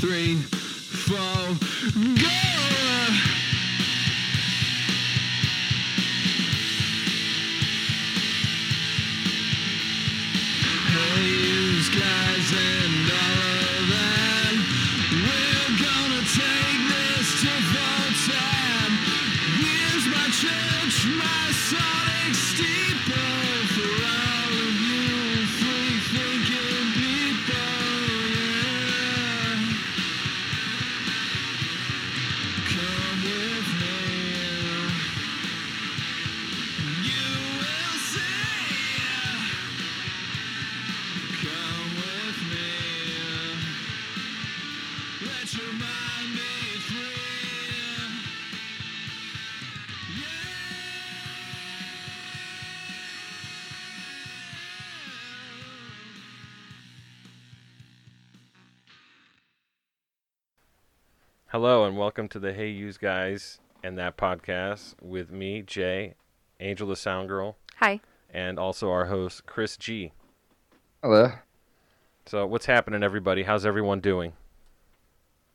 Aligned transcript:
three, 0.00 0.36
four, 0.36 1.16
go! 2.14 2.47
Hello 61.60 61.84
and 61.84 61.96
welcome 61.98 62.28
to 62.28 62.38
the 62.38 62.52
Hey 62.52 62.68
Use 62.68 62.98
Guys 62.98 63.58
and 63.82 63.98
That 63.98 64.16
podcast 64.16 64.94
with 65.02 65.32
me, 65.32 65.60
Jay, 65.62 66.14
Angel 66.60 66.86
the 66.86 66.94
Sound 66.94 67.28
Girl, 67.28 67.56
Hi. 67.78 67.98
and 68.30 68.60
also 68.60 68.92
our 68.92 69.06
host, 69.06 69.44
Chris 69.44 69.76
G. 69.76 70.12
Hello. 71.02 71.32
So, 72.26 72.46
what's 72.46 72.66
happening, 72.66 73.02
everybody? 73.02 73.42
How's 73.42 73.66
everyone 73.66 73.98
doing? 73.98 74.34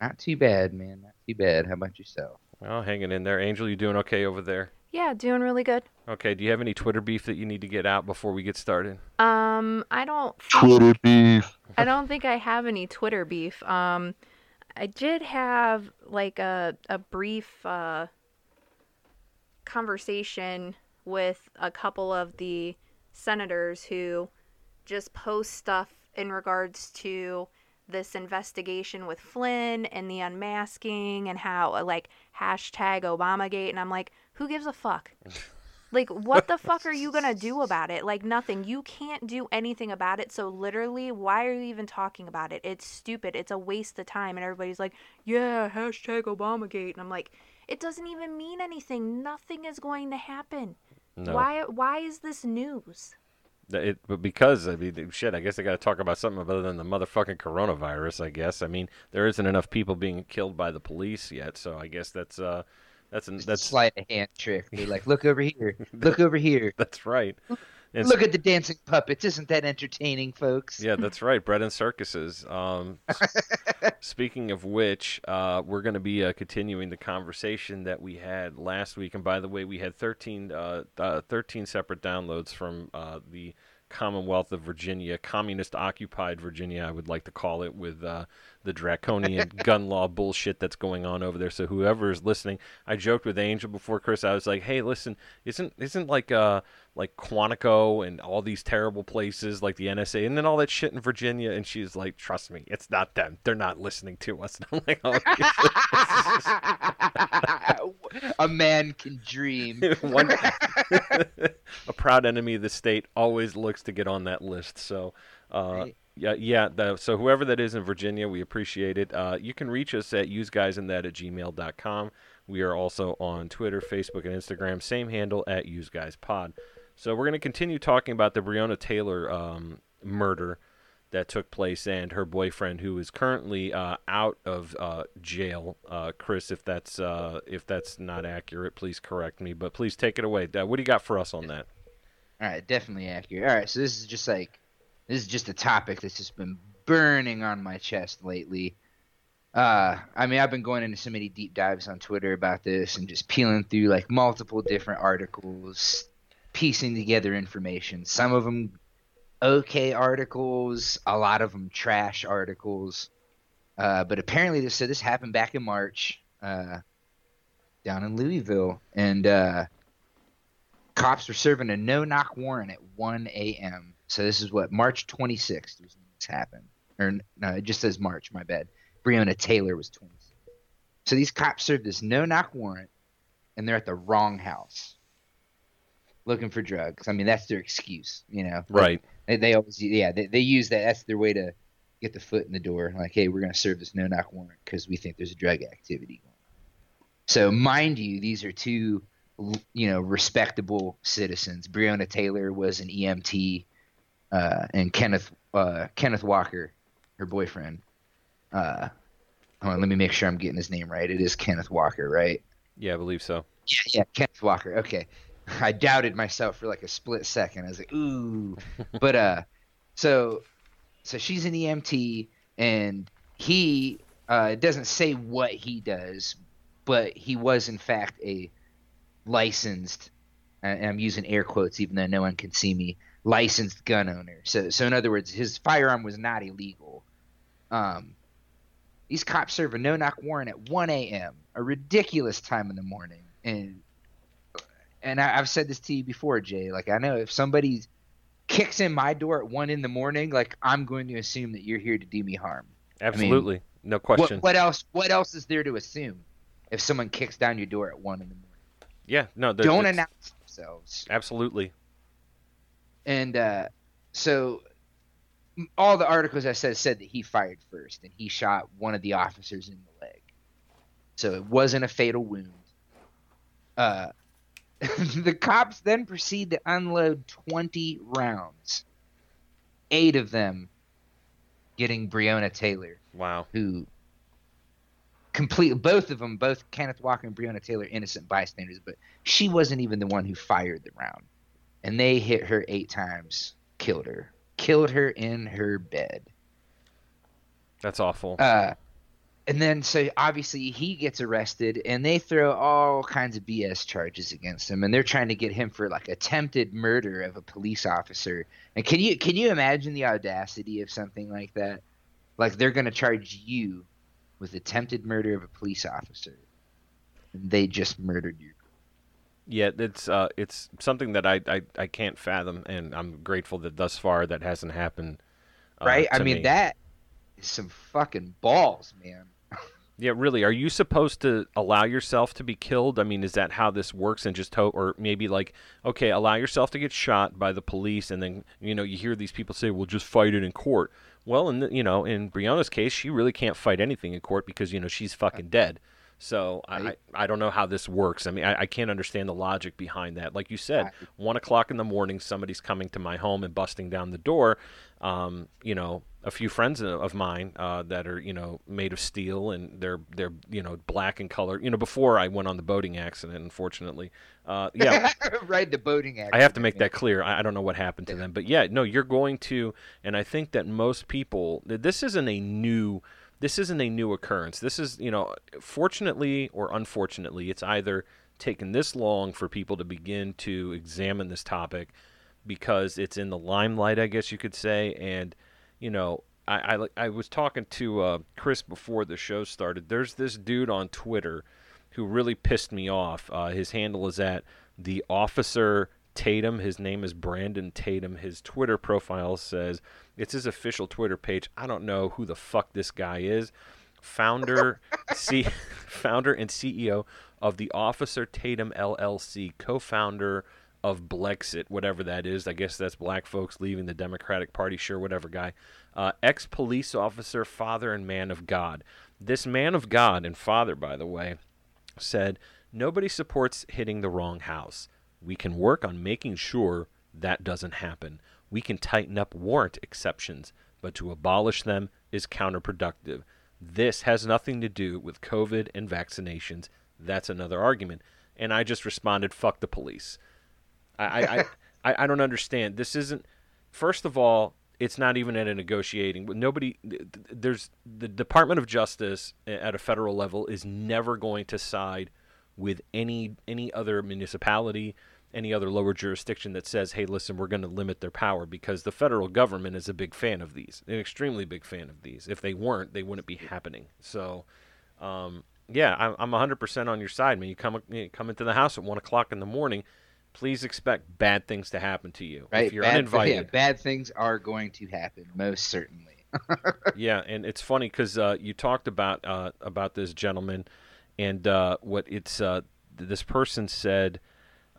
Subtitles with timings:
[0.01, 1.03] Not too bad, man.
[1.03, 1.67] Not too bad.
[1.67, 2.37] How about yourself?
[2.59, 3.39] Well, hanging in there.
[3.39, 4.73] Angel, you doing okay over there?
[4.91, 5.83] Yeah, doing really good.
[6.09, 8.43] Okay, do you have any Twitter beef that you need to get out before we
[8.43, 8.97] get started?
[9.19, 11.57] Um, I don't think, beef.
[11.77, 13.63] I don't think I have any Twitter beef.
[13.63, 14.15] Um,
[14.75, 18.07] I did have like a a brief uh
[19.65, 22.75] conversation with a couple of the
[23.11, 24.29] senators who
[24.85, 27.47] just post stuff in regards to
[27.87, 34.11] this investigation with Flynn and the unmasking and how like hashtag Obamagate and I'm like,
[34.33, 35.11] who gives a fuck?
[35.93, 38.03] Like, what the fuck are you gonna do about it?
[38.03, 38.63] Like, nothing.
[38.63, 40.31] You can't do anything about it.
[40.31, 42.61] So, literally, why are you even talking about it?
[42.63, 43.35] It's stupid.
[43.35, 44.37] It's a waste of time.
[44.37, 46.93] And everybody's like, yeah, hashtag Obamagate.
[46.93, 47.31] And I'm like,
[47.67, 49.23] it doesn't even mean anything.
[49.23, 50.75] Nothing is going to happen.
[51.15, 51.33] No.
[51.33, 51.63] Why?
[51.63, 53.15] Why is this news?
[53.71, 56.61] It, but because I mean, shit, I guess I got to talk about something other
[56.61, 58.25] than the motherfucking coronavirus.
[58.25, 58.61] I guess.
[58.61, 62.09] I mean, there isn't enough people being killed by the police yet, so I guess
[62.09, 62.63] that's uh,
[63.13, 64.71] that's an, That's sleight of hand trick.
[64.71, 65.77] Be like, look over here.
[65.93, 66.73] Look over here.
[66.77, 67.37] that's right.
[67.93, 69.23] And Look at the dancing puppets.
[69.23, 70.79] Isn't that entertaining, folks?
[70.79, 71.45] Yeah, that's right.
[71.45, 72.43] Bread and circuses.
[72.49, 72.97] Um,
[73.99, 78.57] speaking of which, uh, we're going to be uh, continuing the conversation that we had
[78.57, 79.13] last week.
[79.13, 83.53] And by the way, we had 13, uh, uh, 13 separate downloads from uh, the
[83.93, 88.25] Commonwealth of Virginia, communist occupied Virginia, I would like to call it, with uh,
[88.63, 91.51] the draconian gun law bullshit that's going on over there.
[91.51, 94.23] So whoever is listening, I joked with Angel before Chris.
[94.23, 95.15] I was like, "Hey, listen,
[95.45, 96.61] isn't isn't like uh
[96.95, 100.93] like Quantico and all these terrible places like the NSA and then all that shit
[100.93, 103.37] in Virginia?" And she's like, "Trust me, it's not them.
[103.43, 105.19] They're not listening to us." And I'm like, "Oh."
[108.39, 109.81] a man can dream.
[110.01, 110.31] One,
[110.91, 114.77] a proud enemy of the state always looks to get on that list.
[114.77, 115.13] So,
[115.51, 115.95] uh, Right.
[116.15, 116.69] yeah, yeah.
[116.73, 119.13] The, so whoever that is in Virginia, we appreciate it.
[119.13, 122.11] Uh, you can reach us at useguysinThat at gmail.com.
[122.47, 124.81] We are also on Twitter, Facebook, and Instagram.
[124.81, 126.53] Same handle at useguyspod.
[126.95, 130.59] So we're going to continue talking about the Breonna Taylor um, murder
[131.11, 135.77] that took place and her boyfriend, who is currently uh, out of uh, jail.
[135.89, 139.53] Uh, Chris, if that's uh, if that's not accurate, please correct me.
[139.53, 140.47] But please take it away.
[140.53, 141.67] Uh, what do you got for us on that?
[142.41, 143.49] All right, definitely accurate.
[143.49, 144.59] All right, so this is just like
[145.07, 148.75] this is just a topic that's just been burning on my chest lately.
[149.53, 152.97] Uh, I mean, I've been going into so many deep dives on Twitter about this
[152.97, 156.05] and just peeling through like multiple different articles,
[156.53, 158.05] piecing together information.
[158.05, 158.79] Some of them
[159.41, 163.09] okay articles, a lot of them trash articles.
[163.77, 166.79] Uh, but apparently, this so this happened back in March, uh,
[167.83, 169.65] down in Louisville, and uh,
[170.95, 173.95] cops were serving a no-knock warrant at 1 a.m.
[174.07, 176.67] So this is what March 26th was this happened,
[176.99, 178.31] or no, it just says March.
[178.31, 178.67] My bad.
[179.03, 180.31] Breonna Taylor was 26.
[181.05, 182.89] So these cops served this no-knock warrant,
[183.57, 184.95] and they're at the wrong house,
[186.25, 187.07] looking for drugs.
[187.07, 188.63] I mean, that's their excuse, you know.
[188.69, 189.01] Right.
[189.27, 190.83] they, they always, yeah, they, they use that.
[190.83, 191.53] That's their way to
[192.01, 192.93] get the foot in the door.
[192.97, 195.35] Like, hey, we're going to serve this no knock warrant because we think there's a
[195.35, 197.07] drug activity going on.
[197.27, 199.03] So, mind you, these are two,
[199.73, 201.67] you know, respectable citizens.
[201.67, 203.65] Breonna Taylor was an EMT,
[204.31, 206.73] uh, and Kenneth uh, Kenneth Walker,
[207.17, 207.81] her boyfriend.
[208.51, 208.89] Uh,
[209.61, 211.09] hold on, let me make sure I'm getting his name right.
[211.09, 212.41] It is Kenneth Walker, right?
[212.77, 213.45] Yeah, I believe so.
[213.67, 214.77] Yeah, yeah, Kenneth Walker.
[214.79, 215.07] Okay.
[215.61, 217.65] I doubted myself for like a split second.
[217.65, 218.57] I was like, ooh.
[218.99, 219.41] but uh
[219.95, 220.45] so
[221.03, 226.35] so she's an EMT and he Uh, it doesn't say what he does,
[226.85, 228.51] but he was in fact a
[229.25, 230.11] licensed,
[230.63, 234.41] and I'm using air quotes even though no one can see me, licensed gun owner.
[234.45, 237.05] So, so in other words, his firearm was not illegal.
[237.71, 238.17] Um,
[239.09, 243.25] these cops serve a no-knock warrant at 1 a.m., a ridiculous time in the morning,
[243.43, 243.82] and
[245.03, 246.71] and I, I've said this to you before, Jay.
[246.71, 247.83] Like I know if somebody
[248.47, 251.63] kicks in my door at one in the morning, like I'm going to assume that
[251.63, 252.65] you're here to do me harm.
[253.01, 254.39] Absolutely, no question.
[254.39, 254.85] what else?
[254.91, 256.23] What else is there to assume
[256.71, 258.49] if someone kicks down your door at one in the morning?
[259.05, 261.05] Yeah, no, Don't announce themselves.
[261.09, 261.73] Absolutely.
[263.05, 263.67] And uh,
[264.13, 264.61] so
[265.77, 269.01] all the articles I said said that he fired first and he shot one of
[269.01, 270.21] the officers in the leg.
[271.15, 272.53] So it wasn't a fatal wound.
[273.75, 274.07] Uh,
[275.15, 278.85] the cops then proceed to unload 20 rounds,
[279.91, 280.69] eight of them
[281.77, 283.47] getting Breonna Taylor, Wow.
[283.53, 283.85] who
[285.31, 289.81] complete both of them, both Kenneth Walker and Breonna Taylor, innocent bystanders, but she wasn't
[289.81, 291.23] even the one who fired the round.
[291.83, 296.23] And they hit her eight times, killed her, killed her in her bed.
[297.81, 298.37] That's awful.
[298.39, 298.75] Uh,
[299.45, 304.31] and then so obviously he gets arrested, and they throw all kinds of BS charges
[304.31, 307.85] against him, and they're trying to get him for like attempted murder of a police
[307.85, 308.45] officer.
[308.75, 311.81] And can you can you imagine the audacity of something like that?
[312.37, 313.85] Like they're going to charge you
[314.39, 316.37] with attempted murder of a police officer,
[317.33, 318.51] and they just murdered you.
[319.45, 323.75] Yeah, it's uh, it's something that I, I, I can't fathom, and I'm grateful that
[323.75, 325.21] thus far that hasn't happened.
[325.81, 326.07] uh, right?
[326.13, 326.43] I mean me.
[326.43, 326.77] that
[327.37, 329.25] is some fucking balls, man.
[329.97, 330.43] Yeah, really.
[330.43, 332.97] Are you supposed to allow yourself to be killed?
[332.97, 334.25] I mean, is that how this works?
[334.25, 335.53] And just hope, or maybe like,
[335.85, 339.15] okay, allow yourself to get shot by the police, and then you know you hear
[339.15, 340.91] these people say, "Well, just fight it in court."
[341.25, 344.45] Well, in the, you know, in Breonna's case, she really can't fight anything in court
[344.45, 345.79] because you know she's fucking dead.
[346.19, 348.27] So I, I don't know how this works.
[348.27, 350.33] I mean, I, I can't understand the logic behind that.
[350.33, 353.89] Like you said, one o'clock in the morning, somebody's coming to my home and busting
[353.89, 354.57] down the door.
[355.03, 358.99] Um, you know, a few friends of- mine uh, that are you know made of
[358.99, 361.59] steel and they're they're you know black in color.
[361.61, 364.11] You know, before I went on the boating accident, unfortunately.
[364.45, 365.11] Uh, yeah,
[365.47, 366.33] right, the boating act.
[366.33, 367.21] I have to make that clear.
[367.21, 370.17] I, I don't know what happened to them, but yeah, no, you're going to, and
[370.17, 373.01] I think that most people, this isn't a new,
[373.39, 374.59] this isn't a new occurrence.
[374.59, 378.05] This is, you know, fortunately or unfortunately, it's either
[378.37, 381.89] taken this long for people to begin to examine this topic
[382.45, 385.35] because it's in the limelight, I guess you could say, and
[385.79, 386.23] you know.
[386.45, 389.87] I, I, I was talking to uh, Chris before the show started.
[389.87, 391.45] There's this dude on Twitter
[391.91, 393.29] who really pissed me off.
[393.31, 394.43] Uh, his handle is at
[394.77, 396.59] the officer Tatum.
[396.59, 398.17] His name is Brandon Tatum.
[398.17, 399.81] His Twitter profile says
[400.17, 401.49] it's his official Twitter page.
[401.57, 403.51] I don't know who the fuck this guy is.
[404.01, 404.79] Founder,
[405.13, 405.43] C,
[405.87, 407.05] founder and CEO
[407.41, 410.45] of the Officer Tatum LLC, co-founder
[410.83, 412.47] of Blexit, whatever that is.
[412.47, 414.77] I guess that's black folks leaving the Democratic Party.
[414.77, 415.53] Sure, whatever guy.
[415.95, 418.83] Uh, Ex police officer, father, and man of God.
[419.19, 421.35] This man of God and father, by the way,
[421.97, 422.39] said,
[422.71, 424.89] Nobody supports hitting the wrong house.
[425.21, 428.19] We can work on making sure that doesn't happen.
[428.49, 433.23] We can tighten up warrant exceptions, but to abolish them is counterproductive.
[433.61, 436.67] This has nothing to do with COVID and vaccinations.
[436.99, 438.01] That's another argument.
[438.35, 440.17] And I just responded, fuck the police.
[440.97, 441.45] I, I,
[441.83, 442.77] I, I, don't understand.
[442.77, 443.25] This isn't,
[443.71, 446.25] first of all, it's not even at a negotiating.
[446.25, 451.45] Nobody, th- th- there's the Department of Justice at a federal level is never going
[451.45, 452.09] to side
[452.57, 454.95] with any any other municipality,
[455.33, 458.83] any other lower jurisdiction that says, "Hey, listen, we're going to limit their power," because
[458.83, 462.27] the federal government is a big fan of these, an extremely big fan of these.
[462.27, 463.87] If they weren't, they wouldn't be happening.
[463.99, 464.45] So,
[465.01, 467.49] um, yeah, I'm, I'm 100% on your side, man.
[467.49, 469.83] You come you come into the house at one o'clock in the morning.
[470.33, 473.35] Please expect bad things to happen to you Right, if you're bad, uninvited.
[473.35, 476.17] yeah, bad things are going to happen, most certainly.
[476.95, 480.65] yeah, and it's funny because uh, you talked about uh, about this gentleman,
[481.19, 482.61] and uh, what it's uh,
[482.95, 484.19] this person said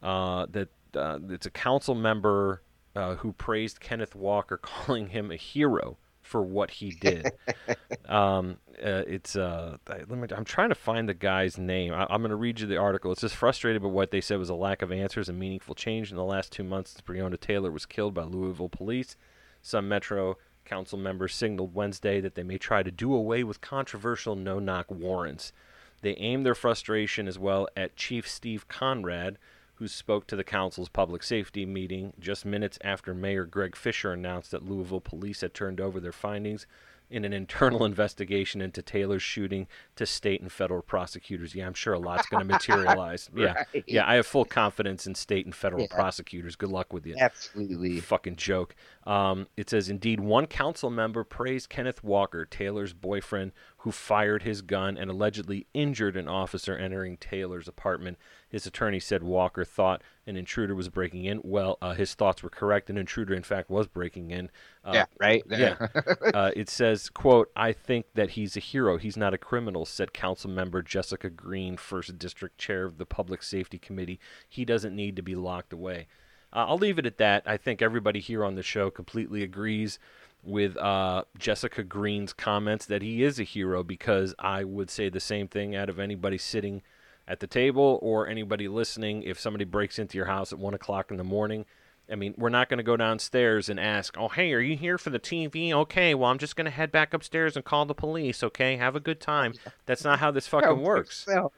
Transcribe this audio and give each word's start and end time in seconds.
uh, 0.03 0.47
that 0.51 0.69
uh, 0.97 1.19
it's 1.31 1.47
a 1.47 1.51
council 1.51 1.95
member 1.95 2.63
uh, 2.97 3.15
who 3.17 3.33
praised 3.33 3.79
Kenneth 3.81 4.17
Walker, 4.17 4.57
calling 4.63 5.09
him 5.09 5.31
a 5.31 5.37
hero 5.37 5.97
for 6.25 6.43
what 6.43 6.71
he 6.71 6.91
did. 6.91 7.31
um, 8.09 8.57
uh, 8.83 9.05
it's 9.07 9.37
uh, 9.37 9.77
let 9.89 10.09
me, 10.11 10.27
I'm 10.35 10.45
trying 10.45 10.71
to 10.71 10.75
find 10.75 11.09
the 11.09 11.15
guy's 11.15 11.59
name. 11.59 11.93
I, 11.93 12.07
I'm 12.09 12.23
going 12.23 12.31
to 12.31 12.37
read 12.37 12.59
you 12.61 12.67
the 12.67 12.79
article. 12.79 13.13
It's 13.13 13.21
just 13.21 13.37
frustrated 13.37 13.83
by 13.83 13.89
what 13.89 14.11
they 14.11 14.21
said 14.21 14.39
was 14.39 14.49
a 14.49 14.55
lack 14.55 14.83
of 14.83 14.91
answers 14.91 15.29
and 15.29 15.39
meaningful 15.39 15.75
change 15.75 16.11
in 16.11 16.17
the 16.17 16.25
last 16.25 16.51
two 16.51 16.65
months 16.65 16.93
since 16.93 17.03
Breonna 17.03 17.39
Taylor 17.39 17.71
was 17.71 17.87
killed 17.87 18.15
by 18.15 18.25
Louisville 18.25 18.69
police. 18.69 19.17
Some 19.63 19.89
Metro 19.89 20.37
Council 20.65 20.99
members 20.99 21.35
signaled 21.35 21.75
Wednesday 21.75 22.21
that 22.21 22.35
they 22.35 22.43
may 22.43 22.59
try 22.59 22.83
to 22.83 22.91
do 22.91 23.15
away 23.15 23.45
with 23.45 23.61
controversial 23.61 24.35
no 24.35 24.59
knock 24.59 24.91
warrants. 24.91 25.53
They 26.01 26.15
aimed 26.15 26.45
their 26.45 26.55
frustration 26.55 27.29
as 27.29 27.39
well 27.39 27.69
at 27.77 27.97
Chief 27.97 28.29
Steve 28.29 28.67
Conrad, 28.69 29.39
who 29.85 29.89
spoke 29.89 30.27
to 30.27 30.35
the 30.35 30.43
council's 30.43 30.89
public 30.89 31.23
safety 31.23 31.67
meeting 31.67 32.15
just 32.19 32.47
minutes 32.47 32.79
after 32.83 33.13
Mayor 33.13 33.45
Greg 33.45 33.77
Fisher 33.77 34.15
announced 34.15 34.51
that 34.51 34.65
Louisville 34.65 35.03
police 35.03 35.43
had 35.43 35.53
turned 35.53 35.79
over 35.79 36.01
their 36.01 36.11
findings 36.11 36.67
in 37.11 37.23
an 37.23 37.35
internal 37.35 37.85
investigation 37.85 38.63
into 38.63 38.81
Taylor's 38.81 39.23
shooting 39.23 39.67
to 39.97 40.07
state 40.07 40.41
and 40.41 40.51
federal 40.51 40.83
prosecutors. 40.83 41.55
Yeah, 41.55 41.67
I'm 41.67 41.75
sure 41.75 41.95
a 41.95 41.99
lot's 41.99 42.27
going 42.29 42.47
to 42.47 42.53
materialize. 42.53 43.31
Yeah. 43.37 43.55
Right. 43.75 43.85
Yeah, 43.87 44.09
I 44.09 44.15
have 44.15 44.27
full 44.27 44.45
confidence 44.45 45.07
in 45.07 45.15
state 45.15 45.45
and 45.45 45.55
federal 45.55 45.83
Yeah. 45.83 45.95
prosecutors. 45.95 46.57
Good 46.57 46.71
luck 46.71 46.93
with 46.93 47.07
you. 47.07 47.17
Absolutely. 47.19 48.01
Fucking 48.01 48.37
joke. 48.37 48.75
Um, 49.07 49.49
it 49.57 49.69
says, 49.71 49.89
indeed, 49.89 50.21
one 50.21 50.47
council 50.47 50.89
member 50.91 51.25
praised 51.25 51.69
Kenneth 51.69 52.03
Walker, 52.03 52.45
Taylor's 52.45 52.93
boyfriend, 52.93 53.53
who 53.79 53.91
fired 53.93 54.43
his 54.45 54.63
gun 54.63 54.97
and 54.97 55.11
allegedly 55.11 55.67
injured 55.75 56.17
an 56.17 56.27
officer 56.29 56.77
entering 56.77 57.17
Taylor's 57.19 57.69
apartment. 57.69 58.17
His 58.49 58.67
attorney 58.67 59.01
said 59.01 59.23
Walker 59.23 59.65
thought 59.65 60.01
an 60.27 60.37
intruder 60.37 60.75
was 60.75 60.89
breaking 60.89 61.25
in. 61.27 61.41
Well, 61.45 61.77
uh, 61.83 61.93
his 61.93 62.15
thoughts 62.15 62.43
were 62.43 62.49
correct. 62.49 62.89
An 62.89 62.97
intruder, 62.97 63.35
in 63.35 63.43
fact, 63.43 63.69
was 63.69 63.87
breaking 63.87 64.31
in. 64.31 64.51
Uh, 64.83 64.93
yeah. 64.95 65.05
Right. 65.21 65.43
yeah. 65.51 65.89
uh, 66.35 66.51
it 66.57 66.71
says, 66.71 67.11
quote, 67.11 67.51
I 67.55 67.73
think 67.73 68.07
that 68.15 68.31
he's 68.31 68.57
a 68.57 68.61
hero. 68.61 68.97
He's 68.97 69.17
not 69.19 69.35
a 69.35 69.39
criminal, 69.39 69.84
said 69.85 70.13
council 70.13 70.51
member 70.51 70.83
Jessica 70.83 71.31
Green, 71.31 71.77
first 71.77 72.19
district 72.19 72.59
chair 72.59 72.85
of 72.85 72.99
the 72.99 73.07
Public 73.07 73.43
Safety 73.43 73.79
Committee. 73.79 74.21
He 74.49 74.65
doesn't 74.65 74.95
need 74.95 75.17
to 75.17 75.23
be 75.23 75.35
locked 75.35 75.73
away. 75.73 76.07
Uh, 76.53 76.67
I'll 76.69 76.79
leave 76.79 76.99
it 76.99 77.07
at 77.07 77.19
that. 77.19 77.43
I 77.47 77.57
think 77.57 77.83
everybody 77.83 78.21
here 78.21 78.45
on 78.45 78.55
the 78.55 78.63
show 78.63 78.91
completely 78.91 79.43
agrees 79.43 79.99
with 80.43 80.77
uh, 80.77 81.25
Jessica 81.39 81.83
Green's 81.83 82.33
comments 82.33 82.87
that 82.87 83.03
he 83.03 83.23
is 83.23 83.41
a 83.41 83.45
hero 83.45 83.83
because 83.83 84.35
I 84.39 84.63
would 84.65 84.91
say 84.91 85.09
the 85.09 85.21
same 85.21 85.49
thing 85.49 85.75
out 85.75 85.89
of 85.89 85.99
anybody 85.99 86.39
sitting 86.39 86.83
at 87.27 87.41
the 87.41 87.47
table 87.47 87.99
or 88.03 88.29
anybody 88.29 88.69
listening. 88.69 89.23
If 89.23 89.41
somebody 89.41 89.65
breaks 89.65 89.99
into 89.99 90.17
your 90.17 90.27
house 90.27 90.53
at 90.53 90.59
one 90.59 90.75
o'clock 90.75 91.11
in 91.11 91.17
the 91.17 91.25
morning, 91.25 91.65
I 92.11 92.17
mean, 92.17 92.35
we're 92.37 92.51
not 92.51 92.69
going 92.69 92.79
to 92.79 92.85
go 92.85 92.97
downstairs 92.97 93.69
and 93.69 93.81
ask, 93.81 94.17
"Oh, 94.19 94.29
hey, 94.29 94.53
are 94.53 94.61
you 94.61 94.77
here 94.77 94.99
for 94.99 95.11
the 95.11 95.19
TV?" 95.19 95.73
Okay, 95.73 96.15
well, 96.15 96.31
I'm 96.31 96.39
just 96.39 96.55
going 96.57 96.67
to 96.67 96.71
head 96.71 96.93
back 96.93 97.15
upstairs 97.15 97.57
and 97.57 97.65
call 97.65 97.87
the 97.87 97.95
police. 97.95 98.43
Okay, 98.43 98.77
have 98.77 98.95
a 98.95 99.01
good 99.01 99.21
time. 99.21 99.55
That's 99.87 100.05
not 100.05 100.19
how 100.19 100.31
this 100.31 100.47
fucking 100.49 100.69
Help 100.69 100.81
works. 100.81 101.27
No. 101.27 101.51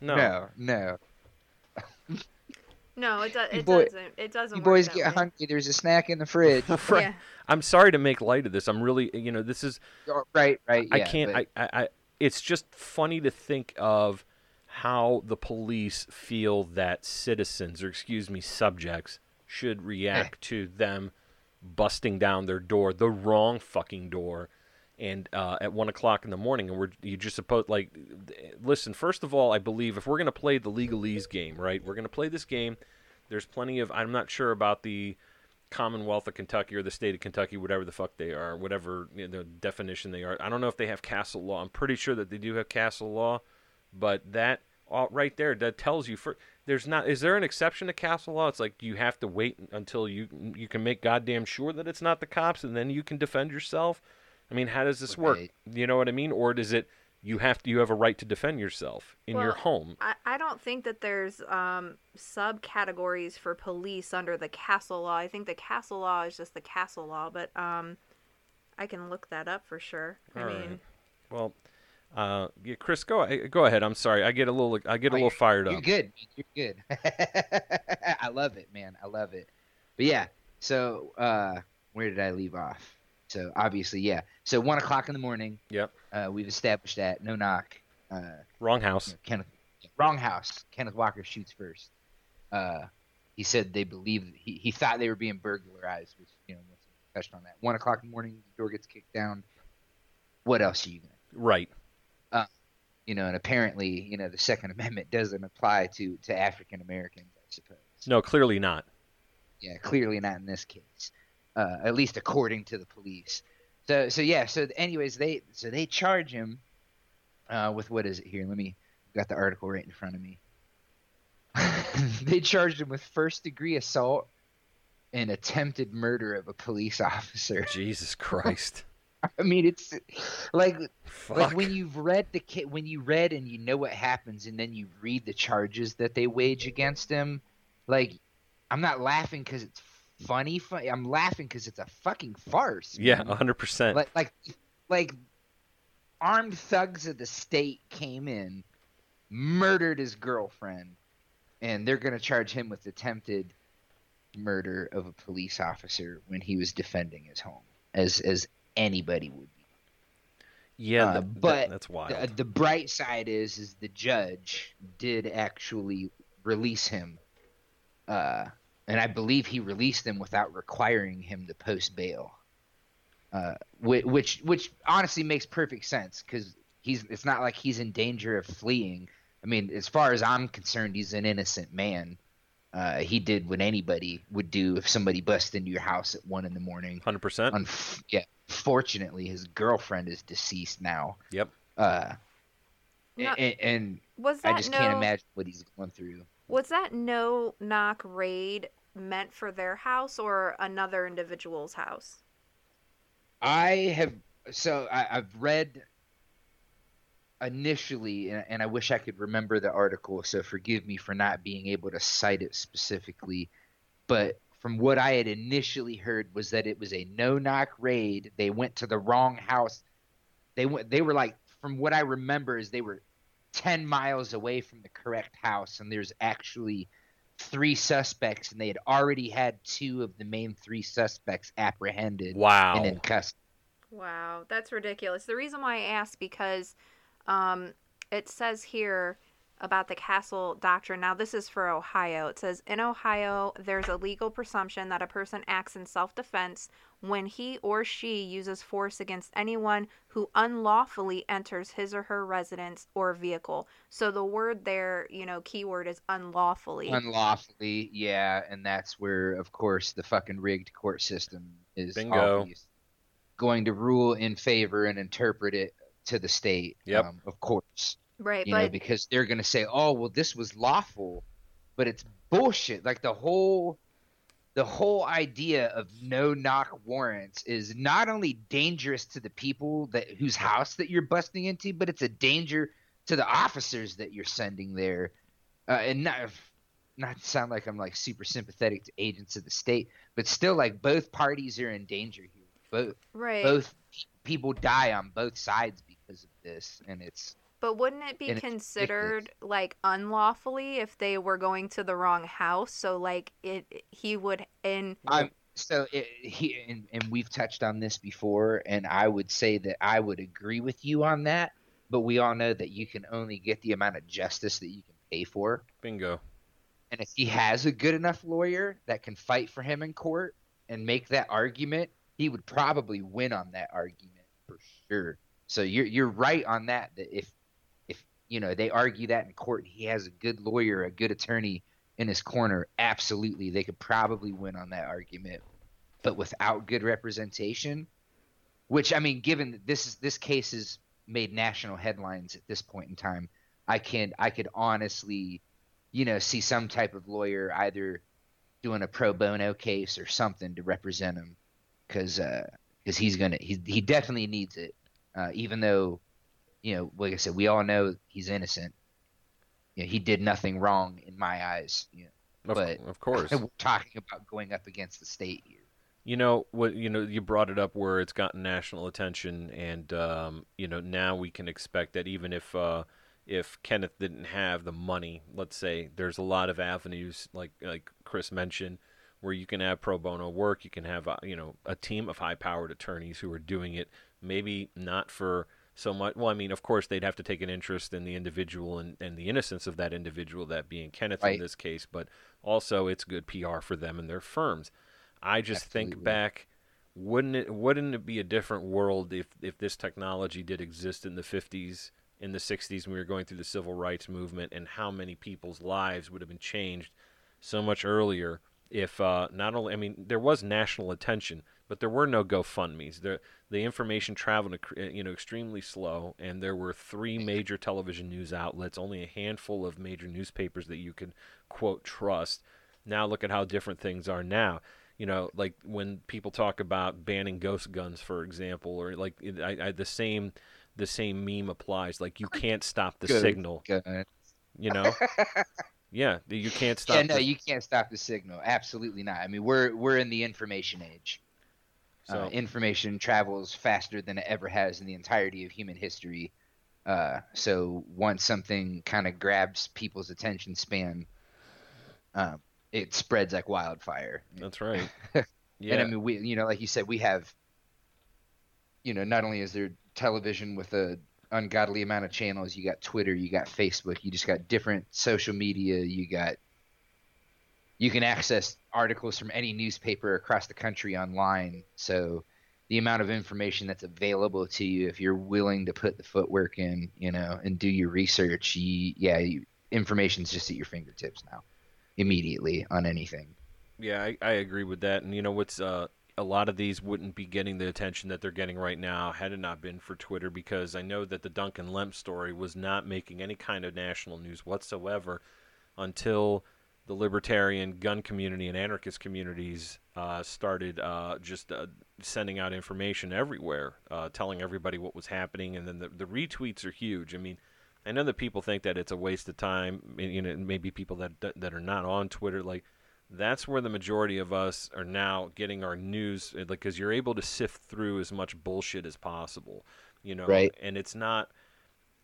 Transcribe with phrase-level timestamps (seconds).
[0.00, 0.48] No.
[0.56, 0.98] No.
[2.94, 4.14] No, it, do- it boy- doesn't.
[4.18, 4.58] It doesn't.
[4.58, 5.12] You boys that get way.
[5.12, 5.46] hungry.
[5.48, 6.64] There's a snack in the fridge.
[6.88, 7.02] Right.
[7.04, 7.12] Yeah.
[7.48, 8.68] I'm sorry to make light of this.
[8.68, 9.80] I'm really, you know, this is
[10.34, 10.60] right.
[10.68, 10.88] Right.
[10.92, 11.32] I yeah, can't.
[11.32, 11.88] but- I, I, I.
[12.20, 14.24] It's just funny to think of
[14.66, 19.18] how the police feel that citizens, or excuse me, subjects,
[19.52, 21.12] should react to them
[21.62, 24.48] busting down their door, the wrong fucking door,
[24.98, 27.90] and uh, at one o'clock in the morning, and we're you just supposed like,
[28.62, 28.94] listen.
[28.94, 31.84] First of all, I believe if we're gonna play the legalese game, right?
[31.84, 32.78] We're gonna play this game.
[33.28, 33.90] There's plenty of.
[33.92, 35.16] I'm not sure about the
[35.70, 39.28] Commonwealth of Kentucky or the state of Kentucky, whatever the fuck they are, whatever you
[39.28, 40.36] know, the definition they are.
[40.40, 41.60] I don't know if they have castle law.
[41.60, 43.42] I'm pretty sure that they do have castle law,
[43.92, 47.86] but that all right there that tells you for there's not is there an exception
[47.88, 48.48] to castle law?
[48.48, 52.02] It's like you have to wait until you you can make goddamn sure that it's
[52.02, 54.02] not the cops and then you can defend yourself.
[54.50, 55.38] I mean, how does this work?
[55.38, 55.52] Right.
[55.72, 56.30] You know what I mean?
[56.30, 56.88] Or does it
[57.22, 59.96] you have to you have a right to defend yourself in your home?
[60.00, 65.16] I, I don't think that there's um, subcategories for police under the castle law.
[65.16, 67.96] I think the castle law is just the castle law, but um,
[68.76, 70.18] I can look that up for sure.
[70.34, 70.80] I All mean.
[71.30, 71.54] Well,
[72.16, 73.82] uh, yeah, Chris, go go ahead.
[73.82, 74.22] I'm sorry.
[74.24, 75.72] I get a little I get a Oh, little fired up.
[75.72, 76.12] You're good.
[76.36, 76.98] You're good.
[78.20, 78.96] I love it, man.
[79.02, 79.48] I love it.
[79.96, 80.26] But yeah,
[80.60, 81.60] so uh,
[81.92, 82.96] where did I leave off?
[83.28, 84.22] So obviously, yeah.
[84.44, 85.58] So one o'clock in the morning.
[85.70, 85.90] Yep.
[86.12, 87.80] Uh, we've established that no knock.
[88.10, 88.20] Uh,
[88.60, 89.14] Wrong house.
[89.24, 89.46] Kenneth,
[89.96, 90.64] wrong house.
[90.70, 91.90] Kenneth Walker shoots first.
[92.52, 92.80] Uh,
[93.36, 96.60] he said they believe he, he thought they were being burglarized, which you know
[97.14, 97.56] touched on that.
[97.60, 99.42] One o'clock in the morning, the door gets kicked down.
[100.44, 101.12] What else are you gonna?
[101.32, 101.38] Do?
[101.38, 101.70] Right.
[103.12, 107.28] You know, and apparently, you know, the Second Amendment doesn't apply to to African Americans,
[107.36, 107.76] I suppose.
[108.06, 108.86] No, clearly not.
[109.60, 111.12] Yeah, clearly not in this case.
[111.54, 113.42] Uh, at least according to the police.
[113.86, 116.60] So so yeah, so anyways, they so they charge him
[117.50, 118.46] uh, with what is it here?
[118.46, 118.76] Let me
[119.14, 120.38] got the article right in front of me.
[122.22, 124.26] they charged him with first degree assault
[125.12, 127.66] and attempted murder of a police officer.
[127.70, 128.84] Jesus Christ.
[129.38, 129.94] I mean, it's
[130.52, 131.36] like Fuck.
[131.36, 134.58] like when you've read the ca- when you read and you know what happens and
[134.58, 137.40] then you read the charges that they wage against him
[137.86, 138.18] like
[138.70, 139.80] i'm not laughing because it's
[140.26, 143.94] funny fu- i'm laughing because it's a fucking farce yeah, 100%.
[143.94, 144.32] like like
[144.88, 145.14] like
[146.20, 148.64] armed thugs of the state came in
[149.30, 150.94] murdered his girlfriend
[151.60, 153.52] and they're going to charge him with attempted
[154.36, 157.62] murder of a police officer when he was defending his home
[157.94, 159.64] as as anybody would be.
[160.76, 165.26] Yeah, uh, that- but that's why the, the bright side is is the judge did
[165.26, 166.10] actually
[166.44, 167.18] release him
[168.08, 168.46] uh
[168.88, 172.32] and i believe he released him without requiring him to post bail.
[173.32, 177.92] Uh which which, which honestly makes perfect sense because he's it's not like he's in
[177.92, 179.08] danger of fleeing.
[179.44, 182.18] I mean as far as i'm concerned he's an innocent man.
[182.74, 186.46] Uh, he did what anybody would do if somebody busts into your house at one
[186.46, 187.02] in the morning.
[187.06, 187.20] 100%.
[187.52, 191.16] Unf- yeah, fortunately, his girlfriend is deceased now.
[191.30, 191.50] Yep.
[191.76, 192.14] Uh,
[193.16, 194.78] No- and, and was I that just no?
[194.78, 196.22] can't imagine what he's going through.
[196.48, 202.22] Was that no knock raid meant for their house or another individual's house?
[203.40, 204.12] I have
[204.50, 205.82] so I, I've read
[207.40, 210.22] initially, and, and I wish I could remember the article.
[210.22, 213.50] So forgive me for not being able to cite it specifically,
[214.06, 218.30] but from what I had initially heard was that it was a no knock raid.
[218.36, 219.82] They went to the wrong house.
[220.54, 220.88] They went.
[220.88, 223.02] They were like, from what I remember, is they were
[223.52, 226.88] ten miles away from the correct house, and there's actually
[227.38, 232.76] three suspects, and they had already had two of the main three suspects apprehended Wow.
[232.76, 233.36] and in custody.
[233.90, 235.24] Wow, that's ridiculous.
[235.24, 236.76] The reason why I asked because
[237.26, 237.74] um,
[238.10, 239.18] it says here
[239.62, 241.00] about the castle doctrine.
[241.00, 242.26] Now, this is for Ohio.
[242.26, 246.68] It says in Ohio, there's a legal presumption that a person acts in self defense
[247.00, 252.86] when he or she uses force against anyone who unlawfully enters his or her residence
[252.94, 253.66] or vehicle.
[253.90, 256.90] So the word there, you know, keyword is unlawfully.
[256.90, 262.46] Unlawfully, yeah, and that's where, of course, the fucking rigged court system is Bingo.
[263.36, 266.76] going to rule in favor and interpret it to the state.
[266.84, 267.04] Yep.
[267.04, 267.96] Um, of course.
[268.22, 271.24] Right, you know, because they're going to say, "Oh, well, this was lawful,"
[271.76, 272.84] but it's bullshit.
[272.84, 273.78] Like the whole,
[274.54, 280.08] the whole idea of no knock warrants is not only dangerous to the people that
[280.10, 282.70] whose house that you're busting into, but it's a danger
[283.06, 285.12] to the officers that you're sending there.
[285.68, 286.30] Uh, and not,
[286.96, 290.54] not to sound like I'm like super sympathetic to agents of the state, but still,
[290.54, 292.42] like both parties are in danger here.
[292.70, 293.44] Both right.
[293.44, 293.74] both
[294.24, 298.38] people die on both sides because of this, and it's But wouldn't it be and
[298.38, 302.74] it's considered like unlawfully if they were going to the wrong house?
[302.74, 307.78] So like it he would in I'm so it, he and, and we've touched on
[307.78, 311.52] this before, and I would say that I would agree with you on that.
[311.88, 314.82] But we all know that you can only get the amount of justice that you
[314.82, 316.20] can pay for, Bingo.
[316.90, 320.34] and if he has a good enough lawyer that can fight for him in court
[320.68, 325.18] and make that argument, he would probably win on that argument for sure.
[325.46, 326.90] So you're you're right on that.
[326.96, 327.30] That if if
[328.32, 331.62] you know they argue that in court, he has a good lawyer, a good attorney
[331.98, 332.66] in his corner.
[332.78, 335.42] Absolutely, they could probably win on that argument.
[336.02, 337.86] But without good representation,
[338.68, 342.88] which I mean, given this is this case has made national headlines at this point
[342.88, 343.28] in time,
[343.68, 345.42] I can I could honestly,
[345.92, 348.00] you know, see some type of lawyer either
[348.62, 351.36] doing a pro bono case or something to represent him,
[351.86, 352.18] because
[352.82, 354.74] because he's gonna he he definitely needs it,
[355.14, 356.00] uh, even though,
[356.62, 358.74] you know, like I said, we all know he's innocent.
[359.74, 361.86] You know, he did nothing wrong in my eyes.
[361.92, 363.30] You know, Of, But- of course.
[363.32, 365.58] we're talking about going up against the state here.
[366.04, 366.74] You know what?
[366.74, 370.80] You know you brought it up where it's gotten national attention, and um, you know
[370.80, 372.82] now we can expect that even if uh,
[373.24, 377.88] if Kenneth didn't have the money, let's say there's a lot of avenues like like
[378.02, 378.78] Chris mentioned,
[379.20, 380.64] where you can have pro bono work.
[380.64, 383.88] You can have uh, you know a team of high-powered attorneys who are doing it.
[384.20, 386.16] Maybe not for so much.
[386.16, 388.96] Well, I mean, of course they'd have to take an interest in the individual and,
[389.00, 391.34] and the innocence of that individual, that being Kenneth Right.
[391.34, 392.08] in this case, but
[392.42, 394.70] also it's good PR for them and their firms.
[395.22, 396.48] I just think back,
[396.94, 401.14] wouldn't it wouldn't it be a different world if if this technology did exist in
[401.14, 404.66] the 50s, in the 60s when we were going through the civil rights movement, and
[404.66, 406.92] how many people's lives would have been changed
[407.40, 411.88] so much earlier if uh, not only I mean there was national attention, but there
[411.88, 413.00] were no GoFundmes.
[413.00, 418.10] The the information traveled eh, you know extremely slow, and there were three major television
[418.10, 421.14] news outlets, only a handful of major newspapers that you could
[421.48, 422.42] quote trust.
[422.84, 424.60] Now look at how different things are now
[424.98, 429.56] you know, like when people talk about banning ghost guns, for example, or like I,
[429.68, 430.32] I, the same
[430.76, 432.02] the same meme applies.
[432.02, 433.22] Like you can't stop the Good.
[433.22, 433.64] signal.
[433.66, 434.04] Good.
[434.58, 434.92] You know,
[435.90, 436.96] yeah, you can't stop.
[436.96, 438.42] yeah, no, the- you can't stop the signal.
[438.44, 439.20] Absolutely not.
[439.22, 441.22] I mean, we're we're in the information age.
[442.12, 446.32] So Uh, information travels faster than it ever has in the entirety of human history.
[446.86, 451.06] Uh, so once something kind of grabs people's attention span,
[452.14, 452.40] um,
[452.72, 454.24] it spreads like wildfire.
[454.38, 454.90] that's right.
[455.14, 455.22] Yeah.
[455.68, 457.32] And I mean, we, you know, like you said, we have,
[458.84, 460.98] you know, not only is there television with a
[461.30, 465.34] ungodly amount of channels, you got Twitter, you got Facebook, you just got different social
[465.34, 466.36] media, you got,
[467.78, 471.62] you can access articles from any newspaper across the country online.
[471.76, 472.24] So
[472.68, 476.58] the amount of information that's available to you, if you're willing to put the footwork
[476.58, 481.22] in, you know, and do your research, you, yeah, you, information's just at your fingertips
[481.30, 481.42] now,
[481.96, 483.34] immediately on anything.
[483.78, 485.02] yeah, I, I agree with that.
[485.02, 488.20] And you know what's uh, a lot of these wouldn't be getting the attention that
[488.20, 491.28] they're getting right now had it not been for Twitter, because I know that the
[491.28, 495.20] Duncan Lemp story was not making any kind of national news whatsoever
[495.76, 496.44] until
[496.86, 501.66] the libertarian gun community and anarchist communities uh, started uh, just uh,
[502.02, 506.64] sending out information everywhere, uh, telling everybody what was happening, and then the, the retweets
[506.64, 507.14] are huge.
[507.14, 507.38] I mean,
[507.86, 509.94] I know that people think that it's a waste of time.
[509.98, 512.64] You know, maybe people that that, that are not on Twitter, like
[513.10, 517.14] that's where the majority of us are now getting our news, like because you're able
[517.14, 519.64] to sift through as much bullshit as possible.
[520.02, 520.52] You know, Right.
[520.60, 521.30] and it's not.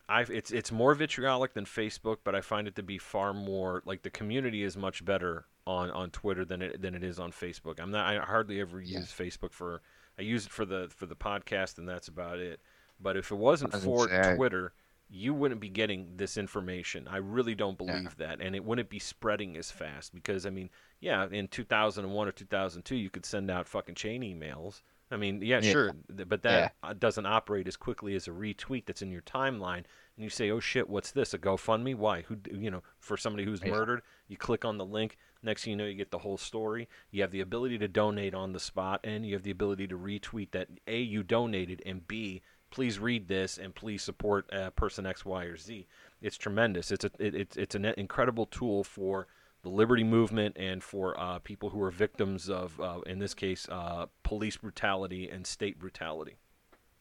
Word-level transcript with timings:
I 0.09 0.21
it's 0.21 0.51
it's 0.51 0.71
more 0.71 0.93
vitriolic 0.95 1.53
than 1.53 1.65
Facebook, 1.65 2.17
but 2.23 2.35
I 2.35 2.41
find 2.41 2.67
it 2.67 2.75
to 2.75 2.83
be 2.83 2.97
far 2.97 3.33
more 3.33 3.81
like 3.85 4.01
the 4.01 4.09
community 4.09 4.63
is 4.63 4.75
much 4.75 5.05
better 5.05 5.45
on 5.67 5.91
on 5.91 6.09
Twitter 6.09 6.43
than 6.45 6.61
it 6.61 6.81
than 6.81 6.95
it 6.95 7.03
is 7.03 7.19
on 7.19 7.31
Facebook. 7.31 7.79
I'm 7.79 7.91
not 7.91 8.05
I 8.07 8.17
hardly 8.19 8.59
ever 8.59 8.81
Yeah. 8.81 8.99
use 8.99 9.11
Facebook 9.13 9.51
for 9.53 9.81
I 10.17 10.23
use 10.23 10.45
it 10.47 10.51
for 10.51 10.65
the 10.65 10.87
for 10.89 11.05
the 11.05 11.15
podcast, 11.15 11.77
and 11.77 11.87
that's 11.87 12.07
about 12.07 12.39
it. 12.39 12.59
But 12.99 13.15
if 13.15 13.31
it 13.31 13.35
wasn't 13.35 13.73
for 13.73 14.07
Twitter, 14.35 14.73
you 15.09 15.33
wouldn't 15.33 15.61
be 15.61 15.69
getting 15.69 16.17
this 16.17 16.37
information. 16.37 17.07
I 17.07 17.17
really 17.17 17.55
don't 17.55 17.79
Yeah. 17.79 17.93
believe 17.93 18.17
that, 18.17 18.41
and 18.41 18.55
it 18.55 18.63
wouldn't 18.65 18.89
be 18.89 18.99
spreading 18.99 19.55
as 19.57 19.71
fast 19.71 20.13
because 20.13 20.45
I 20.45 20.49
mean, 20.49 20.69
yeah, 20.99 21.27
in 21.29 21.47
2001 21.47 22.27
or 22.27 22.31
2002, 22.31 22.95
you 22.95 23.09
could 23.09 23.25
send 23.25 23.49
out 23.49 23.67
fucking 23.67 23.95
chain 23.95 24.21
emails. 24.21 24.81
I 25.11 25.17
mean, 25.17 25.41
yeah, 25.41 25.59
Yeah. 25.59 25.71
sure, 25.71 25.91
but 26.07 26.43
that 26.43 26.75
uh 26.83 26.93
doesn't 26.93 27.25
operate 27.25 27.67
as 27.67 27.75
quickly 27.75 28.15
as 28.15 28.27
a 28.27 28.31
retweet 28.31 28.85
that's 28.85 29.01
in 29.01 29.11
your 29.11 29.23
timeline, 29.23 29.77
and 30.15 30.23
you 30.23 30.29
say, 30.29 30.51
"Oh 30.51 30.59
shit, 30.59 30.87
what's 30.87 31.11
this? 31.11 31.33
A 31.33 31.39
GoFundMe? 31.39 31.95
Why? 31.95 32.21
Who? 32.23 32.37
You 32.51 32.69
know, 32.69 32.83
for 32.99 33.17
somebody 33.17 33.43
who's 33.43 33.63
Yeah. 33.63 33.71
murdered." 33.71 34.01
You 34.27 34.37
click 34.37 34.63
on 34.65 34.77
the 34.77 34.85
link. 34.85 35.17
Next 35.41 35.63
thing 35.63 35.71
you 35.71 35.77
know, 35.77 35.85
you 35.85 35.95
get 35.95 36.11
the 36.11 36.19
whole 36.19 36.37
story. 36.37 36.87
You 37.11 37.21
have 37.23 37.31
the 37.31 37.41
ability 37.41 37.77
to 37.79 37.87
donate 37.87 38.33
on 38.35 38.53
the 38.53 38.59
spot, 38.59 38.99
and 39.03 39.25
you 39.25 39.33
have 39.33 39.43
the 39.43 39.51
ability 39.51 39.87
to 39.87 39.97
retweet 39.97 40.51
that 40.51 40.67
a 40.85 40.99
you 41.01 41.23
donated, 41.23 41.81
and 41.85 42.07
b 42.07 42.41
please 42.71 42.99
read 42.99 43.27
this 43.27 43.57
and 43.57 43.73
please 43.73 44.03
support 44.03 44.47
uh, 44.53 44.69
person 44.71 45.07
X, 45.07 45.25
Y, 45.25 45.43
or 45.45 45.57
Z. 45.57 45.87
It's 46.21 46.37
tremendous. 46.37 46.91
It's 46.91 47.03
a 47.03 47.09
it, 47.17 47.33
it's 47.33 47.57
it's 47.57 47.73
an 47.73 47.85
incredible 47.85 48.45
tool 48.45 48.83
for 48.83 49.25
the 49.61 49.69
liberty 49.69 50.03
movement 50.03 50.55
and 50.57 50.83
for 50.83 51.19
uh, 51.19 51.39
people 51.39 51.69
who 51.69 51.81
are 51.83 51.91
victims 51.91 52.49
of, 52.49 52.79
uh, 52.79 53.01
in 53.05 53.19
this 53.19 53.33
case, 53.33 53.67
uh, 53.69 54.07
police 54.23 54.57
brutality 54.57 55.29
and 55.29 55.45
state 55.47 55.79
brutality. 55.79 56.37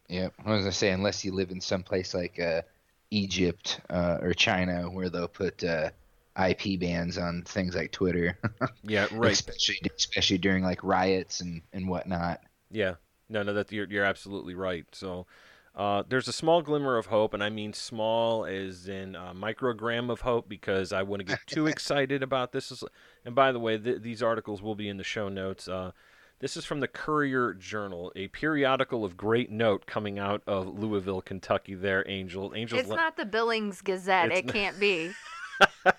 Yeah, 0.09 0.29
I 0.45 0.51
was 0.53 0.61
gonna 0.63 0.73
say 0.73 0.91
unless 0.91 1.25
you 1.25 1.33
live 1.33 1.51
in 1.51 1.61
some 1.61 1.83
place 1.83 2.15
like 2.15 2.39
uh, 2.41 2.63
Egypt 3.11 3.81
uh, 3.91 4.19
or 4.21 4.33
China 4.35 4.91
where 4.91 5.11
they'll 5.11 5.29
put 5.29 5.63
uh, 5.65 5.91
IP 6.37 6.79
bans 6.81 7.19
on 7.19 7.43
things 7.43 7.75
like 7.75 7.93
Twitter, 7.93 8.39
Yeah, 8.83 9.07
right. 9.11 9.33
especially 9.33 9.81
especially 9.97 10.39
during 10.39 10.65
like 10.65 10.83
riots 10.83 11.41
and 11.41 11.63
and 11.73 11.89
whatnot. 11.89 12.41
Yeah, 12.71 12.95
no, 13.29 13.43
no, 13.43 13.55
that 13.55 13.73
you're 13.73 13.87
you're 13.89 14.05
absolutely 14.05 14.55
right. 14.55 14.87
So. 14.93 15.27
Uh, 15.79 16.03
there's 16.09 16.27
a 16.27 16.33
small 16.33 16.61
glimmer 16.61 16.97
of 16.99 17.07
hope, 17.07 17.33
and 17.33 17.43
I 17.43 17.51
mean 17.51 17.73
small 17.73 18.45
as 18.45 18.89
in 18.89 19.15
a 19.15 19.33
microgram 19.33 20.11
of 20.11 20.23
hope, 20.23 20.49
because 20.49 20.93
I 20.93 21.05
wouldn't 21.05 21.29
get 21.29 21.39
too 21.47 21.69
excited 21.69 22.21
about 22.21 22.51
this. 22.51 22.83
And 23.25 23.35
by 23.37 23.53
the 23.53 23.61
way, 23.61 23.79
th- 23.79 24.03
these 24.03 24.21
articles 24.21 24.61
will 24.61 24.75
be 24.75 24.89
in 24.89 24.97
the 24.97 25.05
show 25.05 25.29
notes. 25.29 25.69
Uh, 25.69 25.93
this 26.41 26.57
is 26.57 26.65
from 26.65 26.81
the 26.81 26.89
Courier 26.89 27.55
Journal, 27.55 28.13
a 28.17 28.27
periodical 28.29 29.05
of 29.05 29.17
great 29.17 29.51
note 29.53 29.87
coming 29.87 30.19
out 30.19 30.43
of 30.49 30.67
Louisville, 30.79 31.21
Kentucky. 31.23 31.75
There, 31.75 32.05
Angel. 32.09 32.53
Angels. 32.57 32.81
It's 32.81 32.91
not 32.91 33.17
the 33.17 33.25
Billings 33.25 33.81
Gazette. 33.81 34.31
It's 34.33 34.41
it 34.41 34.47
not- 34.47 34.55
can't 34.55 34.81
be. 34.81 35.13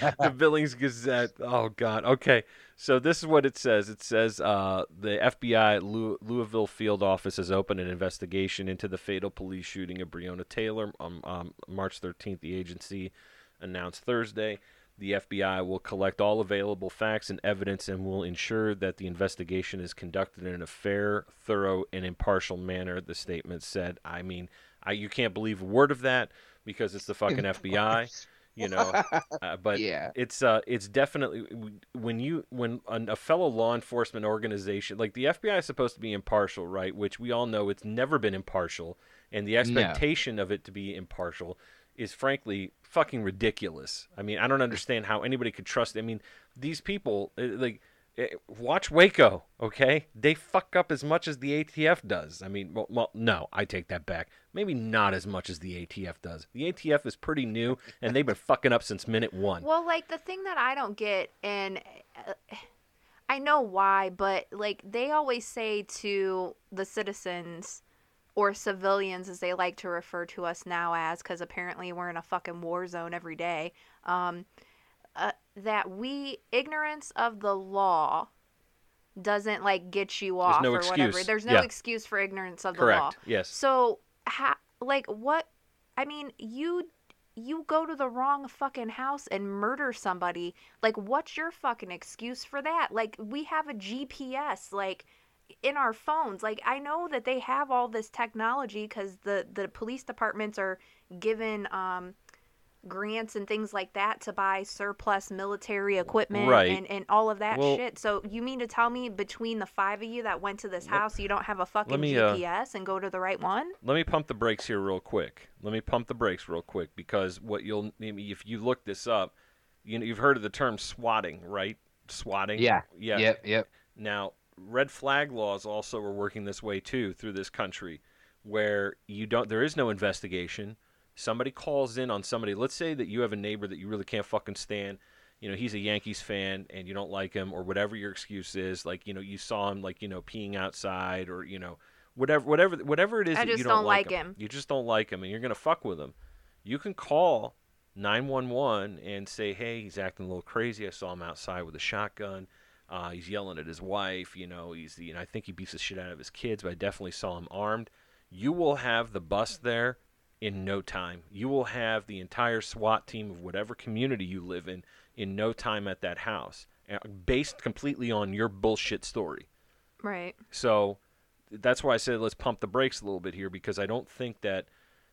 the 0.20 0.30
Billings 0.30 0.74
Gazette. 0.74 1.32
Oh 1.40 1.68
God. 1.70 2.04
Okay. 2.04 2.44
So 2.76 2.98
this 2.98 3.18
is 3.18 3.26
what 3.26 3.44
it 3.44 3.58
says. 3.58 3.88
It 3.88 4.02
says 4.02 4.40
uh, 4.40 4.84
the 4.98 5.18
FBI 5.22 5.82
Lou- 5.82 6.18
Louisville 6.22 6.66
field 6.66 7.02
office 7.02 7.36
has 7.36 7.50
opened 7.50 7.80
an 7.80 7.88
investigation 7.88 8.68
into 8.68 8.88
the 8.88 8.98
fatal 8.98 9.30
police 9.30 9.66
shooting 9.66 10.00
of 10.00 10.10
Breonna 10.10 10.48
Taylor 10.48 10.92
on 10.98 11.20
um, 11.24 11.54
March 11.68 12.00
13th. 12.00 12.40
The 12.40 12.54
agency 12.54 13.12
announced 13.60 14.02
Thursday. 14.04 14.58
The 14.98 15.12
FBI 15.12 15.66
will 15.66 15.78
collect 15.78 16.20
all 16.20 16.40
available 16.40 16.90
facts 16.90 17.30
and 17.30 17.40
evidence 17.42 17.88
and 17.88 18.04
will 18.04 18.22
ensure 18.22 18.74
that 18.74 18.98
the 18.98 19.06
investigation 19.06 19.80
is 19.80 19.94
conducted 19.94 20.46
in 20.46 20.60
a 20.60 20.66
fair, 20.66 21.24
thorough, 21.40 21.84
and 21.92 22.04
impartial 22.04 22.58
manner. 22.58 23.00
The 23.00 23.14
statement 23.14 23.62
said. 23.62 23.98
I 24.04 24.20
mean, 24.22 24.50
I, 24.82 24.92
you 24.92 25.08
can't 25.08 25.34
believe 25.34 25.62
a 25.62 25.66
word 25.66 25.90
of 25.90 26.02
that 26.02 26.30
because 26.64 26.94
it's 26.94 27.06
the 27.06 27.14
fucking 27.14 27.44
FBI. 27.44 28.24
You 28.60 28.68
know, 28.68 28.92
uh, 29.42 29.56
but 29.56 29.78
yeah, 29.78 30.10
it's 30.14 30.42
uh 30.42 30.60
it's 30.66 30.88
definitely 30.88 31.44
when 31.92 32.20
you 32.20 32.44
when 32.50 32.80
an, 32.88 33.08
a 33.08 33.16
fellow 33.16 33.46
law 33.46 33.74
enforcement 33.74 34.24
organization 34.26 34.98
like 34.98 35.14
the 35.14 35.24
FBI 35.24 35.58
is 35.58 35.66
supposed 35.66 35.94
to 35.94 36.00
be 36.00 36.12
impartial, 36.12 36.66
right? 36.66 36.94
Which 36.94 37.18
we 37.18 37.32
all 37.32 37.46
know 37.46 37.68
it's 37.68 37.84
never 37.84 38.18
been 38.18 38.34
impartial, 38.34 38.98
and 39.32 39.46
the 39.46 39.56
expectation 39.56 40.38
of 40.38 40.50
it 40.50 40.64
to 40.64 40.70
be 40.70 40.94
impartial 40.94 41.58
is 41.96 42.12
frankly 42.12 42.72
fucking 42.82 43.22
ridiculous. 43.22 44.08
I 44.16 44.22
mean, 44.22 44.38
I 44.38 44.48
don't 44.48 44.62
understand 44.62 45.06
how 45.06 45.22
anybody 45.22 45.50
could 45.50 45.66
trust. 45.66 45.96
I 45.96 46.00
mean, 46.02 46.20
these 46.56 46.80
people 46.80 47.32
uh, 47.38 47.42
like 47.42 47.80
watch 48.48 48.90
Waco, 48.90 49.44
okay? 49.60 50.06
They 50.14 50.34
fuck 50.34 50.76
up 50.76 50.92
as 50.92 51.02
much 51.02 51.28
as 51.28 51.38
the 51.38 51.64
ATF 51.64 52.06
does. 52.06 52.42
I 52.42 52.48
mean, 52.48 52.74
well, 52.74 52.86
well, 52.90 53.10
no, 53.14 53.48
I 53.52 53.64
take 53.64 53.88
that 53.88 54.06
back. 54.06 54.28
Maybe 54.52 54.74
not 54.74 55.14
as 55.14 55.26
much 55.26 55.48
as 55.48 55.60
the 55.60 55.86
ATF 55.86 56.16
does. 56.22 56.46
The 56.52 56.72
ATF 56.72 57.06
is 57.06 57.16
pretty 57.16 57.46
new, 57.46 57.78
and 58.02 58.14
they've 58.14 58.26
been 58.26 58.34
fucking 58.46 58.72
up 58.72 58.82
since 58.82 59.08
minute 59.08 59.32
one. 59.32 59.62
Well, 59.62 59.86
like 59.86 60.08
the 60.08 60.18
thing 60.18 60.44
that 60.44 60.58
I 60.58 60.74
don't 60.74 60.96
get, 60.96 61.30
and 61.42 61.80
uh, 62.16 62.34
I 63.28 63.38
know 63.38 63.60
why, 63.60 64.10
but 64.10 64.46
like 64.50 64.82
they 64.84 65.12
always 65.12 65.46
say 65.46 65.82
to 65.82 66.56
the 66.72 66.84
citizens 66.84 67.82
or 68.34 68.54
civilians, 68.54 69.28
as 69.28 69.40
they 69.40 69.54
like 69.54 69.76
to 69.76 69.88
refer 69.88 70.24
to 70.26 70.44
us 70.44 70.66
now 70.66 70.94
as, 70.94 71.22
because 71.22 71.40
apparently 71.40 71.92
we're 71.92 72.10
in 72.10 72.16
a 72.16 72.22
fucking 72.22 72.60
war 72.60 72.86
zone 72.86 73.14
every 73.14 73.36
day, 73.36 73.72
um, 74.04 74.44
uh, 75.20 75.32
that 75.56 75.90
we 75.90 76.38
ignorance 76.50 77.12
of 77.16 77.40
the 77.40 77.54
law 77.54 78.28
doesn't 79.20 79.62
like 79.62 79.90
get 79.90 80.20
you 80.22 80.40
off 80.40 80.62
no 80.62 80.70
or 80.70 80.80
whatever. 80.80 81.08
excuse. 81.10 81.26
There's 81.26 81.46
no 81.46 81.54
Yeah. 81.54 81.62
excuse 81.62 82.06
for 82.06 82.18
ignorance 82.18 82.64
of 82.64 82.74
the 82.74 82.80
Correct. 82.80 83.00
law. 83.00 83.10
Yes. 83.26 83.48
So, 83.48 84.00
ha- 84.26 84.58
like, 84.80 85.06
what? 85.06 85.48
I 85.96 86.04
mean, 86.04 86.32
you 86.38 86.88
you 87.36 87.64
go 87.68 87.86
to 87.86 87.94
the 87.94 88.08
wrong 88.08 88.48
fucking 88.48 88.88
house 88.90 89.26
and 89.28 89.48
murder 89.48 89.92
somebody. 89.92 90.54
Like, 90.82 90.96
what's 90.96 91.36
your 91.36 91.50
fucking 91.50 91.90
excuse 91.90 92.44
for 92.44 92.60
that? 92.60 92.88
Like, 92.90 93.16
we 93.18 93.44
have 93.44 93.68
a 93.68 93.74
GPS, 93.74 94.72
like, 94.72 95.06
in 95.62 95.76
our 95.76 95.92
phones. 95.92 96.42
Like, 96.42 96.60
I 96.66 96.78
know 96.78 97.08
that 97.10 97.24
they 97.24 97.38
have 97.40 97.70
all 97.70 97.88
this 97.88 98.08
technology 98.10 98.84
because 98.84 99.18
the 99.18 99.46
the 99.52 99.68
police 99.68 100.02
departments 100.02 100.58
are 100.58 100.78
given 101.18 101.66
um 101.72 102.14
grants 102.88 103.36
and 103.36 103.46
things 103.46 103.72
like 103.74 103.92
that 103.92 104.20
to 104.22 104.32
buy 104.32 104.62
surplus 104.62 105.30
military 105.30 105.98
equipment 105.98 106.48
Right. 106.48 106.70
and, 106.70 106.86
and 106.90 107.04
all 107.08 107.28
of 107.30 107.38
that 107.40 107.58
Well- 107.58 107.76
shit. 107.76 107.98
So 107.98 108.22
you 108.28 108.42
mean 108.42 108.58
to 108.60 108.66
tell 108.66 108.88
me 108.90 109.08
between 109.08 109.58
the 109.58 109.66
five 109.66 110.00
of 110.00 110.08
you 110.08 110.22
that 110.22 110.40
went 110.40 110.60
to 110.60 110.68
this 110.68 110.86
Let- 110.86 110.94
house, 110.98 111.18
you 111.18 111.28
don't 111.28 111.44
have 111.44 111.60
a 111.60 111.66
fucking 111.66 112.00
me, 112.00 112.16
uh, 112.16 112.34
GPS 112.36 112.74
and 112.74 112.86
go 112.86 112.98
to 112.98 113.10
the 113.10 113.20
right 113.20 113.38
one? 113.40 113.70
Let 113.82 113.94
me 113.94 114.04
pump 114.04 114.26
the 114.28 114.34
brakes 114.34 114.66
here 114.66 114.80
real 114.80 115.00
quick. 115.00 115.50
Let 115.62 115.72
me 115.72 115.80
pump 115.80 116.08
the 116.08 116.14
brakes 116.14 116.48
real 116.48 116.62
quick 116.62 116.90
because 116.96 117.40
what 117.40 117.64
you'll 117.64 117.92
me 117.98 118.30
if 118.30 118.46
you 118.46 118.58
look 118.58 118.84
this 118.84 119.06
up, 119.06 119.34
you 119.84 119.98
know, 119.98 120.04
you've 120.04 120.18
heard 120.18 120.36
of 120.36 120.42
the 120.42 120.48
term 120.50 120.78
swatting, 120.78 121.42
right? 121.44 121.76
Swatting. 122.08 122.60
Yeah. 122.60 122.82
Yeah. 122.98 123.18
Yep. 123.18 123.46
Yep. 123.46 123.68
Now, 123.96 124.32
red 124.56 124.90
flag 124.90 125.32
laws 125.32 125.66
also 125.66 125.98
are 126.00 126.12
working 126.12 126.44
this 126.44 126.62
way 126.62 126.80
too 126.80 127.12
through 127.12 127.32
this 127.32 127.50
country, 127.50 128.00
where 128.42 128.94
you 129.06 129.26
don't 129.26 129.48
there 129.48 129.62
is 129.62 129.76
no 129.76 129.90
investigation. 129.90 130.76
Somebody 131.20 131.50
calls 131.50 131.98
in 131.98 132.10
on 132.10 132.22
somebody. 132.22 132.54
Let's 132.54 132.74
say 132.74 132.94
that 132.94 133.08
you 133.08 133.20
have 133.20 133.32
a 133.32 133.36
neighbor 133.36 133.66
that 133.66 133.78
you 133.78 133.88
really 133.88 134.04
can't 134.04 134.24
fucking 134.24 134.56
stand. 134.56 134.98
You 135.40 135.50
know, 135.50 135.56
he's 135.56 135.74
a 135.74 135.78
Yankees 135.78 136.20
fan 136.20 136.66
and 136.70 136.88
you 136.88 136.94
don't 136.94 137.10
like 137.10 137.34
him 137.34 137.52
or 137.52 137.62
whatever 137.62 137.94
your 137.94 138.10
excuse 138.10 138.54
is. 138.56 138.86
Like, 138.86 139.06
you 139.06 139.14
know, 139.14 139.20
you 139.20 139.38
saw 139.38 139.70
him 139.70 139.82
like, 139.82 140.02
you 140.02 140.08
know, 140.08 140.22
peeing 140.22 140.56
outside 140.56 141.28
or, 141.28 141.44
you 141.44 141.58
know, 141.58 141.78
whatever 142.14 142.44
whatever 142.46 142.76
whatever 142.76 143.20
it 143.20 143.28
is 143.28 143.36
I 143.36 143.40
that 143.40 143.46
just 143.48 143.58
you 143.58 143.64
don't, 143.64 143.76
don't 143.78 143.84
like 143.84 144.10
him. 144.10 144.34
You 144.38 144.48
just 144.48 144.68
don't 144.68 144.86
like 144.86 145.10
him 145.10 145.22
and 145.22 145.30
you're 145.30 145.40
going 145.40 145.50
to 145.50 145.54
fuck 145.54 145.84
with 145.84 146.00
him. 146.00 146.14
You 146.64 146.78
can 146.78 146.94
call 146.94 147.54
911 147.96 148.98
and 148.98 149.28
say, 149.28 149.52
"Hey, 149.52 149.82
he's 149.82 149.98
acting 149.98 150.26
a 150.26 150.28
little 150.28 150.42
crazy. 150.42 150.86
I 150.86 150.90
saw 150.90 151.12
him 151.12 151.22
outside 151.22 151.62
with 151.62 151.74
a 151.74 151.80
shotgun." 151.80 152.46
Uh, 152.88 153.10
he's 153.10 153.28
yelling 153.28 153.58
at 153.58 153.66
his 153.66 153.80
wife. 153.80 154.36
You 154.36 154.46
know, 154.46 154.72
he's 154.72 154.98
you 154.98 155.14
know 155.14 155.20
I 155.20 155.24
think 155.24 155.46
he 155.46 155.52
beats 155.52 155.72
the 155.72 155.78
shit 155.78 155.98
out 155.98 156.12
of 156.12 156.18
his 156.18 156.30
kids, 156.30 156.62
but 156.62 156.72
I 156.72 156.74
definitely 156.74 157.12
saw 157.12 157.38
him 157.38 157.48
armed. 157.50 157.90
You 158.30 158.52
will 158.52 158.76
have 158.76 159.12
the 159.12 159.20
bus 159.20 159.56
there 159.56 159.98
in 160.40 160.64
no 160.64 160.80
time. 160.80 161.22
You 161.30 161.48
will 161.48 161.64
have 161.64 162.06
the 162.06 162.20
entire 162.20 162.60
SWAT 162.60 163.06
team 163.06 163.30
of 163.30 163.40
whatever 163.40 163.74
community 163.74 164.24
you 164.24 164.44
live 164.44 164.68
in 164.68 164.84
in 165.16 165.36
no 165.36 165.52
time 165.52 165.86
at 165.86 166.00
that 166.00 166.18
house, 166.18 166.66
uh, 166.90 166.98
based 167.26 167.62
completely 167.62 168.10
on 168.10 168.32
your 168.32 168.48
bullshit 168.48 169.04
story. 169.04 169.46
Right. 170.02 170.34
So 170.50 170.98
that's 171.50 171.84
why 171.84 171.94
I 171.94 171.98
said 171.98 172.20
let's 172.20 172.34
pump 172.34 172.60
the 172.60 172.66
brakes 172.66 173.00
a 173.00 173.04
little 173.04 173.20
bit 173.20 173.34
here 173.34 173.50
because 173.50 173.78
I 173.78 173.86
don't 173.86 174.08
think 174.08 174.40
that 174.40 174.66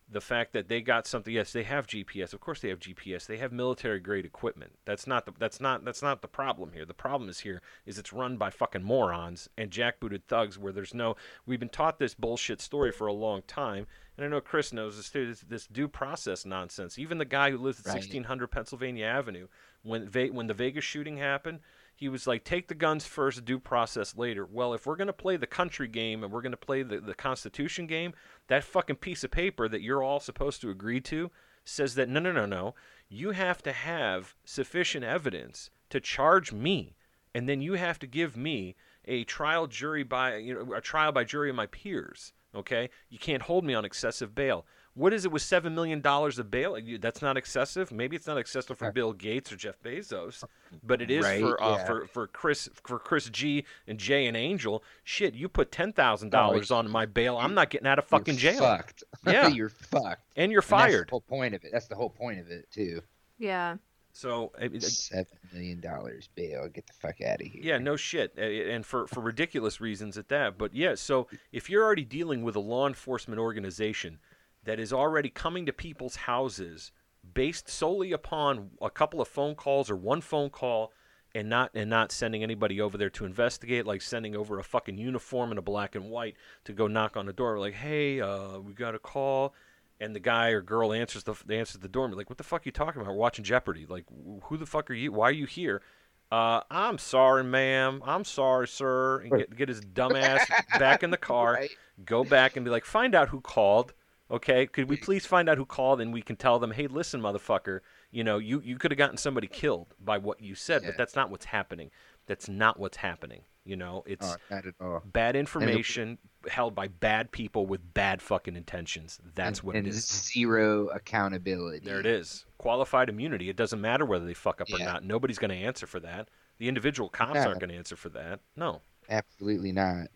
the 0.09 0.21
fact 0.21 0.53
that 0.53 0.69
they 0.69 0.81
got 0.81 1.05
something 1.05 1.33
yes 1.33 1.51
they 1.51 1.63
have 1.63 1.87
GPS 1.87 2.33
of 2.33 2.39
course 2.39 2.61
they 2.61 2.69
have 2.69 2.79
GPS 2.79 3.25
they 3.25 3.37
have 3.37 3.51
military 3.51 3.99
grade 3.99 4.25
equipment 4.25 4.71
that's 4.85 5.07
not 5.07 5.25
the 5.25 5.33
that's 5.37 5.59
not 5.59 5.83
that's 5.83 6.01
not 6.01 6.21
the 6.21 6.27
problem 6.27 6.71
here 6.73 6.85
the 6.85 6.93
problem 6.93 7.29
is 7.29 7.39
here 7.39 7.61
is 7.85 7.97
it's 7.97 8.13
run 8.13 8.37
by 8.37 8.49
fucking 8.49 8.83
morons 8.83 9.49
and 9.57 9.71
jackbooted 9.71 10.21
thugs 10.27 10.57
where 10.57 10.71
there's 10.71 10.93
no 10.93 11.15
we've 11.45 11.59
been 11.59 11.67
taught 11.67 11.99
this 11.99 12.13
bullshit 12.13 12.61
story 12.61 12.91
for 12.91 13.07
a 13.07 13.13
long 13.13 13.41
time 13.47 13.85
and 14.17 14.25
I 14.25 14.29
know 14.29 14.41
Chris 14.41 14.73
knows 14.73 14.97
this 14.97 15.09
too 15.09 15.27
this, 15.27 15.41
this 15.41 15.67
due 15.67 15.87
process 15.87 16.45
nonsense 16.45 16.97
even 16.97 17.17
the 17.17 17.25
guy 17.25 17.51
who 17.51 17.57
lives 17.57 17.79
at 17.79 17.87
Right. 17.87 17.95
1600 17.95 18.47
Pennsylvania 18.47 19.05
Avenue 19.05 19.47
when 19.83 20.07
Ve- 20.09 20.31
when 20.31 20.47
the 20.47 20.53
Vegas 20.53 20.83
shooting 20.83 21.17
happened 21.17 21.59
he 21.97 22.09
was 22.09 22.27
like, 22.27 22.43
take 22.43 22.67
the 22.67 22.75
guns 22.75 23.07
first, 23.07 23.43
due 23.43 23.57
process 23.57 24.15
later. 24.15 24.45
Well, 24.45 24.75
if 24.75 24.85
we're 24.85 24.95
going 24.95 25.07
to 25.07 25.13
play 25.13 25.35
the 25.35 25.47
country 25.47 25.87
game 25.87 26.23
and 26.23 26.31
we're 26.31 26.43
going 26.43 26.51
to 26.51 26.57
play 26.57 26.83
the, 26.83 26.99
the 26.99 27.15
Constitution 27.15 27.87
game, 27.87 28.13
that 28.49 28.63
fucking 28.63 28.97
piece 28.97 29.23
of 29.23 29.31
paper 29.31 29.67
that 29.67 29.81
you're 29.81 30.03
all 30.03 30.19
supposed 30.19 30.61
to 30.61 30.69
agree 30.69 31.01
to 31.01 31.31
says 31.65 31.95
that 31.95 32.07
no, 32.07 32.19
no, 32.19 32.31
no, 32.31 32.45
no. 32.45 32.75
You 33.09 33.31
have 33.31 33.63
to 33.63 33.71
have 33.71 34.35
sufficient 34.45 35.05
evidence 35.05 35.71
to 35.89 35.99
charge 35.99 36.53
me. 36.53 36.95
And 37.33 37.49
then 37.49 37.61
you 37.61 37.73
have 37.73 37.97
to 37.99 38.07
give 38.07 38.37
me 38.37 38.75
a 39.05 39.23
trial 39.23 39.65
jury 39.65 40.03
by 40.03 40.35
you 40.35 40.53
know 40.53 40.73
a 40.73 40.81
trial 40.81 41.11
by 41.11 41.23
jury 41.23 41.49
of 41.49 41.55
my 41.55 41.65
peers. 41.65 42.31
Okay, 42.55 42.89
you 43.09 43.19
can't 43.19 43.41
hold 43.43 43.63
me 43.65 43.73
on 43.73 43.85
excessive 43.85 44.33
bail. 44.33 44.65
What 44.93 45.13
is 45.13 45.25
it 45.25 45.31
with 45.31 45.43
seven 45.43 45.75
million 45.75 46.01
dollars 46.01 46.39
of 46.39 46.49
bail? 46.49 46.75
That's 46.99 47.21
not 47.21 47.37
excessive. 47.37 47.91
Maybe 47.91 48.15
it's 48.15 48.25
not 48.25 48.37
excessive 48.39 48.79
for 48.79 48.91
Bill 48.91 49.13
Gates 49.13 49.51
or 49.51 49.55
Jeff 49.55 49.79
Bezos, 49.83 50.43
but 50.81 51.03
it 51.03 51.11
is 51.11 51.23
Right, 51.23 51.39
for 51.39 51.61
uh, 51.61 51.75
yeah. 51.77 51.85
for 51.85 52.07
for 52.07 52.25
Chris 52.27 52.67
for 52.83 52.97
Chris 52.97 53.29
G 53.29 53.63
and 53.85 53.99
Jay 53.99 54.25
and 54.25 54.35
Angel. 54.35 54.83
Shit, 55.03 55.35
you 55.35 55.49
put 55.49 55.71
ten 55.71 55.93
thousand 55.93 56.31
dollars 56.31 56.71
on 56.71 56.89
my 56.89 57.05
bail. 57.05 57.37
I'm 57.37 57.53
not 57.53 57.69
getting 57.69 57.85
out 57.87 57.99
of 57.99 58.05
fucking 58.05 58.35
You're 58.39 58.53
jail, 58.53 58.59
Fucked. 58.61 59.03
Yeah. 59.27 59.47
you're 59.49 59.69
fucked. 59.69 60.23
and 60.35 60.51
you're 60.51 60.61
And 60.61 60.69
that's 60.71 60.81
fired. 60.91 61.07
the 61.09 61.11
whole 61.11 61.21
point 61.21 61.53
of 61.53 61.63
it. 61.63 61.69
That's 61.71 61.87
the 61.87 61.95
whole 61.95 62.09
point 62.09 62.39
of 62.39 62.49
it 62.49 62.65
too. 62.71 63.01
Yeah. 63.37 63.75
So 64.17 64.51
Seven 64.79 65.37
million 65.53 65.79
dollars 65.79 66.27
bail. 66.33 66.67
Get 66.69 66.87
the 66.87 66.93
fuck 66.93 67.21
out 67.21 67.39
of 67.39 67.45
here. 67.45 67.61
Yeah, 67.63 67.77
no 67.77 67.95
shit, 67.95 68.35
and 68.35 68.83
for 68.83 69.05
for 69.05 69.21
ridiculous 69.21 69.79
reasons 69.79 70.17
at 70.17 70.27
that. 70.29 70.57
But 70.57 70.73
yeah, 70.73 70.95
so 70.95 71.27
if 71.51 71.69
you're 71.69 71.83
already 71.83 72.03
dealing 72.03 72.41
with 72.41 72.55
a 72.55 72.59
law 72.59 72.87
enforcement 72.87 73.39
organization 73.39 74.17
that 74.63 74.79
is 74.79 74.91
already 74.91 75.29
coming 75.29 75.67
to 75.67 75.71
people's 75.71 76.15
houses 76.15 76.91
based 77.35 77.69
solely 77.69 78.11
upon 78.11 78.71
a 78.81 78.89
couple 78.89 79.21
of 79.21 79.27
phone 79.27 79.53
calls 79.53 79.87
or 79.87 79.95
one 79.95 80.21
phone 80.21 80.49
call 80.49 80.91
and 81.35 81.47
not 81.47 81.69
and 81.75 81.87
not 81.87 82.11
sending 82.11 82.41
anybody 82.41 82.81
over 82.81 82.97
there 82.97 83.11
to 83.11 83.23
investigate 83.23 83.85
like 83.85 84.01
sending 84.01 84.35
over 84.35 84.57
a 84.57 84.63
fucking 84.63 84.97
uniform 84.97 85.51
and 85.51 85.59
a 85.59 85.61
black 85.61 85.93
and 85.93 86.09
white 86.09 86.35
to 86.63 86.73
go 86.73 86.87
knock 86.87 87.15
on 87.15 87.27
the 87.27 87.33
door 87.33 87.59
like 87.59 87.75
hey 87.75 88.19
uh, 88.19 88.57
we 88.57 88.73
got 88.73 88.95
a 88.95 88.99
call 88.99 89.53
and 89.99 90.15
the 90.15 90.19
guy 90.19 90.49
or 90.49 90.61
girl 90.61 90.93
answers 90.93 91.23
the 91.23 91.33
they 91.45 91.57
answers 91.59 91.79
the 91.81 91.87
door 91.87 92.05
and 92.05 92.11
be 92.13 92.17
like 92.17 92.29
what 92.29 92.37
the 92.37 92.43
fuck 92.43 92.61
are 92.61 92.63
you 92.65 92.71
talking 92.71 93.01
about 93.01 93.11
we're 93.11 93.17
watching 93.19 93.43
jeopardy 93.43 93.85
like 93.87 94.05
who 94.43 94.57
the 94.57 94.65
fuck 94.65 94.89
are 94.89 94.93
you 94.93 95.11
why 95.11 95.29
are 95.29 95.31
you 95.31 95.45
here 95.45 95.81
uh, 96.29 96.59
I'm 96.69 96.97
sorry, 96.97 97.45
ma'am. 97.45 98.01
I'm 98.05 98.25
sorry, 98.25 98.67
sir. 98.67 99.19
And 99.21 99.31
get, 99.31 99.55
get 99.55 99.69
his 99.69 99.79
dumbass 99.79 100.45
back 100.77 101.01
in 101.01 101.09
the 101.09 101.15
car. 101.17 101.53
Right. 101.53 101.69
Go 102.03 102.25
back 102.25 102.57
and 102.57 102.65
be 102.65 102.69
like, 102.69 102.83
find 102.83 103.15
out 103.15 103.29
who 103.29 103.39
called. 103.39 103.93
Okay, 104.29 104.67
could 104.67 104.89
we 104.89 104.97
please 104.97 105.25
find 105.25 105.47
out 105.47 105.57
who 105.57 105.65
called 105.65 106.01
and 106.01 106.11
we 106.11 106.21
can 106.21 106.35
tell 106.35 106.59
them, 106.59 106.71
hey, 106.71 106.87
listen, 106.87 107.21
motherfucker, 107.21 107.79
you 108.11 108.25
know, 108.25 108.39
you, 108.39 108.59
you 108.61 108.77
could 108.77 108.91
have 108.91 108.97
gotten 108.97 109.15
somebody 109.15 109.47
killed 109.47 109.93
by 110.03 110.17
what 110.17 110.41
you 110.41 110.53
said, 110.53 110.81
Yeah. 110.81 110.89
but 110.89 110.97
that's 110.97 111.15
not 111.15 111.29
what's 111.31 111.45
happening. 111.45 111.91
That's 112.25 112.49
not 112.49 112.77
what's 112.77 112.97
happening. 112.97 113.43
You 113.67 113.75
know, 113.75 114.03
it's 114.07 114.25
Oh, 114.25 114.35
not 114.49 114.65
at 114.65 114.73
all. 114.79 115.01
bad 115.05 115.35
information 115.35 116.17
held 116.49 116.73
by 116.73 116.87
bad 116.87 117.31
people 117.31 117.65
with 117.65 117.93
bad 117.93 118.21
fucking 118.21 118.55
intentions. 118.55 119.19
That's 119.35 119.59
and, 119.59 119.67
what 119.67 119.75
and 119.75 119.85
it 119.85 119.89
is. 119.89 120.05
zero 120.07 120.87
accountability. 120.87 121.85
There 121.85 121.99
it 121.99 122.05
is. 122.05 122.45
Qualified 122.57 123.09
immunity. 123.09 123.49
It 123.49 123.57
doesn't 123.57 123.81
matter 123.81 124.05
whether 124.05 124.25
they 124.25 124.33
fuck 124.33 124.61
up 124.61 124.71
or 124.71 124.79
not. 124.79 125.03
Nobody's 125.03 125.37
going 125.37 125.51
to 125.51 125.57
answer 125.57 125.85
for 125.85 125.99
that. 125.99 126.29
The 126.59 126.67
individual 126.69 127.09
cops 127.09 127.35
No. 127.35 127.41
aren't 127.47 127.59
going 127.59 127.69
to 127.71 127.75
answer 127.75 127.95
for 127.97 128.09
that. 128.09 128.39
No. 128.55 128.81
Absolutely 129.09 129.73
not. 129.73 130.07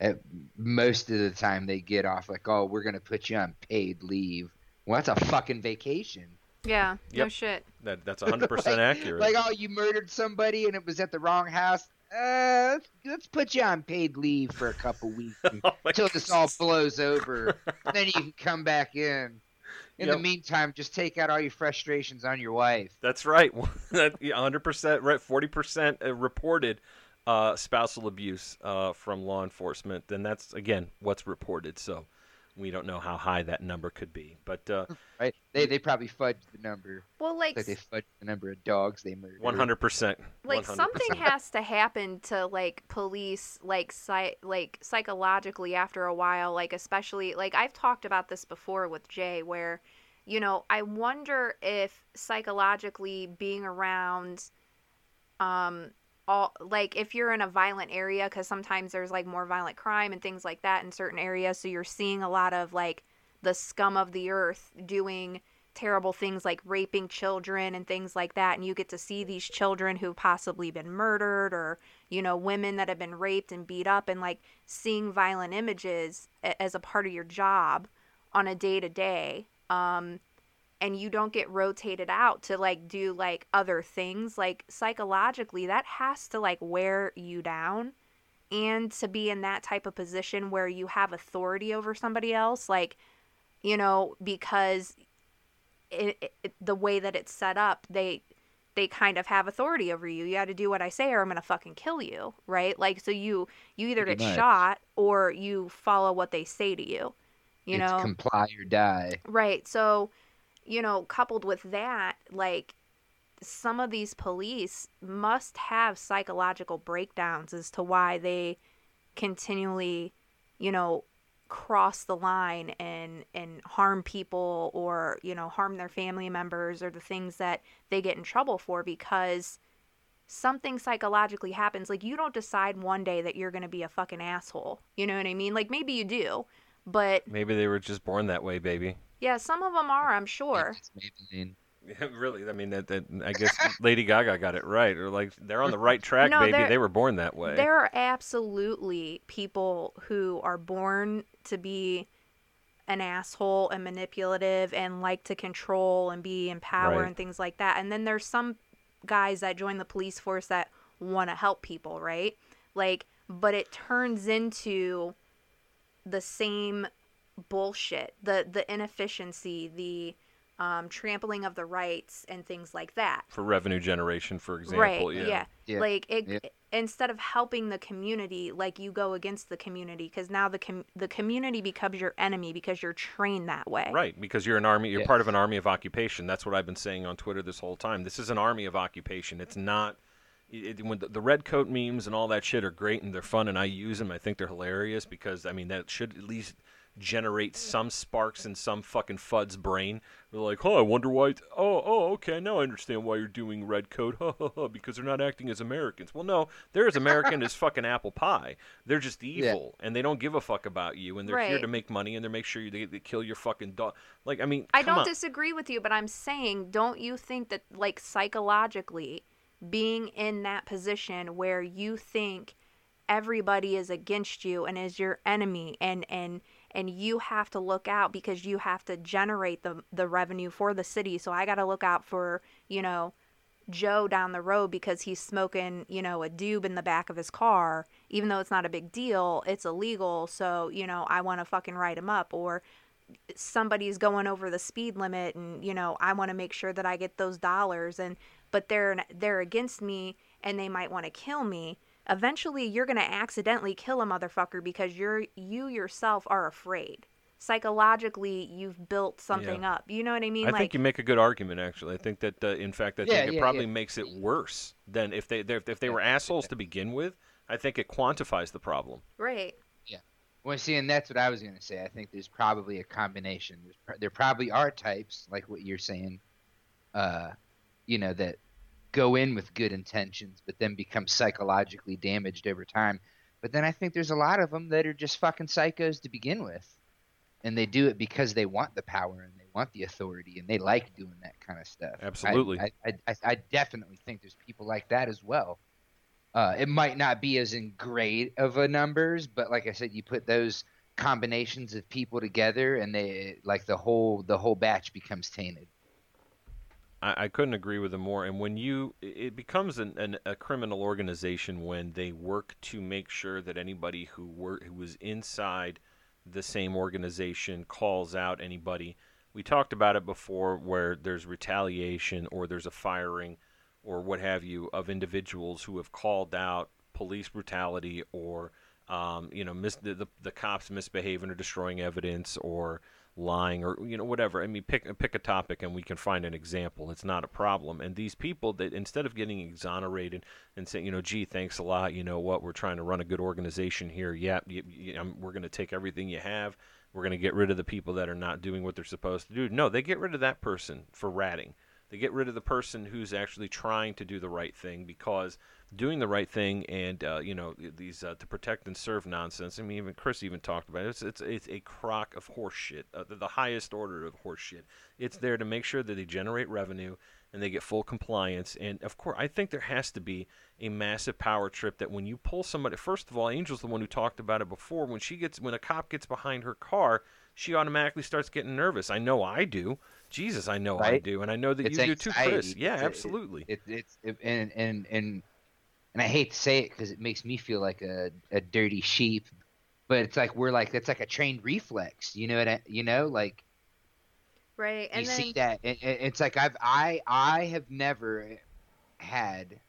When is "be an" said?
151.58-153.00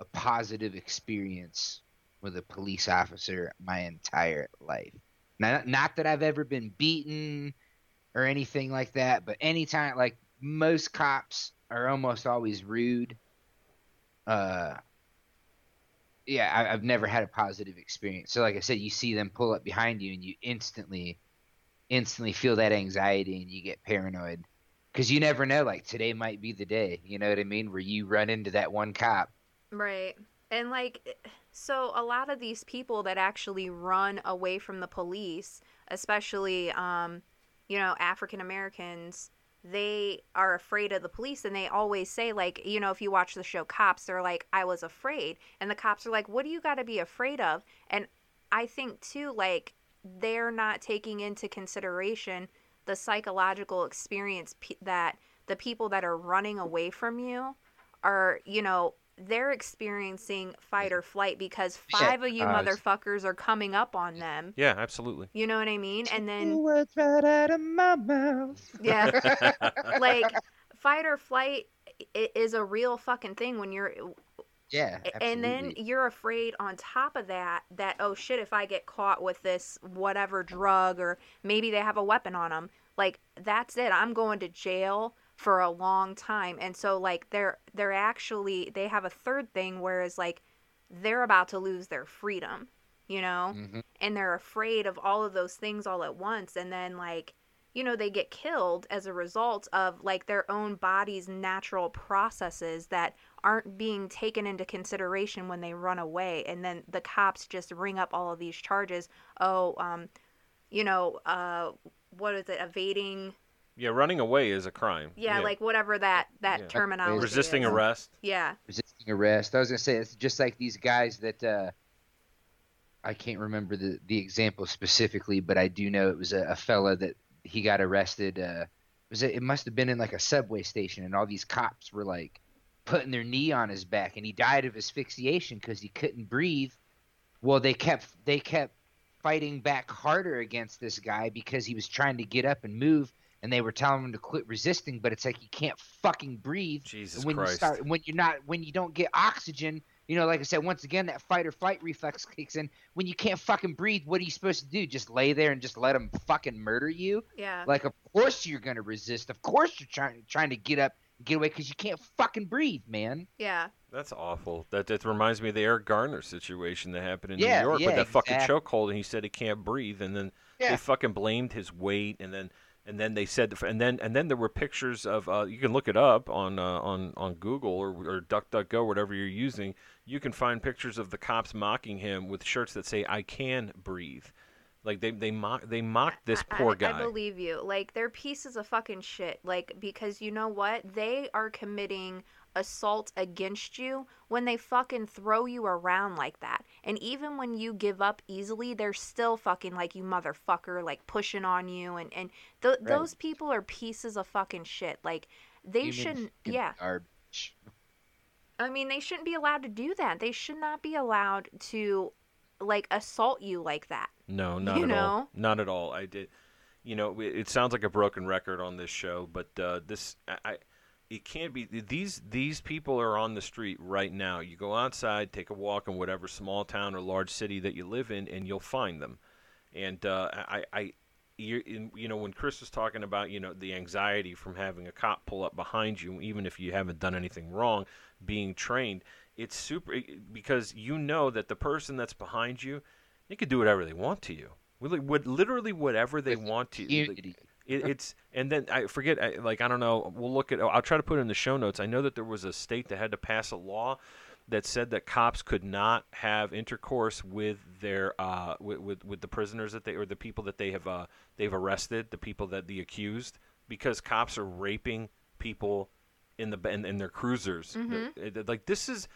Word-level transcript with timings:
a 0.00 0.04
positive 0.06 0.74
experience 0.74 1.82
with 2.22 2.36
a 2.36 2.42
police 2.42 2.88
officer 2.88 3.52
my 3.60 3.80
entire 3.80 4.48
life 4.60 4.94
not, 5.38 5.66
not 5.66 5.96
that 5.96 6.06
i've 6.06 6.22
ever 6.22 6.44
been 6.44 6.70
beaten 6.78 7.54
or 8.14 8.24
anything 8.24 8.70
like 8.72 8.92
that 8.92 9.24
but 9.26 9.36
anytime 9.40 9.96
like 9.96 10.18
most 10.40 10.92
cops 10.92 11.52
are 11.70 11.88
almost 11.88 12.26
always 12.26 12.64
rude 12.64 13.16
uh 14.26 14.74
yeah 16.26 16.50
I, 16.52 16.72
i've 16.72 16.82
never 16.82 17.06
had 17.06 17.22
a 17.22 17.28
positive 17.28 17.78
experience. 17.78 18.32
So 18.32 18.42
like 18.42 18.56
i 18.56 18.60
said 18.60 18.78
you 18.78 18.90
see 18.90 19.14
them 19.14 19.30
pull 19.34 19.52
up 19.54 19.64
behind 19.64 20.02
you 20.02 20.12
and 20.12 20.24
you 20.24 20.34
instantly 20.42 21.18
instantly 21.88 22.32
feel 22.32 22.56
that 22.56 22.72
anxiety 22.72 23.40
and 23.40 23.50
you 23.50 23.62
get 23.62 23.82
paranoid. 23.84 24.44
Because 24.92 25.12
you 25.12 25.20
never 25.20 25.46
know 25.46 25.62
like 25.62 25.86
today 25.86 26.12
might 26.12 26.40
be 26.40 26.52
the 26.52 26.64
day 26.64 27.00
you 27.04 27.18
know 27.18 27.28
what 27.28 27.38
i 27.38 27.44
mean? 27.44 27.70
Where 27.70 27.80
you 27.80 28.06
run 28.06 28.30
into 28.30 28.50
that 28.52 28.72
one 28.72 28.92
cop. 28.92 29.30
Right. 29.70 30.14
And 30.50 30.70
like 30.70 31.16
so 31.52 31.92
a 31.94 32.02
lot 32.02 32.30
of 32.30 32.40
these 32.40 32.64
people 32.64 33.02
that 33.04 33.18
actually 33.18 33.70
run 33.70 34.20
away 34.24 34.58
from 34.58 34.80
the 34.80 34.86
police, 34.88 35.60
especially 35.88 36.70
um 36.72 37.22
you 37.68 37.78
know, 37.78 37.96
African 37.98 38.40
Americans, 38.40 39.30
they 39.72 40.22
are 40.34 40.54
afraid 40.54 40.92
of 40.92 41.02
the 41.02 41.08
police 41.08 41.44
and 41.44 41.54
they 41.54 41.68
always 41.68 42.10
say 42.10 42.32
like, 42.32 42.64
you 42.64 42.80
know, 42.80 42.90
if 42.90 43.00
you 43.00 43.10
watch 43.10 43.34
the 43.34 43.42
show 43.42 43.64
Cops, 43.64 44.04
they're 44.04 44.22
like 44.22 44.46
I 44.52 44.64
was 44.64 44.82
afraid. 44.82 45.38
And 45.60 45.70
the 45.70 45.74
cops 45.74 46.06
are 46.06 46.10
like, 46.10 46.28
"What 46.28 46.44
do 46.44 46.50
you 46.50 46.60
got 46.60 46.76
to 46.76 46.84
be 46.84 46.98
afraid 46.98 47.40
of?" 47.40 47.64
And 47.90 48.06
I 48.52 48.66
think 48.66 49.00
too 49.00 49.32
like 49.32 49.74
they're 50.04 50.52
not 50.52 50.80
taking 50.80 51.20
into 51.20 51.48
consideration 51.48 52.48
the 52.84 52.96
psychological 52.96 53.84
experience 53.84 54.54
pe- 54.60 54.76
that 54.82 55.18
the 55.46 55.56
people 55.56 55.88
that 55.88 56.04
are 56.04 56.16
running 56.16 56.58
away 56.58 56.90
from 56.90 57.18
you 57.18 57.56
are, 58.02 58.40
you 58.44 58.62
know, 58.62 58.94
they're 59.18 59.52
experiencing 59.52 60.54
fight 60.60 60.92
or 60.92 61.02
flight 61.02 61.38
because 61.38 61.78
Yeah, 61.92 61.98
five 61.98 62.22
of 62.22 62.30
you 62.30 62.44
uh, 62.44 62.62
motherfuckers 62.62 63.24
are 63.24 63.34
coming 63.34 63.74
up 63.74 63.96
on 63.96 64.18
them. 64.18 64.52
Yeah, 64.56 64.74
absolutely. 64.76 65.28
You 65.32 65.46
know 65.46 65.58
what 65.58 65.68
I 65.68 65.78
mean? 65.78 66.06
And 66.12 66.28
then 66.28 66.58
words 66.58 66.92
right 66.96 67.24
out 67.24 67.50
of 67.50 67.60
my 67.60 67.96
mouth 67.96 68.60
yeah, 68.82 69.10
like 70.00 70.32
fight 70.76 71.06
or 71.06 71.16
flight 71.16 71.66
is 72.14 72.54
a 72.54 72.64
real 72.64 72.96
fucking 72.96 73.34
thing 73.34 73.58
when 73.58 73.72
you're 73.72 73.94
yeah 74.70 74.98
and 75.20 75.42
then 75.44 75.72
you're 75.76 76.06
afraid 76.06 76.54
on 76.58 76.76
top 76.76 77.16
of 77.16 77.28
that 77.28 77.62
that 77.70 77.96
oh 78.00 78.14
shit 78.14 78.40
if 78.40 78.52
i 78.52 78.66
get 78.66 78.84
caught 78.84 79.22
with 79.22 79.40
this 79.42 79.78
whatever 79.94 80.42
drug 80.42 80.98
or 80.98 81.18
maybe 81.42 81.70
they 81.70 81.78
have 81.78 81.96
a 81.96 82.02
weapon 82.02 82.34
on 82.34 82.50
them 82.50 82.68
like 82.96 83.20
that's 83.42 83.76
it 83.76 83.92
i'm 83.92 84.12
going 84.12 84.38
to 84.40 84.48
jail 84.48 85.14
for 85.36 85.60
a 85.60 85.70
long 85.70 86.14
time 86.14 86.56
and 86.60 86.76
so 86.76 86.98
like 86.98 87.28
they're 87.30 87.58
they're 87.74 87.92
actually 87.92 88.70
they 88.74 88.88
have 88.88 89.04
a 89.04 89.10
third 89.10 89.52
thing 89.52 89.80
whereas 89.80 90.18
like 90.18 90.42
they're 90.90 91.22
about 91.22 91.48
to 91.48 91.58
lose 91.58 91.88
their 91.88 92.06
freedom 92.06 92.68
you 93.08 93.20
know? 93.20 93.56
Mhm. 93.56 93.82
And 94.00 94.16
they're 94.16 94.34
afraid 94.34 94.84
of 94.86 94.98
all 94.98 95.24
of 95.24 95.32
those 95.32 95.54
things 95.56 95.86
all 95.86 96.02
at 96.02 96.16
once. 96.16 96.56
And 96.56 96.72
then, 96.72 96.96
like, 96.96 97.34
you 97.72 97.84
know, 97.84 97.94
they 97.94 98.10
get 98.10 98.30
killed 98.32 98.86
as 98.90 99.06
a 99.06 99.12
result 99.12 99.68
of 99.72 100.02
like 100.02 100.26
their 100.26 100.50
own 100.50 100.74
body's 100.74 101.28
natural 101.28 101.88
processes 101.90 102.88
that 102.88 103.14
aren't 103.44 103.78
being 103.78 104.08
taken 104.08 104.44
into 104.46 104.64
consideration 104.64 105.46
when 105.46 105.60
they 105.60 105.72
run 105.74 105.98
away. 106.00 106.42
And 106.46 106.64
then 106.64 106.82
the 106.88 107.00
cops 107.00 107.46
just 107.46 107.70
ring 107.70 107.98
up 107.98 108.10
all 108.12 108.32
of 108.32 108.38
these 108.40 108.56
charges. 108.56 109.08
Oh, 109.40 109.74
um, 109.78 110.08
you 110.70 110.84
know, 110.84 111.20
uh, 111.26 111.72
what 112.18 112.34
is 112.34 112.48
it? 112.48 112.60
Evading. 112.60 113.34
Yeah, 113.76 113.90
running 113.90 114.20
away 114.20 114.50
is 114.52 114.64
a 114.64 114.70
crime. 114.70 115.10
Yeah, 115.16 115.40
like 115.40 115.60
whatever 115.60 115.98
that 115.98 116.28
that 116.40 116.60
Yeah. 116.60 116.66
terminology. 116.66 117.20
resisting 117.22 117.62
is. 117.62 117.68
arrest. 117.68 118.10
Yeah. 118.22 118.54
resisting 118.66 119.10
arrest. 119.12 119.54
I 119.54 119.58
was 119.58 119.68
gonna 119.68 119.78
say 119.78 119.96
it's 119.96 120.14
just 120.14 120.40
like 120.40 120.56
these 120.56 120.78
guys 120.78 121.18
that 121.18 121.44
uh, 121.44 121.70
I 123.04 123.12
can't 123.14 123.38
remember 123.38 123.76
the 123.76 123.98
the 124.06 124.18
example 124.18 124.66
specifically, 124.66 125.40
but 125.40 125.58
I 125.58 125.68
do 125.68 125.90
know 125.90 126.08
it 126.08 126.16
was 126.16 126.32
a, 126.32 126.42
a 126.44 126.56
fella 126.56 126.96
that 126.96 127.16
he 127.44 127.60
got 127.62 127.80
arrested. 127.82 128.38
Uh, 128.38 128.64
was 129.10 129.22
it? 129.22 129.34
It 129.34 129.42
must 129.42 129.66
have 129.66 129.74
been 129.74 129.90
in 129.90 129.98
like 129.98 130.14
a 130.14 130.18
subway 130.18 130.62
station, 130.62 131.04
and 131.04 131.14
all 131.14 131.26
these 131.26 131.44
cops 131.44 131.92
were 131.92 132.04
like 132.04 132.40
putting 132.86 133.10
their 133.10 133.24
knee 133.24 133.52
on 133.52 133.68
his 133.68 133.84
back, 133.84 134.16
and 134.16 134.24
he 134.24 134.32
died 134.32 134.64
of 134.64 134.76
asphyxiation 134.76 135.58
because 135.58 135.80
he 135.80 135.88
couldn't 135.90 136.30
breathe. 136.30 136.72
Well, 137.42 137.60
they 137.60 137.74
kept 137.74 138.06
they 138.24 138.40
kept 138.40 138.74
fighting 139.22 139.60
back 139.60 139.90
harder 139.90 140.38
against 140.38 140.80
this 140.80 140.98
guy 140.98 141.28
because 141.28 141.66
he 141.66 141.74
was 141.74 141.86
trying 141.86 142.16
to 142.16 142.24
get 142.24 142.46
up 142.46 142.64
and 142.64 142.78
move. 142.78 143.12
And 143.42 143.52
they 143.52 143.60
were 143.60 143.70
telling 143.72 144.04
him 144.04 144.12
to 144.12 144.18
quit 144.18 144.46
resisting, 144.48 144.98
but 144.98 145.12
it's 145.12 145.24
like 145.24 145.40
you 145.42 145.48
can't 145.50 145.78
fucking 146.02 146.38
breathe 146.38 146.82
Jesus 146.84 147.16
and 147.18 147.24
when 147.26 147.36
Christ. 147.36 147.50
you 147.52 147.56
start 147.56 147.86
when 147.86 148.00
you're 148.04 148.16
not 148.16 148.36
when 148.46 148.62
you 148.62 148.72
don't 148.72 148.94
get 148.94 149.08
oxygen 149.14 149.82
you 150.08 150.16
know 150.16 150.24
like 150.24 150.38
i 150.40 150.42
said 150.44 150.62
once 150.64 150.84
again 150.84 151.06
that 151.06 151.20
fight 151.22 151.46
or 151.46 151.52
flight 151.52 151.82
reflex 151.82 152.24
kicks 152.24 152.54
in 152.54 152.70
when 152.94 153.06
you 153.08 153.14
can't 153.14 153.40
fucking 153.40 153.74
breathe 153.74 154.02
what 154.04 154.20
are 154.20 154.24
you 154.24 154.30
supposed 154.30 154.60
to 154.60 154.68
do 154.68 154.86
just 154.86 155.10
lay 155.10 155.32
there 155.32 155.50
and 155.50 155.60
just 155.60 155.76
let 155.76 155.94
them 155.94 156.10
fucking 156.28 156.56
murder 156.56 156.88
you 156.88 157.24
Yeah. 157.36 157.64
like 157.66 157.84
of 157.84 157.92
course 158.12 158.46
you're 158.46 158.60
gonna 158.60 158.82
resist 158.82 159.30
of 159.30 159.42
course 159.42 159.78
you're 159.80 159.88
trying 159.90 160.22
trying 160.28 160.50
to 160.50 160.56
get 160.56 160.78
up 160.78 160.92
and 161.18 161.26
get 161.26 161.34
away 161.36 161.48
because 161.48 161.68
you 161.68 161.74
can't 161.76 161.98
fucking 162.16 162.46
breathe 162.46 162.82
man 162.88 163.26
yeah. 163.38 163.68
That's 163.92 164.12
awful. 164.12 164.66
That 164.70 164.88
that 164.88 165.04
reminds 165.06 165.40
me 165.40 165.48
of 165.48 165.54
the 165.54 165.62
Eric 165.64 165.86
Garner 165.86 166.20
situation 166.20 166.92
that 166.92 167.02
happened 167.02 167.32
in 167.34 167.38
Yeah, 167.38 167.62
New 167.62 167.68
York 167.68 167.80
yeah, 167.80 167.86
with 167.86 167.96
that 167.96 168.08
fucking 168.08 168.36
chokehold, 168.40 168.88
and 168.88 168.96
he 168.96 169.02
said 169.02 169.24
he 169.24 169.30
can't 169.30 169.64
breathe, 169.64 170.02
and 170.02 170.14
then 170.14 170.32
Yeah. 170.60 170.70
they 170.70 170.76
fucking 170.76 171.12
blamed 171.12 171.54
his 171.54 171.72
weight, 171.72 172.16
and 172.20 172.34
then 172.34 172.50
and 172.86 173.00
then 173.00 173.14
they 173.14 173.26
said, 173.26 173.52
and 173.62 173.80
then 173.80 173.98
and 174.00 174.14
then 174.14 174.28
there 174.28 174.36
were 174.36 174.48
pictures 174.48 175.04
of 175.04 175.28
uh, 175.28 175.44
you 175.44 175.58
can 175.58 175.72
look 175.72 175.88
it 175.88 175.96
up 175.96 176.30
on 176.30 176.58
uh, 176.58 176.78
on 176.80 177.12
on 177.16 177.34
Google 177.34 177.72
or 177.72 177.88
or 177.88 178.20
DuckDuckGo, 178.20 178.86
whatever 178.86 179.12
you're 179.12 179.26
using. 179.26 179.74
You 180.04 180.20
can 180.20 180.32
find 180.32 180.62
pictures 180.62 180.96
of 180.96 181.10
the 181.10 181.18
cops 181.18 181.52
mocking 181.52 181.98
him 181.98 182.28
with 182.28 182.44
shirts 182.44 182.74
that 182.74 182.86
say 182.86 183.04
"I 183.08 183.22
can 183.22 183.72
breathe." 183.82 184.24
Like 184.84 185.00
they 185.00 185.10
they 185.10 185.32
mock 185.32 185.68
they 185.68 185.82
mocked 185.82 186.24
this 186.26 186.44
poor 186.48 186.72
I, 186.72 186.74
guy. 186.76 186.98
I 186.98 187.02
believe 187.02 187.40
you. 187.40 187.60
Like 187.62 187.92
they're 187.92 188.08
pieces 188.08 188.56
of 188.56 188.68
fucking 188.68 189.00
shit. 189.00 189.40
Like 189.42 189.72
because 189.80 190.22
you 190.22 190.30
know 190.30 190.48
what? 190.48 190.82
They 190.94 191.28
are 191.34 191.50
committing 191.50 192.22
assault 192.56 193.12
against 193.16 193.78
you 193.78 194.06
when 194.28 194.44
they 194.44 194.56
fucking 194.56 195.06
throw 195.06 195.46
you 195.46 195.64
around 195.64 196.16
like 196.16 196.40
that. 196.40 196.64
And 196.82 197.00
even 197.00 197.36
when 197.36 197.54
you 197.54 197.72
give 197.72 198.02
up 198.02 198.20
easily, 198.26 198.74
they're 198.74 198.92
still 198.92 199.36
fucking 199.36 199.74
like 199.74 199.94
you 199.94 200.02
motherfucker, 200.02 200.82
like 200.82 201.06
pushing 201.06 201.44
on 201.44 201.68
you 201.68 201.96
and 201.96 202.12
and 202.12 202.30
th- 202.62 202.78
Right. 202.80 202.88
those 202.88 203.14
people 203.14 203.52
are 203.52 203.62
pieces 203.62 204.16
of 204.16 204.26
fucking 204.26 204.64
shit. 204.64 204.98
Like 205.04 205.28
they 205.64 205.90
shouldn't 205.92 206.32
yeah. 206.44 206.72
garbage. 206.80 207.54
I 208.58 208.70
mean, 208.70 208.88
they 208.88 209.00
shouldn't 209.00 209.26
be 209.26 209.34
allowed 209.34 209.62
to 209.64 209.68
do 209.68 209.94
that. 209.98 210.18
They 210.18 210.32
should 210.32 210.58
not 210.58 210.82
be 210.82 210.94
allowed 210.94 211.48
to 211.60 212.12
like 212.58 212.86
assault 212.90 213.42
you 213.42 213.60
like 213.62 213.88
that. 213.88 214.08
No, 214.26 214.58
not 214.60 214.78
You 214.78 214.84
at 214.84 214.90
all. 214.92 215.18
know? 215.20 215.28
Not 215.34 215.60
at 215.60 215.68
all. 215.68 215.92
I 215.92 216.06
did. 216.06 216.28
You 216.82 216.96
know, 216.96 217.20
it 217.20 217.36
it 217.36 217.48
sounds 217.48 217.72
like 217.72 217.82
a 217.84 217.90
broken 217.90 218.26
record 218.26 218.60
on 218.60 218.76
this 218.76 218.90
show, 218.90 219.28
but 219.30 219.48
uh, 219.60 219.80
this 219.86 220.16
I, 220.26 220.38
I 220.44 220.56
it 221.08 221.24
can't 221.24 221.52
be. 221.52 221.64
These 221.64 222.22
these 222.28 222.60
people 222.60 223.00
are 223.00 223.16
on 223.16 223.34
the 223.34 223.40
street 223.40 223.78
right 223.80 224.12
now. 224.12 224.40
You 224.40 224.56
go 224.56 224.74
outside, 224.74 225.32
take 225.32 225.50
a 225.50 225.54
walk 225.54 225.88
in 225.88 225.96
whatever 225.96 226.26
small 226.26 226.64
town 226.64 226.94
or 226.94 227.00
large 227.00 227.30
city 227.30 227.60
that 227.60 227.74
you 227.74 227.86
live 227.88 228.10
in, 228.10 228.28
and 228.28 228.46
you'll 228.46 228.60
find 228.60 229.00
them. 229.00 229.18
And 229.74 230.04
uh, 230.04 230.30
I, 230.32 230.64
I, 230.72 230.92
you, 231.36 231.62
in, 231.66 231.90
you 231.94 232.08
know, 232.08 232.16
when 232.16 232.32
Chris 232.32 232.60
was 232.60 232.70
talking 232.70 233.02
about, 233.02 233.30
you 233.30 233.40
know, 233.40 233.52
the 233.52 233.74
anxiety 233.74 234.34
from 234.34 234.56
having 234.56 234.88
a 234.88 234.92
cop 234.92 235.26
pull 235.26 235.44
up 235.44 235.54
behind 235.54 236.00
you, 236.00 236.20
even 236.20 236.46
if 236.46 236.58
you 236.58 236.72
haven't 236.72 236.98
done 236.98 237.14
anything 237.14 237.50
wrong, 237.50 237.84
being 238.24 238.54
trained, 238.54 239.04
it's 239.36 239.54
super 239.54 239.94
because 240.32 240.74
you 240.74 240.98
know 240.98 241.30
that 241.30 241.48
the 241.48 241.56
person 241.56 241.96
that's 241.96 242.14
behind 242.14 242.62
you, 242.62 242.80
they 243.28 243.36
could 243.36 243.48
do 243.50 243.58
whatever 243.58 243.84
they 243.84 243.92
want 243.92 244.22
to 244.22 244.34
you. 244.34 244.50
Would 244.80 245.26
literally 245.26 245.72
whatever 245.72 246.20
they 246.20 246.36
want 246.36 246.70
to. 246.72 246.82
Like. 247.06 247.45
It, 247.66 247.88
it's 247.88 248.14
and 248.32 248.50
then 248.50 248.66
I 248.70 248.86
forget. 248.86 249.22
I, 249.22 249.36
like 249.40 249.60
I 249.60 249.68
don't 249.68 249.80
know. 249.80 250.12
We'll 250.14 250.32
look 250.32 250.52
at. 250.52 250.60
I'll 250.60 250.82
try 250.82 250.96
to 250.96 251.02
put 251.02 251.18
it 251.18 251.22
in 251.22 251.28
the 251.28 251.34
show 251.34 251.56
notes. 251.56 251.80
I 251.80 251.86
know 251.86 252.02
that 252.02 252.14
there 252.14 252.24
was 252.24 252.44
a 252.44 252.52
state 252.52 252.88
that 252.88 252.98
had 252.98 253.10
to 253.10 253.16
pass 253.16 253.50
a 253.50 253.56
law 253.56 253.98
that 254.48 254.64
said 254.64 254.90
that 254.90 255.06
cops 255.06 255.42
could 255.42 255.64
not 255.64 256.04
have 256.12 256.52
intercourse 256.54 257.24
with 257.24 257.58
their 257.80 258.14
uh, 258.20 258.54
with, 258.60 258.78
with 258.78 259.04
with 259.04 259.20
the 259.20 259.28
prisoners 259.28 259.72
that 259.72 259.84
they 259.84 259.94
or 259.94 260.06
the 260.06 260.16
people 260.16 260.44
that 260.44 260.58
they 260.58 260.70
have 260.70 260.86
uh, 260.86 261.06
they've 261.36 261.54
arrested, 261.54 262.10
the 262.10 262.18
people 262.18 262.46
that 262.48 262.66
the 262.66 262.80
accused, 262.80 263.38
because 263.68 264.00
cops 264.00 264.38
are 264.38 264.44
raping 264.46 265.08
people 265.38 265.88
in 266.38 266.50
the 266.50 266.58
in, 266.68 266.84
in 266.84 266.98
their 266.98 267.08
cruisers. 267.08 267.74
Mhm. 267.74 268.34
The- 268.34 268.44
like 268.46 268.66
this 268.66 268.88
is. 268.88 269.08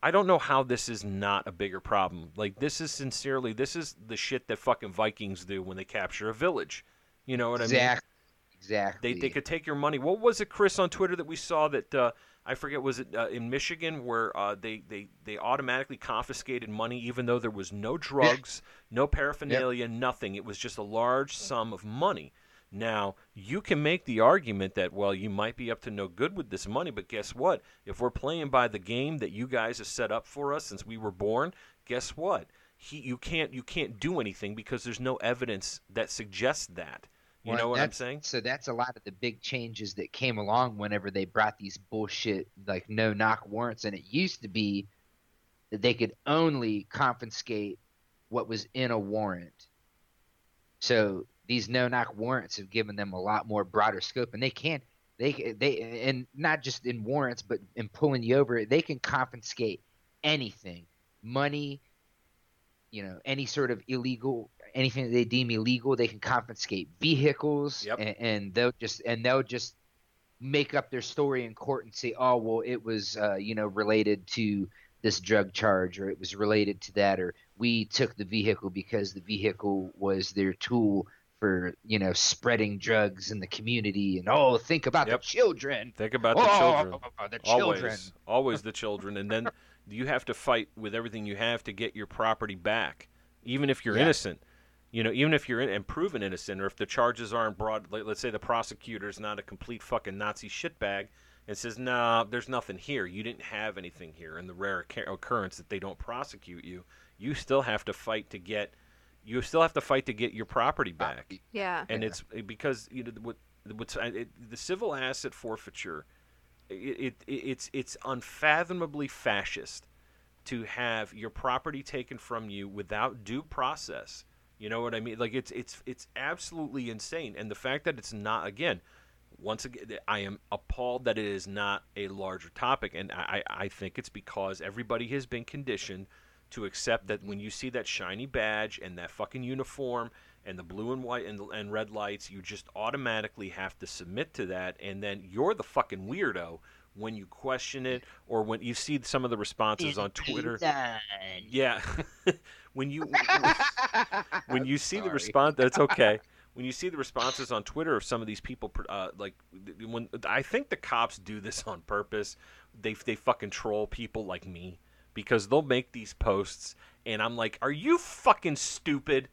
I 0.00 0.12
don't 0.12 0.28
know 0.28 0.38
how 0.38 0.62
this 0.62 0.88
is 0.88 1.02
not 1.02 1.48
a 1.48 1.50
bigger 1.50 1.80
problem. 1.80 2.30
Like 2.36 2.60
this 2.60 2.80
is 2.80 2.92
sincerely, 2.92 3.52
this 3.52 3.74
is 3.74 3.96
the 4.06 4.16
shit 4.16 4.46
that 4.46 4.58
fucking 4.58 4.92
Vikings 4.92 5.44
do 5.44 5.60
when 5.60 5.76
they 5.76 5.84
capture 5.84 6.28
a 6.28 6.34
village. 6.34 6.84
You 7.28 7.36
know 7.36 7.50
what 7.50 7.60
I 7.60 7.64
mean? 7.64 7.74
exactly 7.74 8.08
exactly 8.56 9.12
They, 9.12 9.20
they 9.20 9.28
could 9.30 9.44
take 9.44 9.66
your 9.66 9.76
money. 9.76 9.98
What 9.98 10.18
was 10.18 10.40
it, 10.40 10.48
Chris, 10.48 10.78
on 10.78 10.88
Twitter 10.88 11.14
that 11.14 11.26
we 11.26 11.36
saw 11.36 11.68
that 11.68 11.94
uh, 11.94 12.12
I 12.46 12.54
forget 12.54 12.82
was 12.82 13.00
it 13.00 13.14
uh, 13.14 13.28
in 13.28 13.50
Michigan 13.50 14.06
where 14.06 14.34
uh, 14.34 14.54
they, 14.54 14.82
they 14.88 15.08
they 15.24 15.36
automatically 15.36 15.98
confiscated 15.98 16.70
money 16.70 16.98
even 17.00 17.26
though 17.26 17.38
there 17.38 17.50
was 17.50 17.70
no 17.70 17.98
drugs, 17.98 18.62
no 18.90 19.06
paraphernalia, 19.06 19.86
nothing. 19.88 20.36
It 20.36 20.44
was 20.46 20.56
just 20.56 20.78
a 20.78 20.82
large 20.82 21.36
sum 21.36 21.74
of 21.74 21.84
money. 21.84 22.32
Now 22.72 23.16
you 23.34 23.60
can 23.60 23.82
make 23.82 24.06
the 24.06 24.20
argument 24.20 24.74
that 24.76 24.94
well 24.94 25.14
you 25.14 25.28
might 25.28 25.56
be 25.56 25.70
up 25.70 25.82
to 25.82 25.90
no 25.90 26.08
good 26.08 26.34
with 26.34 26.48
this 26.48 26.66
money, 26.66 26.90
but 26.90 27.08
guess 27.08 27.34
what? 27.34 27.60
If 27.84 28.00
we're 28.00 28.10
playing 28.10 28.48
by 28.48 28.68
the 28.68 28.78
game 28.78 29.18
that 29.18 29.32
you 29.32 29.46
guys 29.46 29.76
have 29.78 29.86
set 29.86 30.10
up 30.10 30.26
for 30.26 30.54
us 30.54 30.64
since 30.64 30.86
we 30.86 30.96
were 30.96 31.10
born, 31.10 31.52
guess 31.84 32.16
what? 32.16 32.46
He, 32.78 32.98
you 33.00 33.18
can't 33.18 33.52
you 33.52 33.62
can't 33.62 34.00
do 34.00 34.20
anything 34.20 34.54
because 34.54 34.84
there's 34.84 35.00
no 35.00 35.16
evidence 35.16 35.80
that 35.90 36.10
suggests 36.10 36.66
that. 36.68 37.06
You 37.48 37.54
Well, 37.54 37.62
know 37.62 37.68
what 37.70 37.80
I'm 37.80 37.92
saying? 37.92 38.20
So 38.24 38.40
that's 38.40 38.68
a 38.68 38.74
lot 38.74 38.94
of 38.94 39.02
the 39.04 39.12
big 39.12 39.40
changes 39.40 39.94
that 39.94 40.12
came 40.12 40.36
along 40.36 40.76
whenever 40.76 41.10
they 41.10 41.24
brought 41.24 41.58
these 41.58 41.78
bullshit 41.78 42.46
like 42.66 42.90
no 42.90 43.14
knock 43.14 43.46
warrants, 43.48 43.86
and 43.86 43.94
it 43.96 44.04
used 44.04 44.42
to 44.42 44.48
be 44.48 44.86
that 45.70 45.80
they 45.80 45.94
could 45.94 46.12
only 46.26 46.84
confiscate 46.90 47.78
what 48.28 48.48
was 48.48 48.66
in 48.74 48.90
a 48.90 48.98
warrant. 48.98 49.68
So 50.80 51.26
these 51.46 51.70
no 51.70 51.88
knock 51.88 52.14
warrants 52.14 52.58
have 52.58 52.68
given 52.68 52.96
them 52.96 53.14
a 53.14 53.20
lot 53.20 53.48
more 53.48 53.64
broader 53.64 54.02
scope, 54.02 54.34
and 54.34 54.42
they 54.42 54.50
can 54.50 54.82
they 55.18 55.54
they 55.58 56.02
and 56.02 56.26
not 56.34 56.62
just 56.62 56.84
in 56.84 57.02
warrants, 57.02 57.40
but 57.40 57.60
in 57.76 57.88
pulling 57.88 58.22
you 58.22 58.36
over, 58.36 58.66
they 58.66 58.82
can 58.82 58.98
confiscate 58.98 59.82
anything, 60.22 60.86
money, 61.22 61.80
you 62.90 63.02
know, 63.04 63.20
any 63.24 63.46
sort 63.46 63.70
of 63.70 63.82
illegal 63.88 64.50
anything 64.78 65.04
that 65.06 65.12
they 65.12 65.24
deem 65.24 65.50
illegal, 65.50 65.96
they 65.96 66.06
can 66.08 66.20
confiscate 66.20 66.88
vehicles, 67.00 67.84
Yep. 67.84 67.98
and, 67.98 68.16
and 68.18 68.54
they'll 68.54 68.72
just 68.80 69.02
and 69.04 69.24
they'll 69.24 69.42
just 69.42 69.74
make 70.40 70.72
up 70.74 70.90
their 70.90 71.02
story 71.02 71.44
in 71.44 71.54
court 71.54 71.84
and 71.84 71.94
say, 71.94 72.14
oh 72.18 72.36
well, 72.36 72.62
it 72.64 72.82
was 72.84 73.16
uh, 73.16 73.34
you 73.34 73.54
know 73.54 73.66
related 73.66 74.26
to 74.28 74.68
this 75.02 75.20
drug 75.20 75.52
charge, 75.52 76.00
or 76.00 76.08
it 76.10 76.18
was 76.18 76.34
related 76.34 76.80
to 76.82 76.92
that, 76.94 77.20
or 77.20 77.34
we 77.56 77.84
took 77.86 78.14
the 78.16 78.24
vehicle 78.24 78.70
because 78.70 79.12
the 79.12 79.20
vehicle 79.20 79.90
was 79.96 80.30
their 80.32 80.52
tool 80.54 81.06
for 81.40 81.74
you 81.84 81.98
know 81.98 82.12
spreading 82.12 82.78
drugs 82.78 83.30
in 83.30 83.40
the 83.40 83.46
community, 83.46 84.18
and 84.18 84.28
oh, 84.28 84.58
think 84.58 84.86
about 84.86 85.08
Yep. 85.08 85.20
the 85.20 85.26
children. 85.26 85.92
Think 85.96 86.14
about 86.14 86.36
the 86.36 86.42
oh, 86.48 86.58
children. 86.58 87.00
the 87.30 87.38
children. 87.40 87.84
Always, 87.84 88.12
always 88.26 88.62
the 88.68 88.72
children, 88.72 89.16
and 89.16 89.30
then 89.30 89.48
you 89.88 90.06
have 90.06 90.24
to 90.26 90.34
fight 90.34 90.68
with 90.76 90.94
everything 90.94 91.26
you 91.26 91.36
have 91.36 91.64
to 91.64 91.72
get 91.72 91.96
your 91.96 92.06
property 92.06 92.54
back, 92.56 93.08
even 93.44 93.70
if 93.70 93.84
you're 93.84 93.96
Yeah. 93.96 94.02
innocent. 94.02 94.40
You 94.90 95.02
know, 95.02 95.12
even 95.12 95.34
if 95.34 95.48
you're 95.48 95.60
in, 95.60 95.68
and 95.68 95.86
proven 95.86 96.22
innocent, 96.22 96.60
or 96.60 96.66
if 96.66 96.76
the 96.76 96.86
charges 96.86 97.34
aren't 97.34 97.58
brought. 97.58 97.90
Like, 97.92 98.04
let's 98.06 98.20
say 98.20 98.30
the 98.30 98.38
prosecutor's 98.38 99.20
not 99.20 99.38
a 99.38 99.42
complete 99.42 99.82
fucking 99.82 100.16
Nazi 100.16 100.48
shitbag 100.48 101.08
and 101.46 101.56
says, 101.58 101.78
"No, 101.78 102.26
there's 102.28 102.48
nothing 102.48 102.78
here. 102.78 103.04
You 103.04 103.22
didn't 103.22 103.42
have 103.42 103.76
anything 103.76 104.14
here." 104.14 104.38
In 104.38 104.46
the 104.46 104.54
rare 104.54 104.86
occurrence 105.06 105.56
that 105.58 105.68
they 105.68 105.78
don't 105.78 105.98
prosecute 105.98 106.64
you, 106.64 106.84
you 107.18 107.34
still 107.34 107.62
have 107.62 107.84
to 107.86 107.92
fight 107.92 108.30
to 108.30 108.38
get. 108.38 108.72
You 109.24 109.42
still 109.42 109.60
have 109.60 109.74
to 109.74 109.82
fight 109.82 110.06
to 110.06 110.14
get 110.14 110.32
your 110.32 110.46
property 110.46 110.92
uh, 110.92 111.04
back 111.04 111.34
Yeah. 111.52 111.84
and 111.90 112.02
it's 112.02 112.22
because 112.46 112.88
you 112.90 113.02
know 113.04 113.12
what 113.20 113.36
what's 113.74 113.94
it, 113.96 114.28
the 114.50 114.56
civil 114.56 114.94
asset 114.94 115.34
forfeiture 115.34 116.06
it, 116.70 116.74
it, 116.74 117.14
it 117.26 117.32
it's 117.32 117.70
it's 117.74 117.96
unfathomably 118.06 119.06
fascist 119.08 119.86
to 120.46 120.62
have 120.62 121.12
your 121.12 121.28
property 121.28 121.82
taken 121.82 122.16
from 122.16 122.48
you 122.48 122.66
without 122.68 123.22
due 123.24 123.42
process. 123.42 124.24
You 124.58 124.68
know 124.68 124.80
what 124.80 124.94
I 124.94 125.00
mean? 125.00 125.18
Like 125.18 125.34
it's 125.34 125.50
it's 125.52 125.82
it's 125.86 126.08
absolutely 126.16 126.90
insane. 126.90 127.34
And 127.38 127.50
the 127.50 127.54
fact 127.54 127.84
that 127.84 127.98
it's 127.98 128.12
not 128.12 128.46
again, 128.46 128.80
once 129.40 129.64
again, 129.64 129.98
I 130.08 130.20
am 130.20 130.40
appalled 130.50 131.04
that 131.04 131.16
it 131.16 131.24
is 131.24 131.46
not 131.46 131.84
a 131.96 132.08
larger 132.08 132.50
topic, 132.50 132.92
and 132.94 133.12
I 133.12 133.42
I 133.48 133.68
think 133.68 133.98
it's 133.98 134.08
because 134.08 134.60
everybody 134.60 135.06
has 135.08 135.26
been 135.26 135.44
conditioned 135.44 136.06
to 136.50 136.64
accept 136.64 137.06
that 137.06 137.22
when 137.22 137.38
you 137.38 137.50
see 137.50 137.70
that 137.70 137.86
shiny 137.86 138.26
badge 138.26 138.80
and 138.82 138.98
that 138.98 139.10
fucking 139.10 139.42
uniform 139.42 140.10
and 140.46 140.58
the 140.58 140.62
blue 140.62 140.92
and 140.92 141.04
white 141.04 141.26
and, 141.26 141.38
and 141.52 141.70
red 141.70 141.90
lights, 141.90 142.30
you 142.30 142.40
just 142.40 142.68
automatically 142.74 143.50
have 143.50 143.78
to 143.78 143.86
submit 143.86 144.32
to 144.34 144.46
that, 144.46 144.76
and 144.80 145.02
then 145.02 145.22
you're 145.24 145.54
the 145.54 145.62
fucking 145.62 146.08
weirdo 146.08 146.58
when 146.98 147.14
you 147.14 147.26
question 147.26 147.86
it 147.86 148.04
or 148.26 148.42
when 148.42 148.60
you 148.62 148.74
see 148.74 149.00
some 149.02 149.24
of 149.24 149.30
the 149.30 149.36
responses 149.36 149.96
on 149.98 150.10
Twitter. 150.10 150.58
Yeah, 151.48 151.80
when 152.74 152.90
you 152.90 153.04
when 154.48 154.64
you 154.66 154.78
see 154.78 155.00
the 155.00 155.10
response, 155.10 155.54
that's 155.56 155.78
okay. 155.78 156.20
When 156.54 156.64
you 156.64 156.72
see 156.72 156.88
the 156.88 156.96
responses 156.96 157.52
on 157.52 157.62
Twitter 157.62 157.94
of 157.94 158.02
some 158.02 158.20
of 158.20 158.26
these 158.26 158.40
people, 158.40 158.72
uh, 158.88 159.08
like 159.16 159.34
when 159.86 160.08
I 160.26 160.42
think 160.42 160.70
the 160.70 160.76
cops 160.76 161.18
do 161.18 161.40
this 161.40 161.62
on 161.66 161.82
purpose, 161.82 162.36
they 162.80 162.94
they 162.94 163.14
fucking 163.14 163.50
troll 163.50 163.86
people 163.86 164.26
like 164.26 164.46
me 164.46 164.80
because 165.14 165.48
they'll 165.48 165.62
make 165.62 165.92
these 165.92 166.14
posts, 166.14 166.74
and 167.06 167.22
I'm 167.22 167.36
like, 167.36 167.58
are 167.62 167.70
you 167.70 167.98
fucking 167.98 168.56
stupid? 168.56 169.28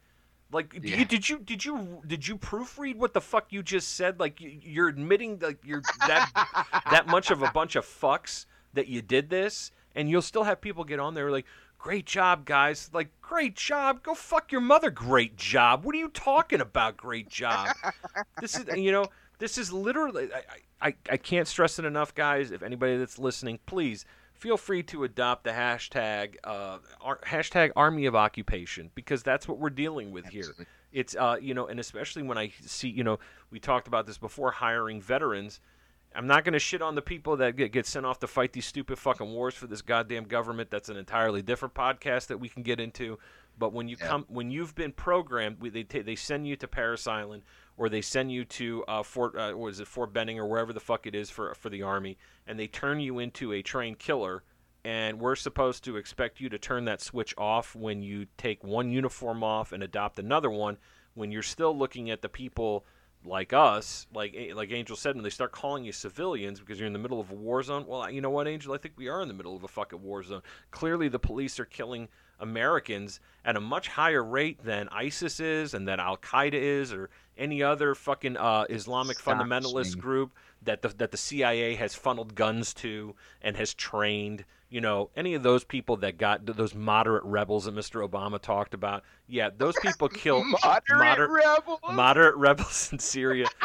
Like, 0.52 0.74
Yeah. 0.82 0.98
you, 0.98 1.06
did 1.06 1.28
you 1.28 1.40
did 1.40 1.66
you 1.66 2.02
did 2.06 2.28
you 2.28 2.38
proofread 2.38 2.96
what 2.98 3.14
the 3.14 3.22
fuck 3.22 3.52
you 3.52 3.64
just 3.64 3.96
said? 3.96 4.20
Like, 4.20 4.40
you- 4.40 4.60
you're 4.62 4.88
admitting 4.88 5.40
like 5.40 5.58
you're 5.66 5.82
that 6.08 6.84
that 6.92 7.08
much 7.08 7.32
of 7.32 7.42
a 7.42 7.52
bunch 7.52 7.76
of 7.76 7.86
fucks 7.86 8.46
that 8.74 8.88
you 8.88 9.02
did 9.02 9.30
this, 9.30 9.72
and 9.96 10.10
you'll 10.10 10.22
still 10.22 10.44
have 10.44 10.62
people 10.62 10.84
get 10.84 11.00
on 11.00 11.14
there 11.14 11.32
like, 11.32 11.46
"Great 11.80 12.06
job, 12.06 12.46
guys!" 12.46 12.90
Like, 12.94 13.10
"Great 13.22 13.56
job! 13.56 14.04
Go 14.04 14.14
fuck 14.14 14.52
your 14.52 14.62
mother!" 14.62 14.92
Great 14.92 15.36
job! 15.36 15.84
What 15.84 15.96
are 15.96 16.00
you 16.00 16.10
talking 16.10 16.62
about? 16.62 16.96
Great 16.96 17.28
job! 17.30 17.76
this 18.40 18.56
is 18.58 18.66
you 18.78 18.92
know 18.92 19.06
this 19.40 19.58
is 19.58 19.74
literally 19.74 20.30
I, 20.34 20.88
I 20.90 20.96
I 21.12 21.18
can't 21.18 21.48
stress 21.48 21.80
it 21.80 21.86
enough, 21.86 22.14
guys. 22.14 22.52
If 22.52 22.62
anybody 22.64 22.98
that's 22.98 23.18
listening, 23.20 23.60
please 23.66 24.06
feel 24.36 24.58
free 24.58 24.84
to 24.84 25.04
adopt 25.04 25.44
the 25.44 25.52
hashtag 25.52 26.36
uh, 26.44 26.78
ar- 27.02 27.20
hashtag 27.26 27.72
Army 27.76 28.06
of 28.06 28.16
Occupation 28.16 28.92
because 28.96 29.24
that's 29.24 29.48
what 29.48 29.58
we're 29.58 29.70
dealing 29.70 30.12
with 30.12 30.26
here. 30.28 30.54
It's 30.92 31.16
uh, 31.16 31.38
you 31.42 31.54
know, 31.54 31.68
and 31.68 31.80
especially 31.80 32.24
when 32.24 32.38
I 32.38 32.52
see, 32.62 32.90
you 32.90 33.04
know, 33.04 33.20
we 33.52 33.60
talked 33.60 33.88
about 33.88 34.06
this 34.06 34.18
before, 34.18 34.52
hiring 34.52 35.02
veterans. 35.02 35.60
I'm 36.16 36.28
not 36.28 36.46
going 36.46 36.54
to 36.54 36.60
shit 36.60 36.82
on 36.82 36.96
the 36.96 37.02
people 37.02 37.36
that 37.38 37.58
get, 37.58 37.74
get 37.74 37.86
sent 37.86 38.06
off 38.06 38.20
to 38.20 38.28
fight 38.28 38.54
these 38.54 38.66
stupid 38.66 38.98
fucking 38.98 39.30
wars 39.30 39.54
for 39.54 39.68
this 39.68 39.82
goddamn 39.82 40.24
government. 40.24 40.72
That's 40.72 40.88
an 40.88 40.96
entirely 40.96 41.42
different 41.42 41.74
podcast 41.74 42.28
that 42.28 42.40
we 42.40 42.48
can 42.48 42.64
get 42.64 42.80
into. 42.80 43.20
But 43.58 43.72
when 43.74 43.88
you 43.88 43.98
Yeah. 44.00 44.08
come, 44.08 44.26
when 44.28 44.52
you've 44.52 44.76
been 44.76 44.92
programmed, 44.92 45.60
we- 45.60 45.70
they 45.70 45.84
ta 45.84 46.00
they 46.04 46.16
send 46.16 46.48
you 46.48 46.56
to 46.58 46.68
Parris 46.68 47.08
Island 47.08 47.44
or 47.78 47.90
they 47.90 48.02
send 48.02 48.32
you 48.32 48.46
to 48.46 48.84
uh, 48.88 49.04
Fort, 49.04 49.36
uh, 49.36 49.54
what 49.54 49.68
is 49.70 49.80
it, 49.80 49.88
Fort 49.88 50.14
Benning 50.14 50.40
or 50.40 50.48
wherever 50.48 50.74
the 50.74 50.80
fuck 50.80 51.06
it 51.08 51.16
is 51.16 51.30
for 51.30 51.54
for 51.56 51.70
the 51.70 51.82
army, 51.82 52.18
and 52.46 52.60
they 52.60 52.68
turn 52.68 53.00
you 53.00 53.20
into 53.20 53.54
a 53.54 53.62
trained 53.62 54.00
killer. 54.00 54.44
And 54.84 55.20
we're 55.20 55.36
supposed 55.36 55.84
to 55.86 55.98
expect 55.98 56.40
you 56.40 56.48
to 56.50 56.60
turn 56.60 56.86
that 56.86 57.02
switch 57.02 57.34
off 57.40 57.76
when 57.76 58.04
you 58.04 58.28
take 58.38 58.64
one 58.64 58.92
uniform 58.92 59.44
off 59.44 59.72
and 59.72 59.82
adopt 59.82 60.20
another 60.20 60.52
one. 60.52 60.78
When 61.16 61.32
you're 61.32 61.42
still 61.42 61.76
looking 61.76 62.12
at 62.12 62.22
the 62.22 62.30
people 62.30 62.86
like 63.24 63.52
us, 63.52 64.06
like 64.14 64.36
like 64.54 64.72
Angel 64.72 64.96
said, 64.96 65.16
when 65.16 65.24
they 65.24 65.32
start 65.32 65.52
calling 65.52 65.84
you 65.86 65.92
civilians 65.92 66.60
because 66.60 66.78
you're 66.80 66.86
in 66.86 66.94
the 66.94 67.00
middle 67.00 67.20
of 67.20 67.32
a 67.32 67.34
war 67.34 67.64
zone. 67.64 67.88
Well, 67.88 68.12
you 68.12 68.22
know 68.22 68.30
what, 68.30 68.48
Angel? 68.48 68.74
I 68.74 68.78
think 68.78 68.94
we 68.96 69.08
are 69.08 69.22
in 69.24 69.28
the 69.28 69.34
middle 69.34 69.56
of 69.56 69.64
a 69.64 69.68
fucking 69.68 70.04
war 70.04 70.22
zone. 70.22 70.44
Clearly, 70.70 71.08
the 71.08 71.18
police 71.18 71.60
are 71.60 71.66
killing 71.66 72.08
Americans 72.40 73.20
at 73.44 73.56
a 73.56 73.62
much 73.62 73.88
higher 73.90 74.24
rate 74.24 74.64
than 74.64 74.90
ISIS 74.90 75.40
is 75.40 75.74
and 75.74 75.88
that 75.88 76.00
Al 76.00 76.18
Qaeda 76.18 76.54
is 76.54 76.92
or 76.94 77.10
any 77.38 77.62
other 77.62 77.96
fucking 77.96 78.38
uh, 78.38 78.66
Islamic 78.70 79.20
Stop 79.20 79.38
fundamentalist 79.38 79.98
group 79.98 80.32
that 80.64 80.82
the 80.82 80.90
that 80.98 81.12
the 81.12 81.18
CIA 81.18 81.76
has 81.76 81.96
funneled 81.96 82.36
guns 82.36 82.74
to 82.76 83.16
and 83.42 83.56
has 83.58 83.74
trained. 83.74 84.46
You 84.70 84.82
know, 84.82 85.10
any 85.16 85.36
of 85.36 85.44
those 85.44 85.64
people 85.64 85.96
that 85.98 86.18
got 86.18 86.46
those 86.46 86.74
moderate 86.74 87.24
rebels 87.24 87.66
that 87.66 87.76
Mr. 87.76 88.08
Obama 88.08 88.42
talked 88.42 88.74
about. 88.74 89.04
Yeah, 89.28 89.50
those 89.56 89.76
people 89.82 90.10
kill 90.24 90.44
moderate, 90.44 90.84
moder- 90.90 91.28
rebels. 91.32 91.80
moderate 91.92 92.36
rebels 92.36 92.90
in 92.92 93.00
Syria. 93.00 93.48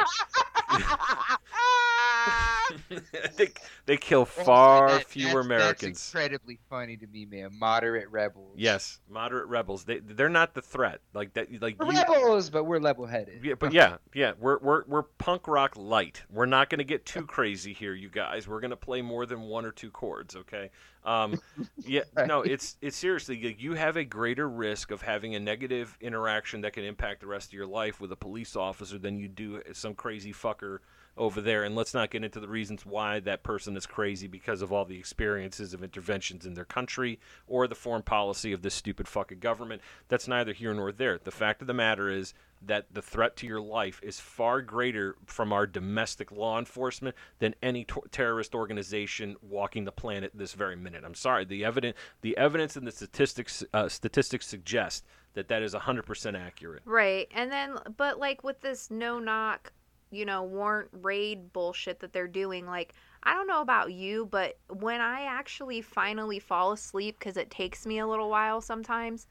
they, 3.37 3.49
they 3.87 3.97
kill 3.97 4.25
far 4.25 4.89
That- 4.91 5.05
fewer 5.07 5.27
that's- 5.43 5.47
Americans. 5.47 5.99
That's 5.99 6.15
incredibly 6.15 6.59
funny 6.69 6.97
to 6.97 7.07
me, 7.07 7.27
man. 7.27 7.51
Moderate 7.59 8.09
rebels. 8.11 8.55
yes, 8.57 9.01
moderate 9.09 9.49
rebels. 9.49 9.85
They 9.85 9.99
they're 9.99 10.29
not 10.29 10.55
the 10.55 10.63
threat. 10.63 11.01
Like 11.15 11.35
that. 11.35 11.49
Like 11.61 11.79
We're 11.79 11.93
you, 11.93 11.99
rebels, 11.99 12.51
but 12.51 12.65
we're 12.65 12.79
level-headed. 12.81 13.45
yeah, 13.45 13.55
but 13.59 13.73
yeah, 13.73 13.97
yeah, 14.15 14.33
we're 14.39 14.59
we're 14.59 14.85
we're 14.87 15.03
punk 15.03 15.49
rock 15.49 15.75
light. 15.77 16.23
We're 16.31 16.47
not 16.47 16.71
going 16.71 16.79
to 16.79 16.85
get 16.85 17.05
too 17.07 17.25
crazy 17.27 17.73
here, 17.73 17.95
you 17.95 18.09
guys. 18.09 18.47
We're 18.49 18.61
going 18.61 18.71
to 18.71 18.77
play 18.77 19.03
more 19.03 19.27
than 19.27 19.43
one 19.43 19.65
or 19.65 19.73
two 19.73 19.91
chords, 19.91 20.37
okay? 20.37 20.71
Um, 21.05 21.41
yeah, 21.79 22.03
no, 22.27 22.43
it's 22.43 22.77
it's 22.83 22.97
seriously 22.97 23.43
like, 23.43 23.61
you 23.63 23.75
have 23.75 23.97
a 23.97 24.05
greater 24.05 24.49
risk 24.49 24.91
of 24.91 25.03
having 25.03 25.35
a 25.35 25.41
negative 25.41 25.97
interaction 26.01 26.61
that 26.63 26.73
can 26.75 26.85
impact 26.85 27.21
the 27.21 27.27
rest 27.27 27.49
of 27.49 27.53
your 27.55 27.67
life 27.67 28.01
with 28.01 28.13
a 28.13 28.17
police 28.17 28.55
officer 28.57 28.99
than 28.99 29.19
you 29.19 29.27
do 29.29 29.63
some 29.73 29.95
crazy 29.95 30.33
fucker 30.33 30.79
over 31.21 31.43
there. 31.43 31.63
And 31.63 31.77
let's 31.77 31.93
not 31.93 32.11
get 32.11 32.25
into 32.25 32.41
the 32.41 32.49
reasons 32.49 32.87
why 32.87 33.21
that 33.21 33.43
person 33.43 33.77
is 33.77 33.85
crazy 33.85 34.27
because 34.27 34.63
of 34.63 34.73
all 34.73 34.87
the 34.87 34.99
experiences 34.99 35.75
of 35.75 35.85
interventions 35.85 36.47
in 36.47 36.55
their 36.55 36.65
country 36.65 37.21
or 37.47 37.69
the 37.69 37.75
foreign 37.75 38.03
policy 38.03 38.53
of 38.53 38.63
this 38.63 38.75
stupid 38.75 39.07
fucking 39.07 39.39
government. 39.39 39.83
That's 40.09 40.27
neither 40.27 40.55
here 40.55 40.73
nor 40.73 40.93
there. 40.93 41.21
The 41.23 41.31
fact 41.31 41.61
of 41.61 41.67
the 41.67 41.75
matter 41.75 42.09
is 42.09 42.33
that 42.63 42.87
the 42.93 43.03
threat 43.03 43.37
to 43.37 43.47
your 43.47 43.61
life 43.61 44.01
is 44.03 44.19
far 44.19 44.63
greater 44.63 45.17
from 45.27 45.53
our 45.53 45.67
domestic 45.67 46.33
law 46.33 46.59
enforcement 46.59 47.15
than 47.39 47.55
any 47.63 47.87
terrorist 48.11 48.55
organization 48.55 49.37
walking 49.43 49.85
the 49.85 49.93
planet 49.93 50.33
this 50.35 50.55
very 50.55 50.77
minute. 50.77 51.03
I'm 51.05 51.15
sorry, 51.15 51.45
the 51.45 51.65
evidence, 51.65 51.97
the 52.23 52.37
evidence 52.37 52.77
and 52.77 52.87
the 52.87 52.93
statistics, 52.93 53.63
uh, 53.75 53.89
statistics 53.89 54.47
suggest 54.47 55.05
that 55.35 55.49
that 55.49 55.63
is 55.63 55.75
100% 55.75 56.39
accurate. 56.39 56.83
Right. 56.85 57.29
And 57.35 57.53
then, 57.53 57.77
but 57.97 58.19
like 58.19 58.43
with 58.43 58.61
this 58.61 58.91
no 58.91 59.19
knock, 59.19 59.73
you 60.11 60.25
know, 60.25 60.43
warrant 60.43 60.91
raid 60.93 61.53
bullshit 61.53 62.01
that 62.01 62.13
they're 62.13 62.29
doing, 62.29 62.67
like, 62.67 62.95
I 63.23 63.35
don't 63.35 63.47
know 63.47 63.61
about 63.61 63.93
you, 63.93 64.27
but 64.31 64.59
when 64.69 65.01
I 65.01 65.23
actually 65.23 65.83
finally 65.83 66.39
fall 66.39 66.73
asleep, 66.73 67.19
because 67.19 67.37
it 67.37 67.51
takes 67.51 67.87
me 67.87 67.99
a 67.99 68.07
little 68.07 68.31
while 68.31 68.61
sometimes, 68.61 69.27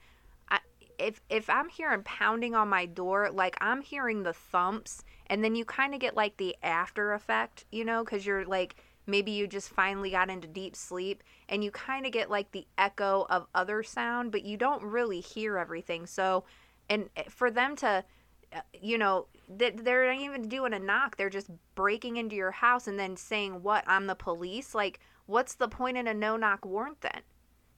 I, 0.50 0.60
if, 0.98 1.22
if 1.30 1.50
I'm 1.50 1.70
hearing 1.70 2.04
pounding 2.04 2.56
on 2.56 2.70
my 2.70 2.86
door, 2.86 3.30
like 3.32 3.58
I'm 3.62 3.82
hearing 3.82 4.24
the 4.24 4.34
thumps, 4.34 5.04
and 5.28 5.44
then 5.44 5.56
you 5.56 5.66
kind 5.66 5.94
of 5.94 6.00
get 6.00 6.16
like 6.16 6.38
the 6.38 6.56
after 6.62 7.14
effect, 7.14 7.66
you 7.72 7.84
know, 7.84 8.04
because 8.04 8.26
you're 8.26 8.46
like, 8.46 8.76
maybe 9.10 9.32
you 9.32 9.48
just 9.48 9.70
finally 9.70 10.12
got 10.12 10.30
into 10.30 10.48
deep 10.48 10.76
sleep 10.76 11.24
and 11.50 11.64
you 11.64 11.72
kind 11.72 12.06
of 12.06 12.12
get 12.12 12.30
like 12.30 12.52
the 12.52 12.68
echo 12.78 13.26
of 13.30 13.48
other 13.56 13.82
sound, 13.84 14.32
but 14.32 14.44
you 14.44 14.56
don't 14.56 14.84
really 14.84 15.20
hear 15.20 15.58
everything. 15.58 16.06
So, 16.06 16.44
and 16.90 17.10
eh, 17.18 17.24
for 17.28 17.50
them 17.52 17.76
to 17.78 18.04
uh, 18.54 18.62
you 18.80 18.98
know 18.98 19.28
they- 19.50 19.72
they're 19.72 20.14
not 20.14 20.22
even 20.22 20.48
doing 20.48 20.74
a 20.74 20.80
knock 20.80 21.18
they're 21.18 21.30
just 21.30 21.50
breaking 21.76 22.18
into 22.18 22.36
your 22.36 22.52
house 22.52 22.88
and 22.88 23.00
then 23.00 23.18
saying 23.18 23.62
what 23.64 23.84
i'm 23.88 24.06
the 24.08 24.16
police 24.16 24.76
like 24.76 25.00
what's 25.26 25.56
the 25.56 25.68
point 25.68 25.98
in 25.98 26.08
a 26.08 26.14
no 26.14 26.38
knock 26.38 26.66
warrant 26.66 27.02
then 27.02 27.22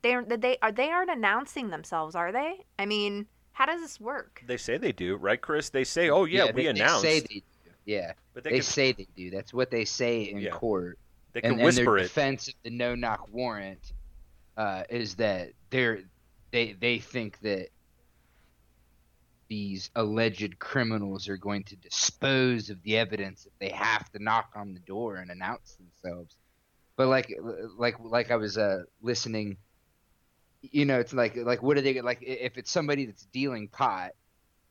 they're 0.01 0.24
they 0.24 0.57
are 0.61 0.72
they 0.72 0.89
aren't 0.89 1.09
announcing 1.11 1.69
themselves 1.69 2.15
are 2.15 2.32
they 2.32 2.65
i 2.78 2.86
mean 2.86 3.26
how 3.53 3.65
does 3.65 3.82
this 3.82 3.99
work 3.99 4.41
They 4.47 4.57
say 4.57 4.78
they 4.78 4.93
do, 4.93 5.17
right, 5.17 5.39
Chris? 5.39 5.69
They 5.69 5.84
say, 5.84 6.09
"Oh 6.09 6.24
yeah, 6.24 6.45
we 6.53 6.63
they, 6.63 6.67
announced," 6.69 7.03
They 7.03 7.19
say 7.19 7.26
they 7.30 7.36
do. 7.36 7.72
Yeah, 7.86 8.13
but 8.34 8.43
they, 8.45 8.49
they, 8.51 8.55
can, 8.55 8.63
say 8.63 8.91
they 8.93 9.07
do. 9.15 9.30
That's 9.30 9.53
what 9.53 9.69
they 9.69 9.84
say 9.84 10.22
in 10.24 10.38
Yeah. 10.39 10.51
court. 10.51 10.97
they 11.34 11.41
can 11.41 11.51
and, 11.51 11.59
and 11.59 11.65
whisper 11.65 11.84
their 11.84 11.97
it. 11.97 12.03
defense 12.03 12.47
of 12.47 12.53
the 12.63 12.69
no 12.69 12.95
knock 12.95 13.28
warrant 13.32 13.91
uh, 14.55 14.84
is 14.89 15.15
that 15.15 15.51
they're 15.69 15.99
they 16.51 16.74
they 16.80 16.99
think 16.99 17.39
that 17.41 17.67
these 19.52 19.89
alleged 19.97 20.58
criminals 20.60 21.28
are 21.28 21.36
going 21.36 21.62
to 21.62 21.76
dispose 21.76 22.70
of 22.70 22.82
the 22.84 22.97
evidence 22.97 23.45
if 23.45 23.52
they 23.60 23.68
have 23.68 24.10
to 24.10 24.24
knock 24.24 24.49
on 24.56 24.74
the 24.74 24.80
door 24.80 25.18
and 25.18 25.30
announce 25.30 25.76
themselves. 25.76 26.38
But 26.95 27.10
like 27.10 27.38
like 27.78 27.95
like 27.99 28.32
I 28.32 28.38
was 28.38 28.58
uh, 28.58 28.84
listening, 29.02 29.58
you 30.62 30.86
know, 30.86 31.02
it's 31.02 31.12
like 31.12 31.36
like 31.36 31.62
what 31.62 31.78
are 31.78 31.82
they 31.82 31.99
like 31.99 32.20
if 32.22 32.58
it's 32.58 32.72
somebody 32.72 33.06
that's 33.06 33.26
dealing 33.26 33.68
pot. 33.68 34.12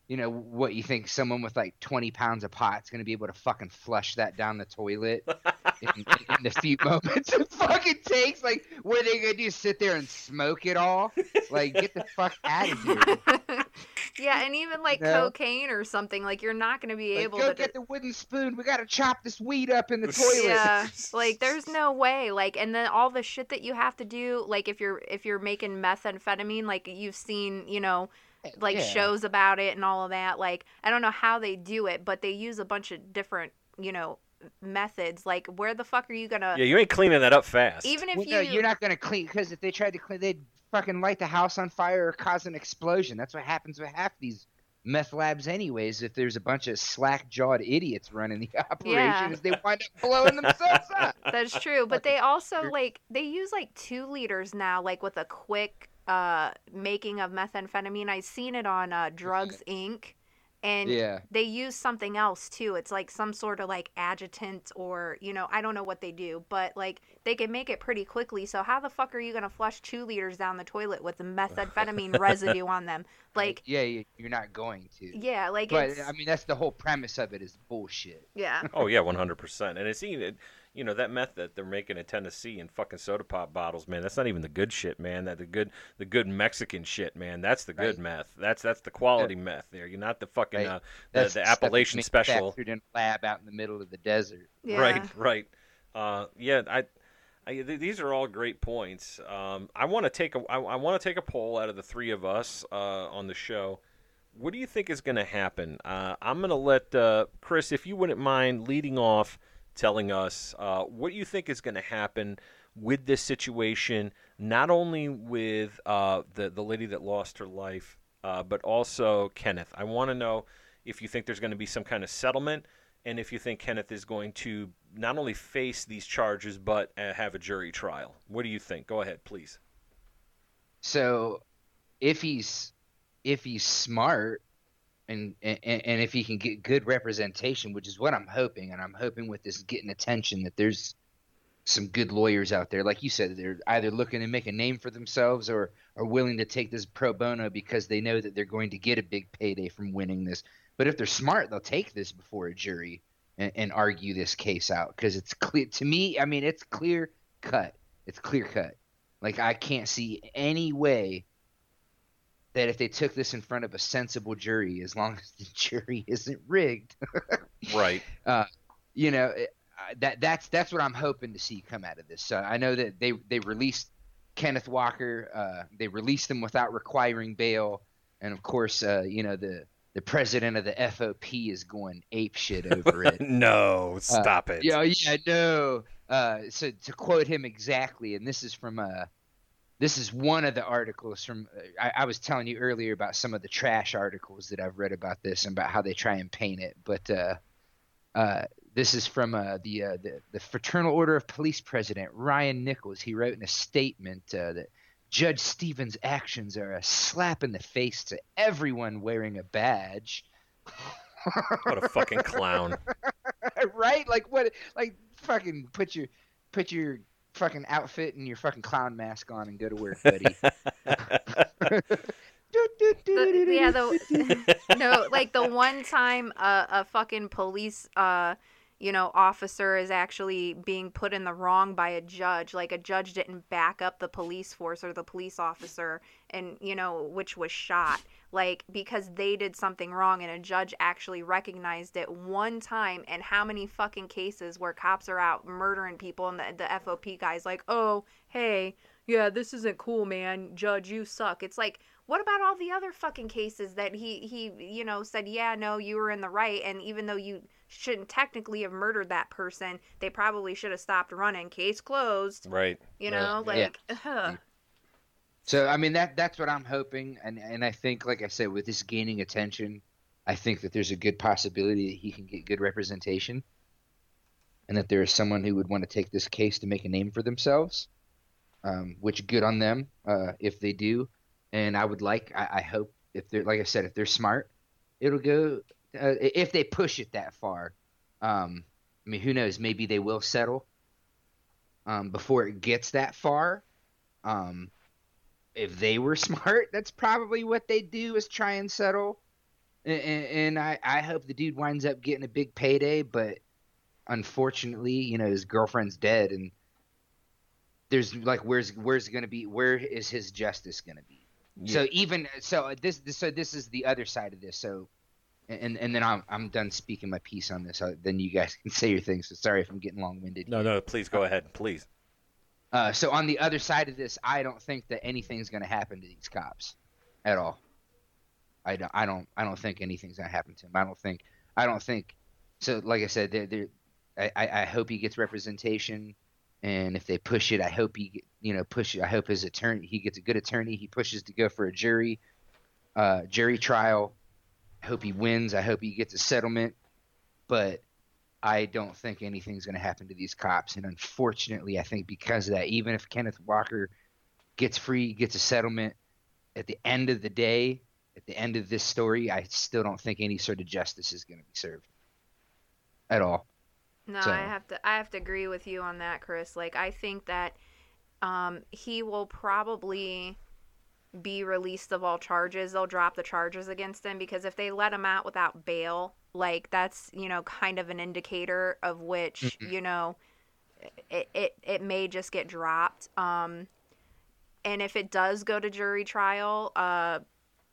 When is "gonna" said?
9.18-9.34, 36.28-36.56, 38.80-38.96, 69.32-69.48, 309.12-309.26, 310.82-311.00